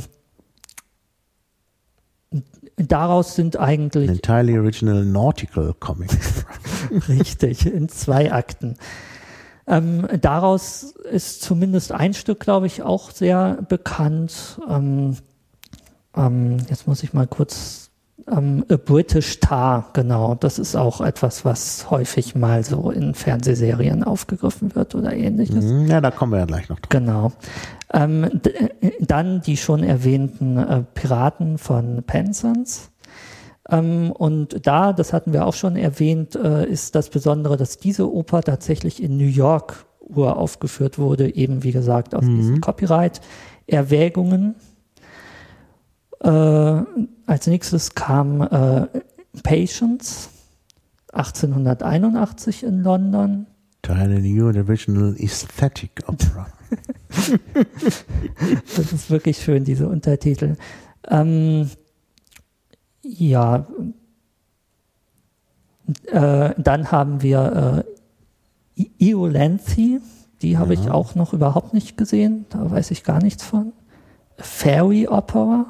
daraus 2.87 3.35
sind 3.35 3.57
An 3.57 3.65
eigentlich 3.65 4.09
entirely 4.09 4.57
original 4.57 5.03
nautical 5.03 5.73
comic. 5.79 6.09
Richtig, 7.07 7.65
in 7.65 7.89
zwei 7.89 8.31
Akten. 8.31 8.77
Ähm, 9.67 10.07
daraus 10.19 10.95
ist 11.11 11.43
zumindest 11.43 11.91
ein 11.91 12.13
Stück, 12.13 12.39
glaube 12.39 12.65
ich, 12.65 12.81
auch 12.81 13.11
sehr 13.11 13.59
bekannt. 13.67 14.59
Ähm, 14.67 15.17
ähm, 16.15 16.57
jetzt 16.69 16.87
muss 16.87 17.03
ich 17.03 17.13
mal 17.13 17.27
kurz. 17.27 17.88
Ähm, 18.31 18.65
A 18.69 18.77
British 18.77 19.39
Tar, 19.39 19.89
genau. 19.93 20.35
Das 20.35 20.59
ist 20.59 20.75
auch 20.75 21.01
etwas, 21.01 21.45
was 21.45 21.89
häufig 21.89 22.35
mal 22.35 22.63
so 22.63 22.91
in 22.91 23.13
Fernsehserien 23.13 24.03
aufgegriffen 24.03 24.75
wird 24.75 24.95
oder 24.95 25.13
ähnliches. 25.13 25.65
Hm, 25.65 25.87
ja, 25.87 26.01
da 26.01 26.11
kommen 26.11 26.33
wir 26.33 26.39
ja 26.39 26.45
gleich 26.45 26.69
noch 26.69 26.79
drauf. 26.79 26.89
Genau. 26.89 27.31
Ähm, 27.93 28.23
äh, 28.23 28.91
dann 28.99 29.41
die 29.41 29.57
schon 29.57 29.83
erwähnten 29.83 30.57
äh, 30.57 30.83
Piraten 30.93 31.57
von 31.57 32.03
Penzance. 32.03 32.89
Ähm, 33.69 34.11
und 34.11 34.65
da, 34.65 34.93
das 34.93 35.13
hatten 35.13 35.33
wir 35.33 35.45
auch 35.45 35.53
schon 35.53 35.75
erwähnt, 35.75 36.35
äh, 36.35 36.65
ist 36.67 36.95
das 36.95 37.09
Besondere, 37.09 37.57
dass 37.57 37.77
diese 37.77 38.11
Oper 38.11 38.41
tatsächlich 38.41 39.01
in 39.01 39.17
New 39.17 39.25
York 39.25 39.85
uraufgeführt 40.01 40.97
wurde, 40.97 41.35
eben 41.35 41.63
wie 41.63 41.71
gesagt 41.71 42.15
aus 42.15 42.25
diesen 42.25 42.61
Copyright-Erwägungen. 42.61 44.55
Äh, 46.21 46.83
als 47.25 47.47
nächstes 47.47 47.95
kam 47.95 48.41
äh, 48.41 48.87
Patience 49.43 50.29
1881 51.13 52.63
in 52.63 52.83
London. 52.83 53.47
Entirely 53.83 54.33
new 54.33 54.45
original 54.47 55.15
aesthetic 55.19 55.91
opera. 56.07 56.47
Das 58.75 58.93
ist 58.93 59.09
wirklich 59.09 59.37
schön, 59.39 59.63
diese 59.63 59.87
Untertitel. 59.87 60.55
Ähm, 61.07 61.69
ja, 63.01 63.65
äh, 66.07 66.53
dann 66.57 66.91
haben 66.91 67.21
wir 67.21 67.85
äh, 68.77 68.81
I- 68.81 68.91
Iolanthi, 69.11 69.99
die 70.41 70.57
habe 70.57 70.73
ich 70.73 70.89
auch 70.89 71.15
noch 71.15 71.33
überhaupt 71.33 71.73
nicht 71.73 71.97
gesehen, 71.97 72.45
da 72.49 72.69
weiß 72.69 72.91
ich 72.91 73.03
gar 73.03 73.21
nichts 73.21 73.43
von. 73.43 73.73
Fairy 74.37 75.07
Opera, 75.07 75.65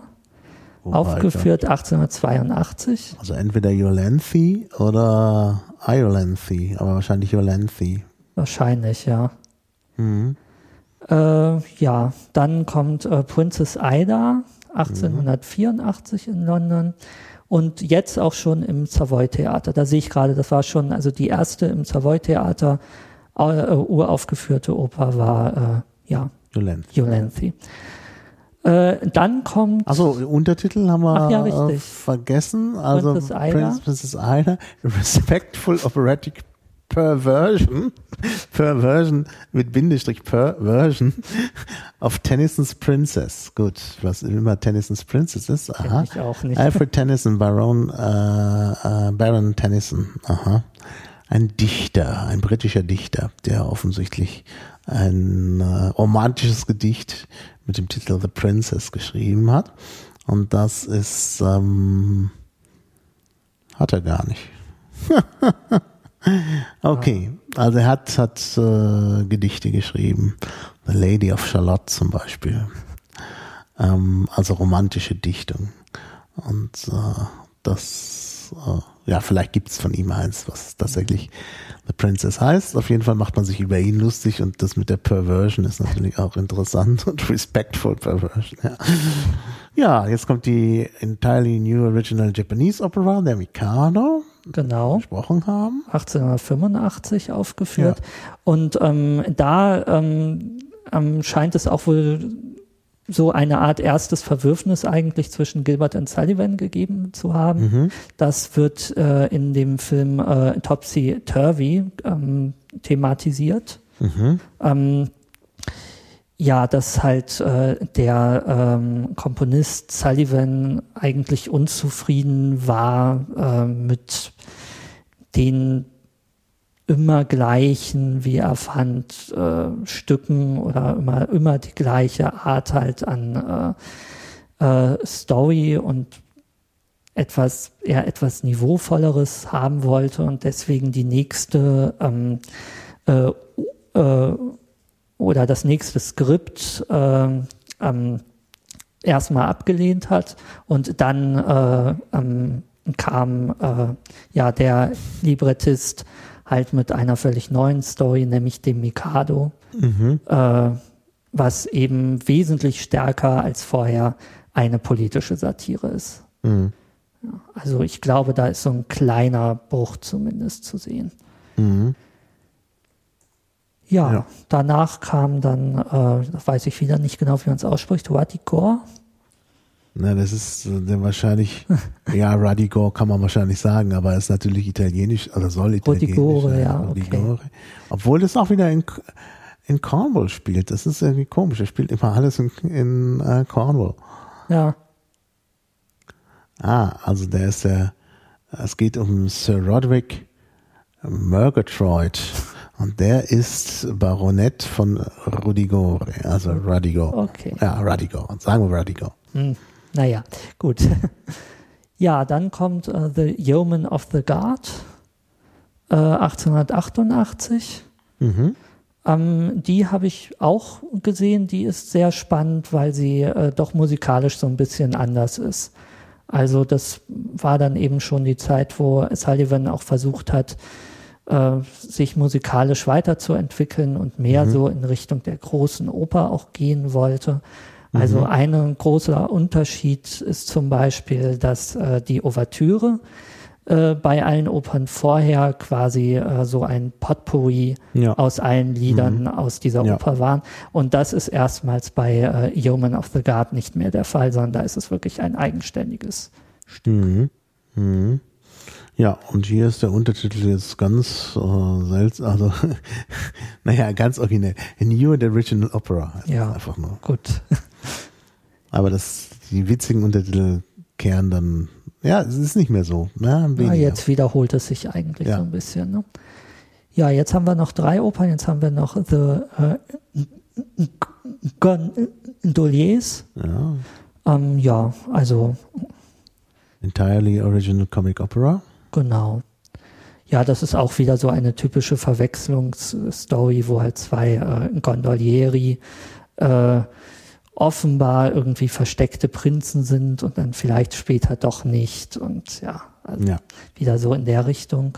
Oh, 0.84 0.92
aufgeführt 0.94 1.66
1882. 1.66 3.10
Alter. 3.10 3.20
Also 3.20 3.34
entweder 3.34 3.70
Yolanthi 3.70 4.70
oder 4.78 5.62
Iolanthi, 5.86 6.76
aber 6.78 6.96
wahrscheinlich 6.96 7.32
Yolanthi. 7.32 8.06
Wahrscheinlich, 8.36 9.06
ja. 9.06 9.32
Äh, 11.10 11.58
ja, 11.80 12.14
dann 12.34 12.66
kommt 12.66 13.06
äh, 13.06 13.24
Princess 13.24 13.78
Ida 13.82 14.44
1884 14.74 16.28
in 16.28 16.46
London 16.46 16.94
und 17.48 17.82
jetzt 17.82 18.20
auch 18.20 18.34
schon 18.34 18.64
im 18.64 18.86
Savoy 18.86 19.28
Theater. 19.28 19.74
Da 19.74 19.86
sehe 19.86 20.00
ich 20.00 20.10
gerade, 20.10 20.36
das 20.36 20.52
war 20.52 20.64
schon 20.64 20.94
also 20.94 21.12
die 21.12 21.28
erste 21.28 21.66
im 21.66 21.84
Savoy 21.84 22.20
Theater 22.20 22.80
äh, 23.38 23.42
uraufgeführte 23.42 24.78
Oper 24.78 25.18
war 25.18 25.84
äh, 26.08 26.12
ja 26.12 26.30
Eulenthi. 26.56 27.02
Eulenthi. 27.02 27.54
Äh, 28.70 29.10
dann 29.12 29.44
kommt 29.44 29.88
Also 29.88 30.12
Untertitel 30.12 30.88
haben 30.90 31.02
wir 31.02 31.32
ja, 31.32 31.70
äh, 31.70 31.78
vergessen. 31.78 32.78
Also 32.78 33.14
Princess 33.14 33.32
Ida. 33.32 33.52
Prince, 33.52 33.82
Princess 33.82 34.14
Ida, 34.14 34.58
Respectful 34.84 35.80
Operatic 35.84 36.44
Perversion, 36.90 37.92
Perversion 38.52 39.28
mit 39.52 39.72
Bindestrich 39.72 40.24
Perversion 40.24 41.14
of 42.00 42.20
Tennyson's 42.20 42.74
Princess. 42.76 43.54
Gut, 43.54 43.80
was 44.02 44.24
immer 44.24 44.60
Tennyson's 44.60 45.04
Princess 45.06 45.50
ist. 45.50 45.70
Aha. 45.70 46.04
ich 46.04 46.20
auch 46.20 46.44
nicht. 46.44 46.58
Alfred 46.58 46.92
Tennyson, 46.92 47.38
Baron, 47.38 47.90
äh, 47.90 49.08
äh, 49.08 49.12
Baron 49.12 49.56
Tennyson. 49.56 50.10
Aha. 50.26 50.64
Ein 51.28 51.56
Dichter, 51.58 52.26
ein 52.26 52.42
britischer 52.42 52.82
Dichter, 52.82 53.32
der 53.46 53.72
offensichtlich 53.72 54.44
ein 54.88 55.60
äh, 55.60 55.88
romantisches 55.90 56.66
Gedicht 56.66 57.28
mit 57.70 57.78
dem 57.78 57.88
Titel 57.88 58.20
The 58.20 58.28
Princess 58.28 58.92
geschrieben 58.92 59.52
hat. 59.52 59.72
Und 60.26 60.56
das 60.56 60.86
ist, 60.86 61.40
ähm, 61.40 62.32
hat 63.76 63.94
er 63.94 64.02
gar 64.02 64.28
nicht. 64.28 64.42
okay, 66.82 67.32
also 67.56 67.78
er 67.78 67.86
hat, 67.86 68.18
hat 68.18 68.58
äh, 68.58 69.24
Gedichte 69.26 69.70
geschrieben. 69.70 70.36
The 70.88 70.94
Lady 70.94 71.32
of 71.32 71.46
Charlotte 71.46 71.86
zum 71.86 72.10
Beispiel. 72.10 72.66
Ähm, 73.78 74.28
also 74.32 74.56
romantische 74.56 75.14
Dichtung. 75.14 75.70
Und 76.38 76.88
äh, 76.88 77.24
das, 77.62 78.52
äh, 78.66 79.12
ja, 79.12 79.20
vielleicht 79.22 79.54
gibt's 79.54 79.78
von 79.80 79.94
ihm 79.94 80.12
eins, 80.12 80.48
was 80.48 80.76
tatsächlich 80.76 81.30
The 81.90 81.94
Princess 81.94 82.40
heißt. 82.40 82.78
Auf 82.78 82.92
jeden 82.92 83.02
Fall 83.02 83.16
macht 83.16 83.36
man 83.36 83.46
sich 83.46 83.60
über 83.60 83.80
ihn 83.80 84.00
lustig 84.00 84.44
und 84.44 84.62
das 84.62 84.78
mit 84.78 84.92
der 84.92 84.98
Perversion 84.98 85.66
ist 85.66 85.80
natürlich 85.80 86.20
auch 86.20 86.38
interessant 86.38 87.08
und 87.08 87.28
respectful 87.32 87.96
Perversion. 87.96 88.60
Ja, 88.62 88.78
ja 89.74 90.08
jetzt 90.08 90.28
kommt 90.28 90.46
die 90.46 90.88
entirely 91.00 91.60
new 91.60 91.84
original 91.86 92.32
Japanese 92.36 92.84
Opera, 92.84 93.22
der 93.22 93.38
Mikado, 93.38 94.22
genau 94.46 94.98
gesprochen 94.98 95.48
haben. 95.48 95.84
1885 95.88 97.32
aufgeführt. 97.32 98.04
Und 98.44 98.78
ähm, 98.82 99.24
da 99.36 99.84
ähm, 99.88 100.60
ähm, 100.92 101.24
scheint 101.24 101.56
es 101.56 101.66
auch 101.66 101.88
wohl 101.88 102.20
so 103.10 103.32
eine 103.32 103.60
Art 103.60 103.80
erstes 103.80 104.22
Verwürfnis 104.22 104.86
eigentlich 104.86 105.32
zwischen 105.32 105.64
Gilbert 105.64 105.96
und 105.96 106.08
Sullivan 106.08 106.58
gegeben 106.58 107.14
zu 107.14 107.34
haben. 107.34 107.64
Das 108.18 108.56
wird 108.56 108.96
äh, 108.98 109.28
in 109.28 109.54
dem 109.54 109.78
Film 109.80 110.20
äh, 110.20 110.60
Topsy 110.62 111.22
Turvy 111.26 111.86
ähm, 112.04 112.54
thematisiert. 112.82 113.80
Ähm, 114.62 115.10
ja, 116.38 116.68
dass 116.68 117.04
halt 117.04 117.42
äh, 117.42 117.76
der 117.98 118.46
ähm, 118.48 119.16
Komponist 119.16 119.92
Sullivan 119.92 120.82
eigentlich 120.96 121.50
unzufrieden 121.50 122.66
war 122.66 123.26
äh, 123.36 123.66
mit 123.66 124.32
den 125.36 125.86
immer 126.90 127.24
gleichen, 127.24 128.26
wie 128.26 128.38
er 128.38 128.56
fand, 128.56 129.32
äh, 129.32 129.86
Stücken 129.86 130.58
oder 130.58 130.96
immer, 130.98 131.30
immer 131.30 131.60
die 131.60 131.76
gleiche 131.76 132.34
Art 132.34 132.74
halt 132.74 133.08
an 133.08 133.76
äh, 134.60 134.94
äh, 134.94 135.06
Story 135.06 135.78
und 135.78 136.08
etwas, 137.14 137.74
eher 137.82 138.08
etwas 138.08 138.44
Niveauvolleres 138.44 139.52
haben 139.52 139.84
wollte 139.84 140.24
und 140.24 140.44
deswegen 140.44 140.92
die 140.92 141.04
nächste 141.04 141.94
ähm, 142.00 142.40
äh, 143.06 143.32
äh, 143.94 144.38
oder 145.18 145.46
das 145.46 145.66
nächste 145.66 146.00
Skript 146.00 146.86
äh, 146.90 147.28
ähm, 147.82 148.22
erstmal 149.04 149.48
abgelehnt 149.48 150.10
hat 150.10 150.38
und 150.66 151.02
dann 151.02 151.38
äh, 151.38 152.18
ähm, 152.18 152.64
kam 152.98 153.56
äh, 153.60 153.96
ja 154.32 154.52
der 154.52 154.94
Librettist 155.22 156.06
halt 156.50 156.74
mit 156.74 156.92
einer 156.92 157.16
völlig 157.16 157.52
neuen 157.52 157.82
Story, 157.82 158.26
nämlich 158.26 158.62
dem 158.62 158.82
Mikado, 158.82 159.52
äh, 160.26 160.70
was 161.32 161.66
eben 161.68 162.28
wesentlich 162.28 162.82
stärker 162.82 163.44
als 163.44 163.64
vorher 163.64 164.16
eine 164.54 164.80
politische 164.80 165.36
Satire 165.38 165.88
ist. 165.88 166.24
Ja, 166.44 166.72
also 167.54 167.82
ich 167.82 168.02
glaube, 168.02 168.34
da 168.34 168.48
ist 168.48 168.64
so 168.64 168.72
ein 168.72 168.88
kleiner 168.88 169.56
Bruch 169.56 169.98
zumindest 169.98 170.64
zu 170.64 170.78
sehen. 170.78 171.12
Ja, 173.88 174.14
Ja. 174.14 174.26
danach 174.50 175.00
kam 175.00 175.42
dann, 175.42 175.78
äh, 175.78 176.48
weiß 176.48 176.68
ich 176.68 176.80
wieder 176.80 176.98
nicht 177.00 177.18
genau, 177.18 177.40
wie 177.44 177.50
man 177.50 177.58
es 177.58 177.66
ausspricht, 177.66 178.10
Watikor. 178.12 178.80
Na, 179.96 180.14
das 180.16 180.32
ist 180.32 180.66
äh, 180.66 181.02
wahrscheinlich, 181.02 181.66
ja, 182.14 182.34
Radigor 182.36 182.94
kann 182.94 183.08
man 183.08 183.22
wahrscheinlich 183.22 183.60
sagen, 183.60 183.94
aber 183.94 184.12
er 184.14 184.18
ist 184.18 184.30
natürlich 184.30 184.68
italienisch, 184.68 185.30
oder 185.36 185.50
soll 185.50 185.74
italienisch 185.74 186.18
Rodigore, 186.18 186.50
sein. 186.52 186.60
ja, 186.62 186.80
okay. 186.80 186.88
Rodigore. 186.88 187.40
Obwohl 187.90 188.20
das 188.20 188.38
auch 188.38 188.50
wieder 188.50 188.70
in, 188.70 188.84
in 189.66 189.82
Cornwall 189.82 190.30
spielt. 190.30 190.72
Das 190.72 190.86
ist 190.86 191.02
irgendwie 191.02 191.26
komisch. 191.26 191.60
Er 191.60 191.66
spielt 191.66 191.92
immer 191.92 192.14
alles 192.14 192.40
in, 192.40 192.50
in 192.64 193.20
äh, 193.20 193.46
Cornwall. 193.46 193.96
Ja, 194.48 194.76
Ah, 196.62 196.90
also 197.04 197.26
der 197.26 197.48
ist 197.48 197.64
der, 197.64 197.94
es 198.52 198.76
geht 198.76 198.98
um 198.98 199.30
Sir 199.30 199.66
Roderick 199.66 200.28
Murgatroyd. 201.04 202.20
Und 202.78 203.00
der 203.00 203.30
ist 203.30 203.88
Baronet 204.00 204.64
von 204.64 204.98
Rudigore, 205.46 206.06
also 206.24 206.52
Radigor. 206.52 207.14
Okay. 207.16 207.54
Ja, 207.60 207.80
Radigor. 207.82 208.34
Sagen 208.40 208.70
wir 208.70 208.78
Radigor. 208.78 209.16
hm, 209.34 209.56
naja, 209.94 210.24
gut. 210.58 210.82
ja, 211.98 212.26
dann 212.26 212.52
kommt 212.52 212.88
äh, 212.88 213.10
The 213.14 213.36
Yeoman 213.38 213.86
of 213.86 214.08
the 214.12 214.22
Guard, 214.22 214.72
äh, 215.90 215.96
1888. 215.96 217.84
Mhm. 218.20 218.56
Ähm, 219.06 219.64
die 219.64 219.88
habe 219.88 220.08
ich 220.08 220.32
auch 220.40 220.82
gesehen. 221.04 221.48
Die 221.48 221.64
ist 221.64 221.92
sehr 221.92 222.12
spannend, 222.12 222.74
weil 222.74 222.94
sie 222.94 223.22
äh, 223.22 223.52
doch 223.52 223.74
musikalisch 223.74 224.38
so 224.38 224.48
ein 224.48 224.58
bisschen 224.58 224.96
anders 224.96 225.38
ist. 225.38 225.74
Also 226.28 226.64
das 226.64 227.02
war 227.08 227.58
dann 227.58 227.76
eben 227.76 228.00
schon 228.00 228.24
die 228.24 228.38
Zeit, 228.38 228.80
wo 228.80 229.08
Sullivan 229.12 229.68
auch 229.68 229.82
versucht 229.82 230.32
hat, 230.32 230.58
äh, 231.26 231.58
sich 231.80 232.16
musikalisch 232.16 232.86
weiterzuentwickeln 232.86 233.98
und 233.98 234.20
mehr 234.20 234.48
so 234.48 234.68
in 234.68 234.84
Richtung 234.84 235.24
der 235.24 235.38
großen 235.38 235.90
Oper 235.90 236.32
auch 236.32 236.54
gehen 236.54 236.94
wollte. 236.94 237.42
Also 237.92 238.24
ein 238.24 238.76
großer 238.78 239.30
Unterschied 239.32 240.22
ist 240.22 240.48
zum 240.48 240.70
Beispiel, 240.70 241.38
dass 241.38 241.76
äh, 241.76 242.02
die 242.02 242.24
Ouvertüre 242.24 243.00
äh, 243.66 243.96
bei 243.96 244.24
allen 244.24 244.48
Opern 244.48 244.86
vorher 244.86 245.54
quasi 245.54 246.16
äh, 246.16 246.46
so 246.46 246.64
ein 246.64 246.92
Potpourri 247.00 247.76
Ja. 247.94 248.14
aus 248.14 248.40
allen 248.40 248.76
Liedern 248.76 249.28
aus 249.28 249.60
dieser 249.60 249.84
Ja. 249.86 249.96
Oper 249.96 250.20
waren. 250.20 250.42
Und 250.72 250.94
das 250.94 251.14
ist 251.14 251.30
erstmals 251.30 251.90
bei 251.90 252.20
äh, 252.20 252.60
Yeoman 252.60 252.94
of 252.96 253.08
the 253.14 253.24
Guard 253.24 253.54
nicht 253.54 253.76
mehr 253.76 253.90
der 253.90 254.04
Fall, 254.06 254.32
sondern 254.34 254.52
da 254.54 254.60
ist 254.62 254.78
es 254.78 254.92
wirklich 254.92 255.22
ein 255.22 255.36
eigenständiges. 255.36 256.30
Mhm. 256.86 257.30
Mhm. 257.76 258.20
Ja, 258.98 259.18
und 259.32 259.46
hier 259.46 259.66
ist 259.68 259.82
der 259.82 259.92
Untertitel 259.94 260.48
jetzt 260.50 260.78
ganz 260.78 261.36
äh, 261.38 261.84
seltsam, 261.86 262.26
also 262.28 262.52
naja, 263.64 263.94
ganz 263.94 264.20
originell. 264.20 264.56
A 264.80 264.84
New 264.84 265.14
and 265.14 265.24
Original 265.24 265.70
Opera 265.74 266.14
heißt 266.16 266.28
Ja. 266.30 266.52
einfach 266.52 266.78
nur. 266.78 267.00
Gut. 267.02 267.42
Aber 268.72 268.90
das, 268.90 269.30
die 269.52 269.68
witzigen 269.68 270.04
Untertitel 270.04 270.62
kehren 270.98 271.30
dann, 271.32 271.70
ja, 272.04 272.22
es 272.22 272.36
ist 272.36 272.56
nicht 272.56 272.70
mehr 272.70 272.84
so. 272.84 273.10
Ja, 273.20 273.48
Ja, 273.48 273.74
jetzt 273.74 274.08
wiederholt 274.08 274.54
es 274.54 274.68
sich 274.68 274.90
eigentlich 274.90 275.28
Ja. 275.28 275.38
so 275.38 275.44
ein 275.44 275.52
bisschen. 275.52 275.92
Ne? 275.92 276.04
Ja, 276.94 277.10
jetzt 277.10 277.34
haben 277.34 277.48
wir 277.48 277.56
noch 277.56 277.72
drei 277.72 278.02
Opern. 278.02 278.30
Jetzt 278.30 278.48
haben 278.48 278.62
wir 278.62 278.72
noch 278.72 278.96
The 278.96 279.42
äh, 279.58 280.86
Gondoliers. 281.60 283.26
Ja. 283.36 283.76
Ähm, 284.26 284.60
ja, 284.60 284.94
also 285.12 285.56
Entirely 286.82 287.42
Original 287.42 287.88
Comic 287.88 288.20
Opera. 288.20 288.62
Genau. 288.92 289.42
Ja, 290.28 290.44
das 290.44 290.62
ist 290.62 290.76
auch 290.76 290.98
wieder 291.00 291.18
so 291.18 291.30
eine 291.30 291.56
typische 291.56 291.98
Verwechslungsstory, 291.98 293.68
wo 293.68 293.82
halt 293.82 293.98
zwei 293.98 294.36
äh, 294.36 294.80
Gondolieri 294.80 295.80
äh, 296.38 296.82
offenbar 297.60 298.34
irgendwie 298.34 298.70
versteckte 298.70 299.28
Prinzen 299.28 299.84
sind 299.84 300.24
und 300.24 300.38
dann 300.38 300.54
vielleicht 300.54 300.94
später 300.96 301.36
doch 301.36 301.66
nicht. 301.66 302.18
Und 302.18 302.62
ja, 302.62 302.82
also 303.04 303.24
Ja. 303.26 303.38
wieder 303.76 303.98
so 304.00 304.14
in 304.14 304.26
der 304.26 304.48
Richtung. 304.48 304.98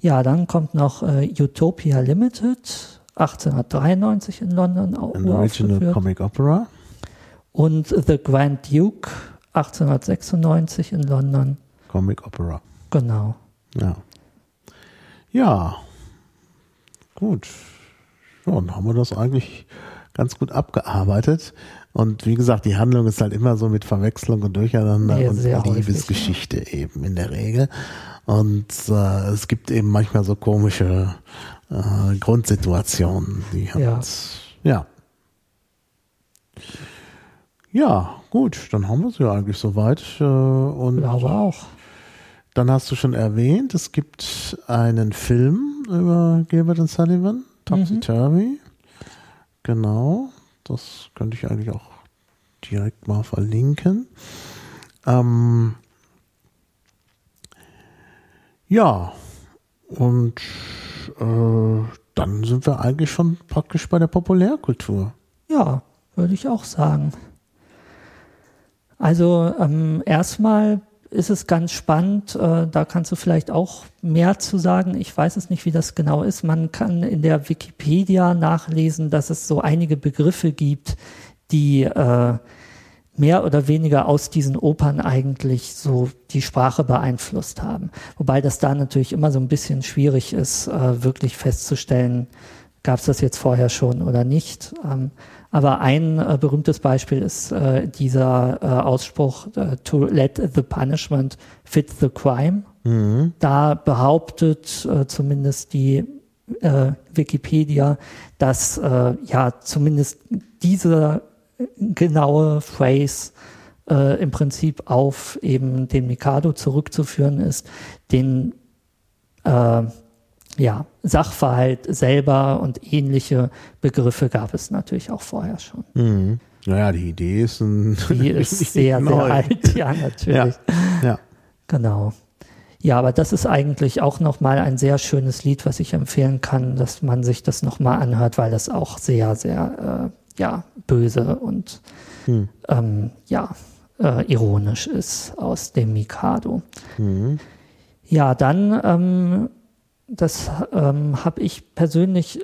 Ja, 0.00 0.22
dann 0.22 0.46
kommt 0.46 0.74
noch 0.74 1.02
äh, 1.02 1.32
Utopia 1.38 2.00
Limited, 2.00 3.00
1893 3.16 4.42
in 4.42 4.50
London 4.50 4.94
An 4.96 5.28
Original. 5.28 5.92
Comic 5.92 6.20
Opera. 6.20 6.66
Und 7.52 7.86
The 7.88 8.18
Grand 8.18 8.70
Duke, 8.70 9.08
1896 9.52 10.92
in 10.92 11.02
London. 11.04 11.56
Comic 11.88 12.26
Opera. 12.26 12.60
Genau. 12.90 13.36
Ja. 13.76 13.96
Ja. 15.30 15.76
Gut. 17.14 17.46
Dann 18.44 18.74
haben 18.74 18.84
wir 18.86 18.94
das 18.94 19.12
eigentlich 19.16 19.66
ganz 20.12 20.38
gut 20.38 20.50
abgearbeitet. 20.52 21.54
Und 21.94 22.26
wie 22.26 22.34
gesagt, 22.34 22.64
die 22.66 22.76
Handlung 22.76 23.06
ist 23.06 23.20
halt 23.22 23.32
immer 23.32 23.56
so 23.56 23.68
mit 23.68 23.84
Verwechslung 23.84 24.42
und 24.42 24.54
Durcheinander 24.56 25.16
Ja, 25.18 25.30
und 25.30 25.38
häufig, 25.38 25.74
Liebesgeschichte 25.86 26.72
eben 26.72 27.04
in 27.04 27.14
der 27.14 27.30
Regel. 27.30 27.68
Und 28.26 28.66
äh, 28.88 29.28
es 29.28 29.46
gibt 29.48 29.70
eben 29.70 29.88
manchmal 29.90 30.24
so 30.24 30.34
komische 30.34 31.14
äh, 31.70 32.16
Grundsituationen, 32.18 33.44
die 33.52 33.72
halt, 33.72 33.84
Ja. 34.64 34.72
ja. 34.72 34.86
Ja, 37.70 38.14
gut, 38.30 38.68
dann 38.72 38.88
haben 38.88 39.00
wir 39.02 39.08
es 39.08 39.18
ja 39.18 39.32
eigentlich 39.32 39.56
soweit. 39.58 40.02
Äh, 40.20 40.24
und 40.24 40.98
Ich 40.98 41.02
glaube 41.04 41.30
auch. 41.30 41.56
dann 42.54 42.70
hast 42.70 42.90
du 42.90 42.96
schon 42.96 43.14
erwähnt, 43.14 43.72
es 43.74 43.92
gibt 43.92 44.58
einen 44.66 45.12
Film 45.12 45.84
über 45.88 46.44
Gilbert 46.48 46.78
und 46.78 46.88
Sullivan, 46.90 47.44
Topsy 47.64 48.00
Turvy. 48.00 48.58
Genau, 49.64 50.28
das 50.64 51.10
könnte 51.14 51.36
ich 51.36 51.50
eigentlich 51.50 51.70
auch 51.70 51.90
direkt 52.70 53.06
mal 53.06 53.22
verlinken. 53.22 54.06
Ähm, 55.06 55.74
ja, 58.68 59.12
und 59.88 60.40
äh, 61.20 61.82
dann 62.14 62.44
sind 62.44 62.66
wir 62.66 62.80
eigentlich 62.80 63.10
schon 63.10 63.36
praktisch 63.48 63.88
bei 63.88 63.98
der 63.98 64.06
Populärkultur. 64.06 65.12
Ja, 65.48 65.82
würde 66.16 66.34
ich 66.34 66.48
auch 66.48 66.64
sagen. 66.64 67.12
Also 68.98 69.52
ähm, 69.58 70.02
erstmal 70.06 70.80
ist 71.14 71.30
es 71.30 71.46
ganz 71.46 71.72
spannend, 71.72 72.34
äh, 72.34 72.66
da 72.66 72.84
kannst 72.84 73.12
du 73.12 73.16
vielleicht 73.16 73.50
auch 73.50 73.84
mehr 74.02 74.38
zu 74.38 74.58
sagen. 74.58 75.00
Ich 75.00 75.16
weiß 75.16 75.36
es 75.36 75.48
nicht, 75.48 75.64
wie 75.64 75.70
das 75.70 75.94
genau 75.94 76.22
ist. 76.22 76.42
Man 76.42 76.72
kann 76.72 77.02
in 77.02 77.22
der 77.22 77.48
Wikipedia 77.48 78.34
nachlesen, 78.34 79.10
dass 79.10 79.30
es 79.30 79.48
so 79.48 79.60
einige 79.60 79.96
Begriffe 79.96 80.52
gibt, 80.52 80.96
die 81.50 81.84
äh, 81.84 82.38
mehr 83.16 83.44
oder 83.44 83.68
weniger 83.68 84.08
aus 84.08 84.30
diesen 84.30 84.56
Opern 84.56 85.00
eigentlich 85.00 85.74
so 85.74 86.10
die 86.30 86.42
Sprache 86.42 86.82
beeinflusst 86.82 87.62
haben. 87.62 87.90
Wobei 88.16 88.40
das 88.40 88.58
da 88.58 88.74
natürlich 88.74 89.12
immer 89.12 89.30
so 89.30 89.38
ein 89.38 89.48
bisschen 89.48 89.82
schwierig 89.82 90.32
ist, 90.32 90.66
äh, 90.66 91.04
wirklich 91.04 91.36
festzustellen, 91.36 92.26
gab 92.82 92.98
es 92.98 93.06
das 93.06 93.20
jetzt 93.20 93.38
vorher 93.38 93.68
schon 93.68 94.02
oder 94.02 94.24
nicht. 94.24 94.74
Ähm, 94.84 95.10
aber 95.54 95.80
ein 95.80 96.18
äh, 96.18 96.36
berühmtes 96.36 96.80
Beispiel 96.80 97.22
ist 97.22 97.52
äh, 97.52 97.86
dieser 97.86 98.58
äh, 98.60 98.66
Ausspruch, 98.66 99.46
äh, 99.54 99.76
to 99.84 100.04
let 100.04 100.42
the 100.52 100.62
punishment 100.62 101.38
fit 101.62 101.92
the 102.00 102.08
crime. 102.08 102.64
Da 103.38 103.74
behauptet 103.74 104.84
äh, 104.84 105.06
zumindest 105.06 105.72
die 105.72 106.04
äh, 106.60 106.92
Wikipedia, 107.12 107.98
dass 108.38 108.78
ja 108.78 109.60
zumindest 109.60 110.18
diese 110.62 111.22
genaue 111.78 112.60
Phrase 112.60 113.30
im 113.86 114.30
Prinzip 114.32 114.82
auf 114.90 115.38
eben 115.40 115.86
den 115.88 116.08
Mikado 116.08 116.52
zurückzuführen 116.52 117.38
ist, 117.40 117.66
den 118.10 118.54
ja, 120.56 120.86
Sachverhalt 121.02 121.94
selber 121.94 122.60
und 122.60 122.92
ähnliche 122.92 123.50
Begriffe 123.80 124.28
gab 124.28 124.54
es 124.54 124.70
natürlich 124.70 125.10
auch 125.10 125.22
vorher 125.22 125.58
schon. 125.58 125.84
Mhm. 125.94 126.40
Naja, 126.66 126.92
die 126.92 127.10
Idee 127.10 127.42
ist, 127.42 127.60
ein 127.60 127.96
Die 128.08 128.28
ist 128.30 128.58
sehr, 128.72 129.00
neu. 129.00 129.10
sehr 129.10 129.32
alt, 129.34 129.74
ja, 129.74 129.92
natürlich. 129.92 130.54
Ja, 131.02 131.02
ja. 131.02 131.18
Genau. 131.66 132.12
Ja, 132.80 132.98
aber 132.98 133.12
das 133.12 133.32
ist 133.32 133.46
eigentlich 133.46 134.02
auch 134.02 134.20
nochmal 134.20 134.58
ein 134.58 134.76
sehr 134.76 134.98
schönes 134.98 135.44
Lied, 135.44 135.64
was 135.64 135.80
ich 135.80 135.94
empfehlen 135.94 136.40
kann, 136.42 136.76
dass 136.76 137.00
man 137.02 137.22
sich 137.22 137.42
das 137.42 137.62
nochmal 137.62 138.00
anhört, 138.02 138.36
weil 138.36 138.50
das 138.50 138.68
auch 138.68 138.98
sehr, 138.98 139.34
sehr, 139.36 140.10
äh, 140.36 140.40
ja, 140.40 140.64
böse 140.86 141.36
und, 141.36 141.80
ähm, 142.68 143.10
ja, 143.26 143.50
äh, 143.98 144.24
ironisch 144.30 144.86
ist 144.86 145.38
aus 145.38 145.72
dem 145.72 145.92
Mikado. 145.94 146.62
Ja, 148.06 148.34
dann, 148.34 148.80
ähm, 148.84 149.50
das 150.16 150.50
ähm, 150.72 151.24
habe 151.24 151.40
ich 151.42 151.74
persönlich 151.74 152.40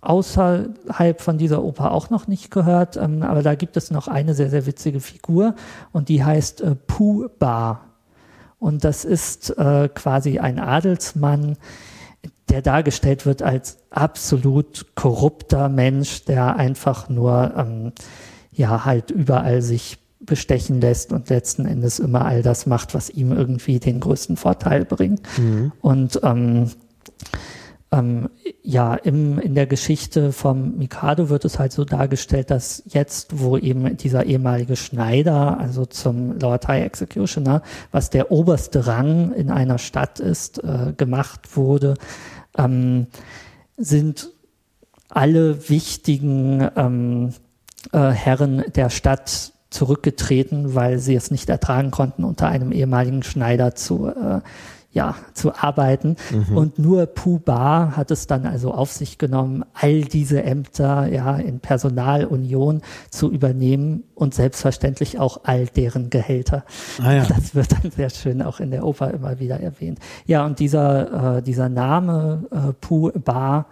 außerhalb 0.00 1.20
von 1.20 1.38
dieser 1.38 1.62
Oper 1.62 1.92
auch 1.92 2.10
noch 2.10 2.26
nicht 2.26 2.50
gehört, 2.50 2.96
ähm, 2.96 3.22
aber 3.22 3.42
da 3.42 3.54
gibt 3.54 3.76
es 3.76 3.90
noch 3.90 4.08
eine 4.08 4.34
sehr, 4.34 4.50
sehr 4.50 4.66
witzige 4.66 5.00
Figur 5.00 5.54
und 5.92 6.08
die 6.08 6.24
heißt 6.24 6.60
äh, 6.60 6.74
Pooh 6.74 7.28
Bar. 7.38 7.86
Und 8.58 8.84
das 8.84 9.04
ist 9.04 9.56
äh, 9.58 9.88
quasi 9.92 10.38
ein 10.38 10.58
Adelsmann, 10.58 11.56
der 12.48 12.62
dargestellt 12.62 13.26
wird 13.26 13.42
als 13.42 13.78
absolut 13.90 14.86
korrupter 14.94 15.68
Mensch, 15.68 16.24
der 16.24 16.56
einfach 16.56 17.08
nur 17.08 17.52
ähm, 17.56 17.92
ja 18.52 18.84
halt 18.84 19.10
überall 19.10 19.62
sich 19.62 19.98
bestechen 20.20 20.80
lässt 20.80 21.12
und 21.12 21.28
letzten 21.28 21.66
Endes 21.66 21.98
immer 21.98 22.24
all 22.24 22.42
das 22.42 22.66
macht, 22.66 22.94
was 22.94 23.10
ihm 23.10 23.32
irgendwie 23.32 23.80
den 23.80 24.00
größten 24.00 24.36
Vorteil 24.36 24.84
bringt. 24.84 25.22
Und 25.80 26.20
ähm, 26.22 26.70
ähm, 27.92 28.30
ja, 28.62 28.94
im, 28.94 29.38
in 29.38 29.54
der 29.54 29.66
Geschichte 29.66 30.32
vom 30.32 30.78
Mikado 30.78 31.28
wird 31.28 31.44
es 31.44 31.58
halt 31.58 31.72
so 31.72 31.84
dargestellt, 31.84 32.50
dass 32.50 32.82
jetzt, 32.86 33.38
wo 33.38 33.58
eben 33.58 33.98
dieser 33.98 34.24
ehemalige 34.24 34.76
Schneider, 34.76 35.58
also 35.58 35.84
zum 35.84 36.38
Lord 36.38 36.68
High 36.68 36.84
Executioner, 36.84 37.62
was 37.90 38.08
der 38.08 38.30
oberste 38.30 38.86
Rang 38.86 39.32
in 39.32 39.50
einer 39.50 39.78
Stadt 39.78 40.20
ist, 40.20 40.64
äh, 40.64 40.94
gemacht 40.96 41.54
wurde, 41.54 41.94
ähm, 42.56 43.08
sind 43.76 44.30
alle 45.10 45.68
wichtigen 45.68 46.66
ähm, 46.76 47.34
äh, 47.92 48.08
Herren 48.10 48.64
der 48.74 48.88
Stadt 48.88 49.52
zurückgetreten, 49.68 50.74
weil 50.74 50.98
sie 50.98 51.14
es 51.14 51.30
nicht 51.30 51.50
ertragen 51.50 51.90
konnten, 51.90 52.24
unter 52.24 52.48
einem 52.48 52.72
ehemaligen 52.72 53.22
Schneider 53.22 53.74
zu, 53.74 54.08
äh, 54.08 54.40
ja, 54.92 55.16
zu 55.32 55.54
arbeiten. 55.54 56.16
Und 56.54 56.78
nur 56.78 57.06
Bar 57.44 57.96
hat 57.96 58.10
es 58.10 58.26
dann 58.26 58.46
also 58.46 58.72
auf 58.72 58.92
sich 58.92 59.18
genommen, 59.18 59.64
all 59.72 60.02
diese 60.02 60.42
Ämter 60.42 61.06
ja 61.06 61.36
in 61.36 61.60
Personalunion 61.60 62.82
zu 63.10 63.30
übernehmen 63.30 64.04
und 64.14 64.34
selbstverständlich 64.34 65.18
auch 65.18 65.40
all 65.44 65.66
deren 65.66 66.10
Gehälter. 66.10 66.64
Ah 67.02 67.12
ja. 67.12 67.24
Das 67.24 67.54
wird 67.54 67.72
dann 67.72 67.90
sehr 67.90 68.10
schön 68.10 68.42
auch 68.42 68.60
in 68.60 68.70
der 68.70 68.84
Oper 68.84 69.10
immer 69.10 69.38
wieder 69.40 69.60
erwähnt. 69.60 69.98
Ja, 70.26 70.44
und 70.44 70.58
dieser, 70.58 71.38
äh, 71.38 71.42
dieser 71.42 71.68
Name 71.68 72.44
äh, 72.50 73.18
Bar 73.18 73.66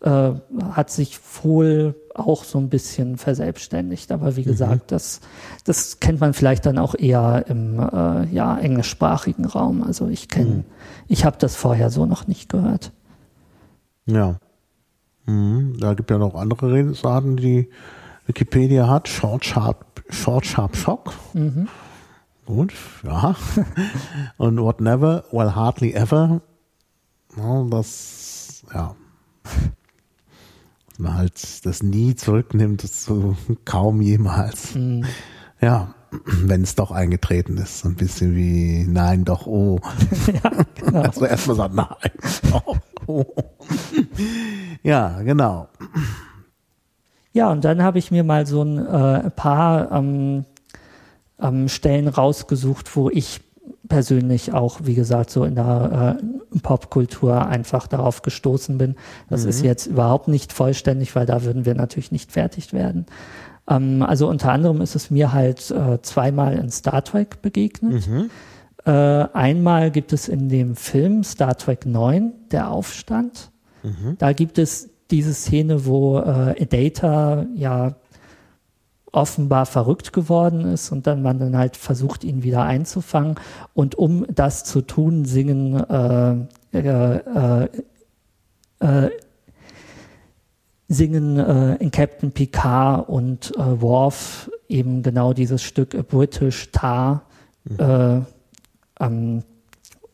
äh, 0.00 0.32
hat 0.72 0.90
sich 0.90 1.18
wohl 1.42 1.94
auch 2.14 2.44
so 2.44 2.58
ein 2.58 2.68
bisschen 2.68 3.16
verselbstständigt. 3.16 4.12
Aber 4.12 4.36
wie 4.36 4.44
gesagt, 4.44 4.92
das, 4.92 5.20
das 5.64 6.00
kennt 6.00 6.20
man 6.20 6.34
vielleicht 6.34 6.66
dann 6.66 6.78
auch 6.78 6.94
eher 6.94 7.44
im 7.48 7.78
äh, 7.80 8.26
ja, 8.26 8.58
englischsprachigen 8.58 9.44
Raum. 9.46 9.82
Also 9.82 10.08
ich 10.08 10.28
kenne, 10.28 10.64
ich 11.08 11.24
habe 11.24 11.36
das 11.38 11.56
vorher 11.56 11.90
so 11.90 12.06
noch 12.06 12.26
nicht 12.26 12.48
gehört. 12.48 12.92
Ja. 14.06 14.38
Mhm. 15.26 15.76
Da 15.80 15.94
gibt 15.94 16.10
ja 16.10 16.18
noch 16.18 16.34
andere 16.34 16.72
Redensarten, 16.72 17.36
die 17.36 17.68
Wikipedia 18.26 18.88
hat. 18.88 19.08
Short 19.08 19.44
Sharp, 19.44 20.02
Short 20.10 20.46
Sharp 20.46 20.76
Shock. 20.76 21.12
Gut, 22.46 22.74
ja. 23.02 23.34
Und 24.36 24.60
What 24.60 24.80
Never, 24.80 25.24
Well 25.32 25.54
Hardly 25.54 25.94
Ever. 25.94 26.42
Das, 27.70 28.62
ja. 28.72 28.94
Man 30.98 31.16
halt 31.16 31.66
das 31.66 31.82
nie 31.82 32.14
zurücknimmt, 32.14 32.84
das 32.84 33.04
so 33.04 33.36
kaum 33.64 34.00
jemals. 34.00 34.76
Ja, 35.60 35.94
wenn 36.26 36.62
es 36.62 36.74
doch 36.74 36.90
eingetreten 36.90 37.56
ist. 37.58 37.80
So 37.80 37.88
ein 37.88 37.96
bisschen 37.96 38.36
wie 38.36 38.84
Nein, 38.86 39.24
doch, 39.24 39.46
oh. 39.46 39.80
Genau. 40.76 41.02
Also 41.02 41.26
erstmal 41.26 41.56
sagen, 41.56 41.74
nein, 41.74 42.10
doch, 42.50 42.76
oh. 43.06 43.24
Ja, 44.82 45.22
genau. 45.22 45.68
Ja, 47.32 47.50
und 47.50 47.64
dann 47.64 47.82
habe 47.82 47.98
ich 47.98 48.10
mir 48.10 48.22
mal 48.22 48.46
so 48.46 48.62
ein 48.62 48.78
äh, 48.78 49.30
paar 49.30 49.90
ähm, 49.90 50.44
ähm, 51.40 51.68
Stellen 51.68 52.06
rausgesucht, 52.08 52.94
wo 52.94 53.10
ich 53.10 53.40
persönlich 53.88 54.52
auch, 54.52 54.80
wie 54.84 54.94
gesagt, 54.94 55.30
so 55.30 55.44
in 55.44 55.56
der 55.56 56.18
äh, 56.20 56.24
Popkultur 56.60 57.46
einfach 57.46 57.86
darauf 57.86 58.22
gestoßen 58.22 58.78
bin. 58.78 58.96
Das 59.28 59.44
ist 59.44 59.62
jetzt 59.62 59.86
überhaupt 59.86 60.28
nicht 60.28 60.52
vollständig, 60.52 61.14
weil 61.14 61.26
da 61.26 61.44
würden 61.44 61.64
wir 61.64 61.74
natürlich 61.74 62.12
nicht 62.12 62.32
fertig 62.32 62.72
werden. 62.72 63.06
Ähm, 63.68 64.02
also 64.02 64.28
unter 64.28 64.52
anderem 64.52 64.80
ist 64.80 64.94
es 64.94 65.10
mir 65.10 65.32
halt 65.32 65.70
äh, 65.70 66.00
zweimal 66.02 66.54
in 66.54 66.70
Star 66.70 67.02
Trek 67.04 67.42
begegnet. 67.42 68.04
Äh, 68.84 68.90
einmal 68.90 69.90
gibt 69.90 70.12
es 70.12 70.28
in 70.28 70.48
dem 70.48 70.76
Film 70.76 71.24
Star 71.24 71.56
Trek 71.56 71.86
9, 71.86 72.32
der 72.50 72.70
Aufstand. 72.70 73.50
Da 74.18 74.32
gibt 74.32 74.58
es 74.58 74.90
diese 75.10 75.34
Szene, 75.34 75.86
wo 75.86 76.18
äh, 76.18 76.66
Data 76.66 77.46
ja 77.54 77.96
offenbar 79.14 79.66
verrückt 79.66 80.12
geworden 80.12 80.64
ist 80.64 80.90
und 80.90 81.06
dann 81.06 81.22
man 81.22 81.38
dann 81.38 81.56
halt 81.56 81.76
versucht, 81.76 82.24
ihn 82.24 82.42
wieder 82.42 82.62
einzufangen. 82.64 83.36
Und 83.72 83.94
um 83.94 84.26
das 84.34 84.64
zu 84.64 84.80
tun, 84.80 85.24
singen 85.24 85.78
äh, 85.80 86.78
äh, 86.78 87.16
äh, 87.16 87.68
äh, 88.80 89.10
singen 90.88 91.38
äh, 91.38 91.76
in 91.76 91.90
Captain 91.90 92.32
Picard 92.32 93.08
und 93.08 93.56
äh, 93.56 93.80
Worf 93.80 94.50
eben 94.68 95.02
genau 95.02 95.32
dieses 95.32 95.62
Stück 95.62 95.94
A 95.94 96.02
British 96.02 96.70
Tar, 96.72 97.22
äh, 97.78 98.20
ähm, 99.00 99.42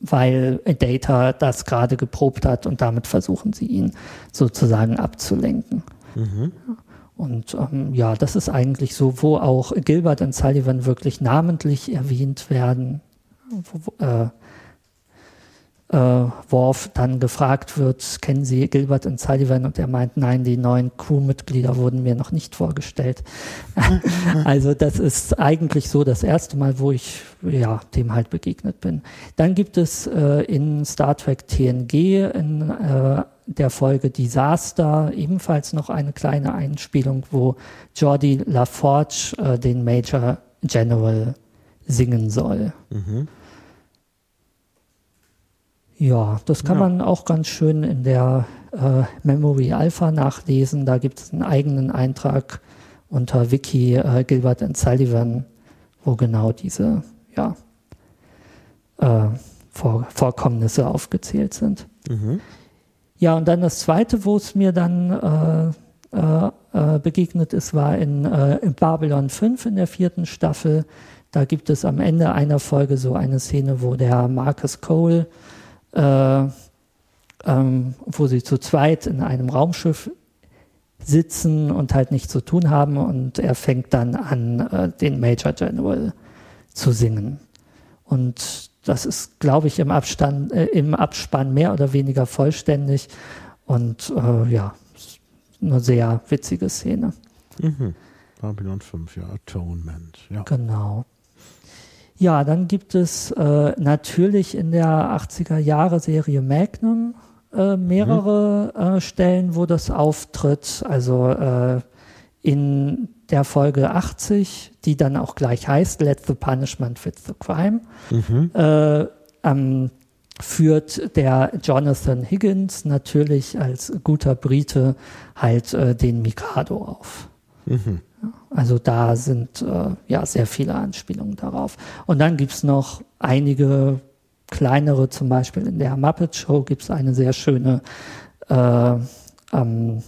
weil 0.00 0.58
Data 0.78 1.32
das 1.32 1.64
gerade 1.64 1.96
geprobt 1.96 2.46
hat 2.46 2.66
und 2.66 2.80
damit 2.80 3.06
versuchen 3.06 3.52
sie 3.52 3.66
ihn 3.66 3.92
sozusagen 4.32 4.96
abzulenken. 4.98 5.82
Und 7.20 7.54
ähm, 7.54 7.92
ja, 7.92 8.14
das 8.14 8.34
ist 8.34 8.48
eigentlich 8.48 8.94
so, 8.94 9.22
wo 9.22 9.36
auch 9.36 9.72
Gilbert 9.76 10.22
und 10.22 10.34
Sullivan 10.34 10.86
wirklich 10.86 11.20
namentlich 11.20 11.92
erwähnt 11.94 12.48
werden, 12.48 13.02
wo, 13.50 13.92
äh, 14.02 14.30
äh, 15.92 15.96
Worf 15.96 16.90
dann 16.94 17.20
gefragt 17.20 17.78
wird, 17.78 18.18
kennen 18.22 18.44
Sie 18.44 18.68
Gilbert 18.68 19.06
und 19.06 19.18
Sullivan? 19.18 19.64
Und 19.64 19.78
er 19.78 19.86
meint, 19.86 20.16
nein, 20.16 20.44
die 20.44 20.56
neuen 20.56 20.90
Crewmitglieder 20.96 21.76
wurden 21.76 22.02
mir 22.02 22.14
noch 22.14 22.32
nicht 22.32 22.54
vorgestellt. 22.54 23.22
also 24.44 24.74
das 24.74 24.98
ist 24.98 25.38
eigentlich 25.38 25.88
so 25.88 26.04
das 26.04 26.22
erste 26.22 26.56
Mal, 26.56 26.78
wo 26.78 26.92
ich 26.92 27.22
ja, 27.42 27.80
dem 27.94 28.14
halt 28.14 28.30
begegnet 28.30 28.80
bin. 28.80 29.02
Dann 29.36 29.54
gibt 29.54 29.76
es 29.76 30.06
äh, 30.06 30.42
in 30.44 30.84
Star 30.84 31.16
Trek 31.16 31.46
TNG 31.48 32.30
in 32.34 32.70
äh, 32.70 33.22
der 33.46 33.70
Folge 33.70 34.10
Disaster 34.10 35.12
ebenfalls 35.14 35.72
noch 35.72 35.90
eine 35.90 36.12
kleine 36.12 36.54
Einspielung, 36.54 37.24
wo 37.30 37.56
Jordi 37.96 38.42
LaForge 38.46 39.34
äh, 39.38 39.58
den 39.58 39.82
Major 39.84 40.38
General 40.62 41.34
singen 41.86 42.30
soll. 42.30 42.72
Ja, 46.00 46.40
das 46.46 46.64
kann 46.64 46.78
Ja. 46.78 46.88
man 46.88 47.00
auch 47.02 47.26
ganz 47.26 47.46
schön 47.46 47.82
in 47.82 48.02
der 48.04 48.46
äh, 48.72 49.02
Memory 49.22 49.74
Alpha 49.74 50.10
nachlesen. 50.10 50.86
Da 50.86 50.96
gibt 50.96 51.20
es 51.20 51.30
einen 51.32 51.42
eigenen 51.42 51.90
Eintrag 51.90 52.60
unter 53.10 53.50
Wiki 53.50 53.96
äh, 53.96 54.24
Gilbert 54.24 54.62
and 54.62 54.78
Sullivan, 54.78 55.44
wo 56.02 56.16
genau 56.16 56.52
diese 56.52 57.02
ja, 57.36 57.54
äh, 58.98 59.26
Vor 59.70 60.06
Vorkommnisse 60.08 60.86
aufgezählt 60.86 61.52
sind. 61.54 61.86
Ja, 63.18 63.36
und 63.36 63.46
dann 63.46 63.60
das 63.60 63.80
zweite, 63.80 64.24
wo 64.24 64.36
es 64.36 64.54
mir 64.54 64.72
dann 64.72 65.74
äh, 66.12 66.16
äh, 66.16 66.50
äh, 66.72 66.98
begegnet 66.98 67.52
ist, 67.52 67.74
war 67.74 67.96
in, 67.98 68.24
in 68.24 68.72
Babylon 68.74 69.28
5 69.28 69.66
in 69.66 69.76
der 69.76 69.86
vierten 69.86 70.24
Staffel. 70.24 70.86
Da 71.30 71.44
gibt 71.44 71.68
es 71.68 71.84
am 71.84 72.00
Ende 72.00 72.32
einer 72.32 72.58
Folge 72.58 72.96
so 72.96 73.14
eine 73.14 73.38
Szene, 73.38 73.82
wo 73.82 73.94
der 73.96 74.26
Marcus 74.28 74.80
Cole, 74.80 75.26
äh, 75.92 76.46
ähm, 77.44 77.94
wo 78.06 78.26
sie 78.26 78.42
zu 78.42 78.58
zweit 78.58 79.06
in 79.06 79.22
einem 79.22 79.48
Raumschiff 79.48 80.10
sitzen 81.02 81.70
und 81.70 81.94
halt 81.94 82.12
nichts 82.12 82.30
zu 82.30 82.40
tun 82.42 82.68
haben 82.68 82.96
und 82.96 83.38
er 83.38 83.54
fängt 83.54 83.94
dann 83.94 84.14
an, 84.14 84.60
äh, 84.60 84.92
den 85.00 85.18
Major 85.18 85.52
General 85.52 86.12
zu 86.72 86.92
singen. 86.92 87.40
Und 88.04 88.70
das 88.84 89.06
ist, 89.06 89.40
glaube 89.40 89.68
ich, 89.68 89.78
im, 89.78 89.90
Abstand, 89.90 90.52
äh, 90.52 90.66
im 90.66 90.94
Abspann 90.94 91.54
mehr 91.54 91.72
oder 91.72 91.92
weniger 91.92 92.26
vollständig 92.26 93.08
und 93.66 94.12
äh, 94.16 94.48
ja, 94.50 94.74
eine 95.62 95.80
sehr 95.80 96.20
witzige 96.28 96.68
Szene. 96.68 97.12
Babylon 98.40 98.80
5, 98.80 99.16
ja, 99.16 99.24
Atonement. 99.24 100.18
Ja. 100.30 100.42
Genau. 100.42 101.04
Ja, 102.20 102.44
dann 102.44 102.68
gibt 102.68 102.94
es 102.94 103.30
äh, 103.30 103.72
natürlich 103.80 104.54
in 104.54 104.72
der 104.72 104.86
80er 104.86 105.56
Jahre 105.56 106.00
Serie 106.00 106.42
Magnum 106.42 107.14
äh, 107.50 107.78
mehrere 107.78 108.74
äh, 108.74 109.00
Stellen, 109.00 109.54
wo 109.54 109.64
das 109.64 109.90
auftritt. 109.90 110.84
Also 110.86 111.30
äh, 111.30 111.80
in 112.42 113.08
der 113.30 113.44
Folge 113.44 113.92
80, 113.92 114.72
die 114.84 114.98
dann 114.98 115.16
auch 115.16 115.34
gleich 115.34 115.66
heißt 115.66 116.02
Let 116.02 116.26
the 116.26 116.34
Punishment 116.34 116.98
Fit 116.98 117.18
the 117.18 117.32
Crime, 117.38 117.80
äh, 118.52 119.06
ähm, 119.42 119.90
führt 120.38 121.16
der 121.16 121.52
Jonathan 121.62 122.22
Higgins 122.22 122.84
natürlich 122.84 123.58
als 123.58 123.94
guter 124.04 124.34
Brite 124.34 124.94
halt 125.36 125.72
äh, 125.72 125.94
den 125.94 126.20
Mikado 126.20 126.76
auf. 126.84 127.30
Also 128.50 128.78
da 128.78 129.16
sind 129.16 129.62
äh, 129.62 129.90
ja 130.08 130.26
sehr 130.26 130.46
viele 130.46 130.74
Anspielungen 130.74 131.36
darauf. 131.36 131.76
Und 132.06 132.18
dann 132.18 132.36
gibt's 132.36 132.62
noch 132.62 133.02
einige 133.18 134.00
kleinere, 134.48 135.08
zum 135.08 135.28
Beispiel 135.28 135.66
in 135.66 135.78
der 135.78 135.96
Muppet 135.96 136.36
Show 136.36 136.62
gibt's 136.62 136.90
eine 136.90 137.14
sehr 137.14 137.32
schöne 137.32 137.82
äh, 138.48 138.94
ähm, 139.52 140.02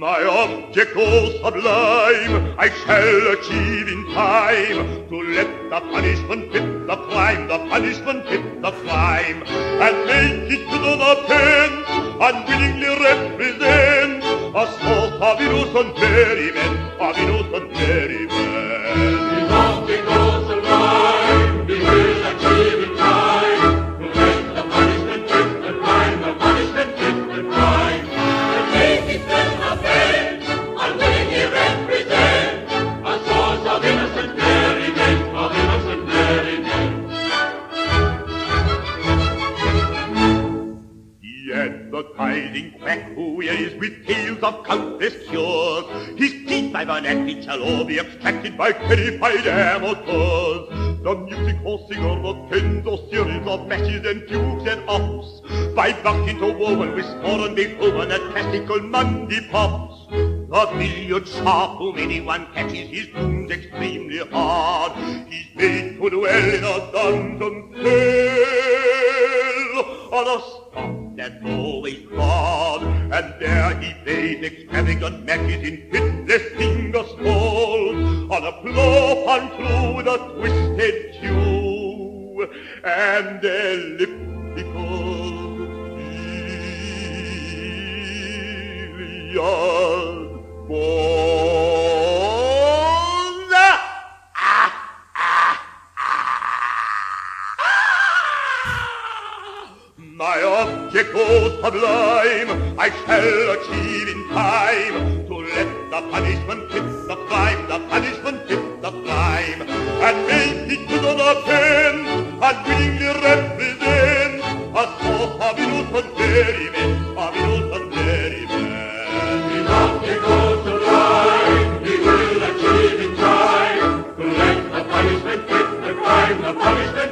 My 0.03 0.21
object 0.25 0.97
all 0.97 1.31
sublime 1.31 2.57
I 2.59 2.69
shall 2.83 3.23
achieve 3.35 3.87
in 3.87 4.03
time 4.13 5.07
To 5.11 5.17
let 5.31 5.71
the 5.71 5.81
punishment 5.93 6.51
fit 6.51 6.89
the 6.89 6.97
crime 7.07 7.47
The 7.47 7.59
punishment 7.71 8.27
fit 8.27 8.61
the 8.61 8.73
crime 8.83 9.45
And 9.47 9.97
make 10.11 10.59
it 10.59 10.65
to 10.73 10.79
the 11.05 11.15
pen 11.29 11.71
Unwillingly 12.19 12.91
represent 12.99 14.25
A 14.59 14.65
sort 14.83 15.23
of 15.23 15.41
innocent 15.41 15.97
merriment 15.97 17.01
Of 17.01 17.17
innocent 17.19 17.73
advertising 42.23 42.73
quack 42.81 43.03
who 43.15 43.35
wearies 43.35 43.75
with 43.79 44.07
tales 44.07 44.43
of 44.43 44.65
countless 44.65 45.15
cures. 45.29 45.85
His 46.19 46.33
teeth 46.47 46.73
by 46.73 46.85
vernacular 46.85 47.43
shall 47.43 47.63
all 47.63 47.85
be 47.85 47.99
extracted 47.99 48.57
by 48.57 48.73
terrified 48.73 49.47
amateurs. 49.47 50.69
The 51.03 51.15
music 51.15 51.57
hall 51.59 51.87
singer 51.89 52.49
tens 52.49 52.87
or 52.87 52.99
series 53.11 53.47
of 53.47 53.67
matches 53.67 54.07
and 54.07 54.29
tubes 54.29 54.67
and 54.69 54.89
ups. 54.89 55.41
By 55.75 55.93
buck 56.03 56.29
interwoven 56.29 56.95
with 56.95 57.07
foreign 57.23 57.55
Beethoven 57.55 58.11
and 58.13 58.33
classical 58.33 58.81
Monday 58.81 59.41
pops. 59.51 60.07
The 60.11 60.67
billiard 60.79 61.27
sharp 61.27 61.79
whom 61.79 61.99
anyone 61.99 62.47
catches 62.55 62.89
his 62.89 63.07
tunes 63.09 63.51
extremely 63.51 64.19
hard. 64.19 64.93
He's 65.29 65.47
made 65.57 65.99
to 66.01 66.11
dwell 66.11 66.55
in 66.55 66.63
a 66.63 66.93
dungeon 66.93 67.73
cell 67.83 68.63
on 70.13 70.27
a 70.29 71.02
that's 71.17 71.45
always 71.45 72.01
barred. 72.11 72.83
And 72.83 73.35
there 73.41 73.79
he 73.81 73.95
plays 74.05 74.45
extravagant 74.45 75.25
matches 75.25 75.69
in 75.69 75.91
pitless 75.91 76.57
finger 76.57 77.05
smalls 77.17 78.31
on 78.31 78.45
a 78.45 78.53
floor 78.63 79.29
and 79.31 79.51
through 79.57 80.13
a 80.13 80.19
twisted 80.35 81.15
cue 81.21 82.49
and 82.85 83.45
elliptical 83.45 84.33
Lord 89.35 90.69
Bones. 90.69 92.42
My 100.23 100.41
object 100.41 101.13
was 101.15 101.53
sublime, 101.65 102.79
I 102.79 102.91
shall 103.03 103.47
achieve 103.59 104.07
in 104.07 104.21
time 104.29 105.27
to 105.27 105.35
let 105.35 105.71
the 105.91 106.01
punishment 106.13 106.71
fit 106.71 106.87
the 107.09 107.17
crime. 107.27 107.67
the 107.67 107.79
punishment 107.91 108.39
fit 108.47 108.83
the 108.83 108.93
crime. 109.03 109.63
and 110.07 110.17
make 110.29 110.71
it 110.75 110.87
good 110.87 111.05
on 111.11 111.19
a 111.19 111.43
pen, 111.43 111.95
and 112.47 112.57
willingly 112.67 113.11
represent 113.27 114.35
a 114.79 114.85
sort 115.03 115.43
of 115.43 115.59
innocent 115.59 116.09
ferryman, 116.17 116.91
of 117.19 117.35
innocent 117.43 117.95
ferryman. 117.95 119.39
His 119.51 119.67
object 119.83 120.23
was 120.23 120.57
sublime, 120.67 121.85
he 121.85 121.95
will 122.07 122.43
achieve 122.51 123.01
in 123.07 123.13
time 123.17 124.05
to 124.19 124.25
let 124.39 124.59
the 124.73 124.83
punishment 124.95 125.43
fit 125.51 125.69
the 125.83 125.95
crime, 126.01 126.39
the 126.47 126.55
punishment 126.63 127.12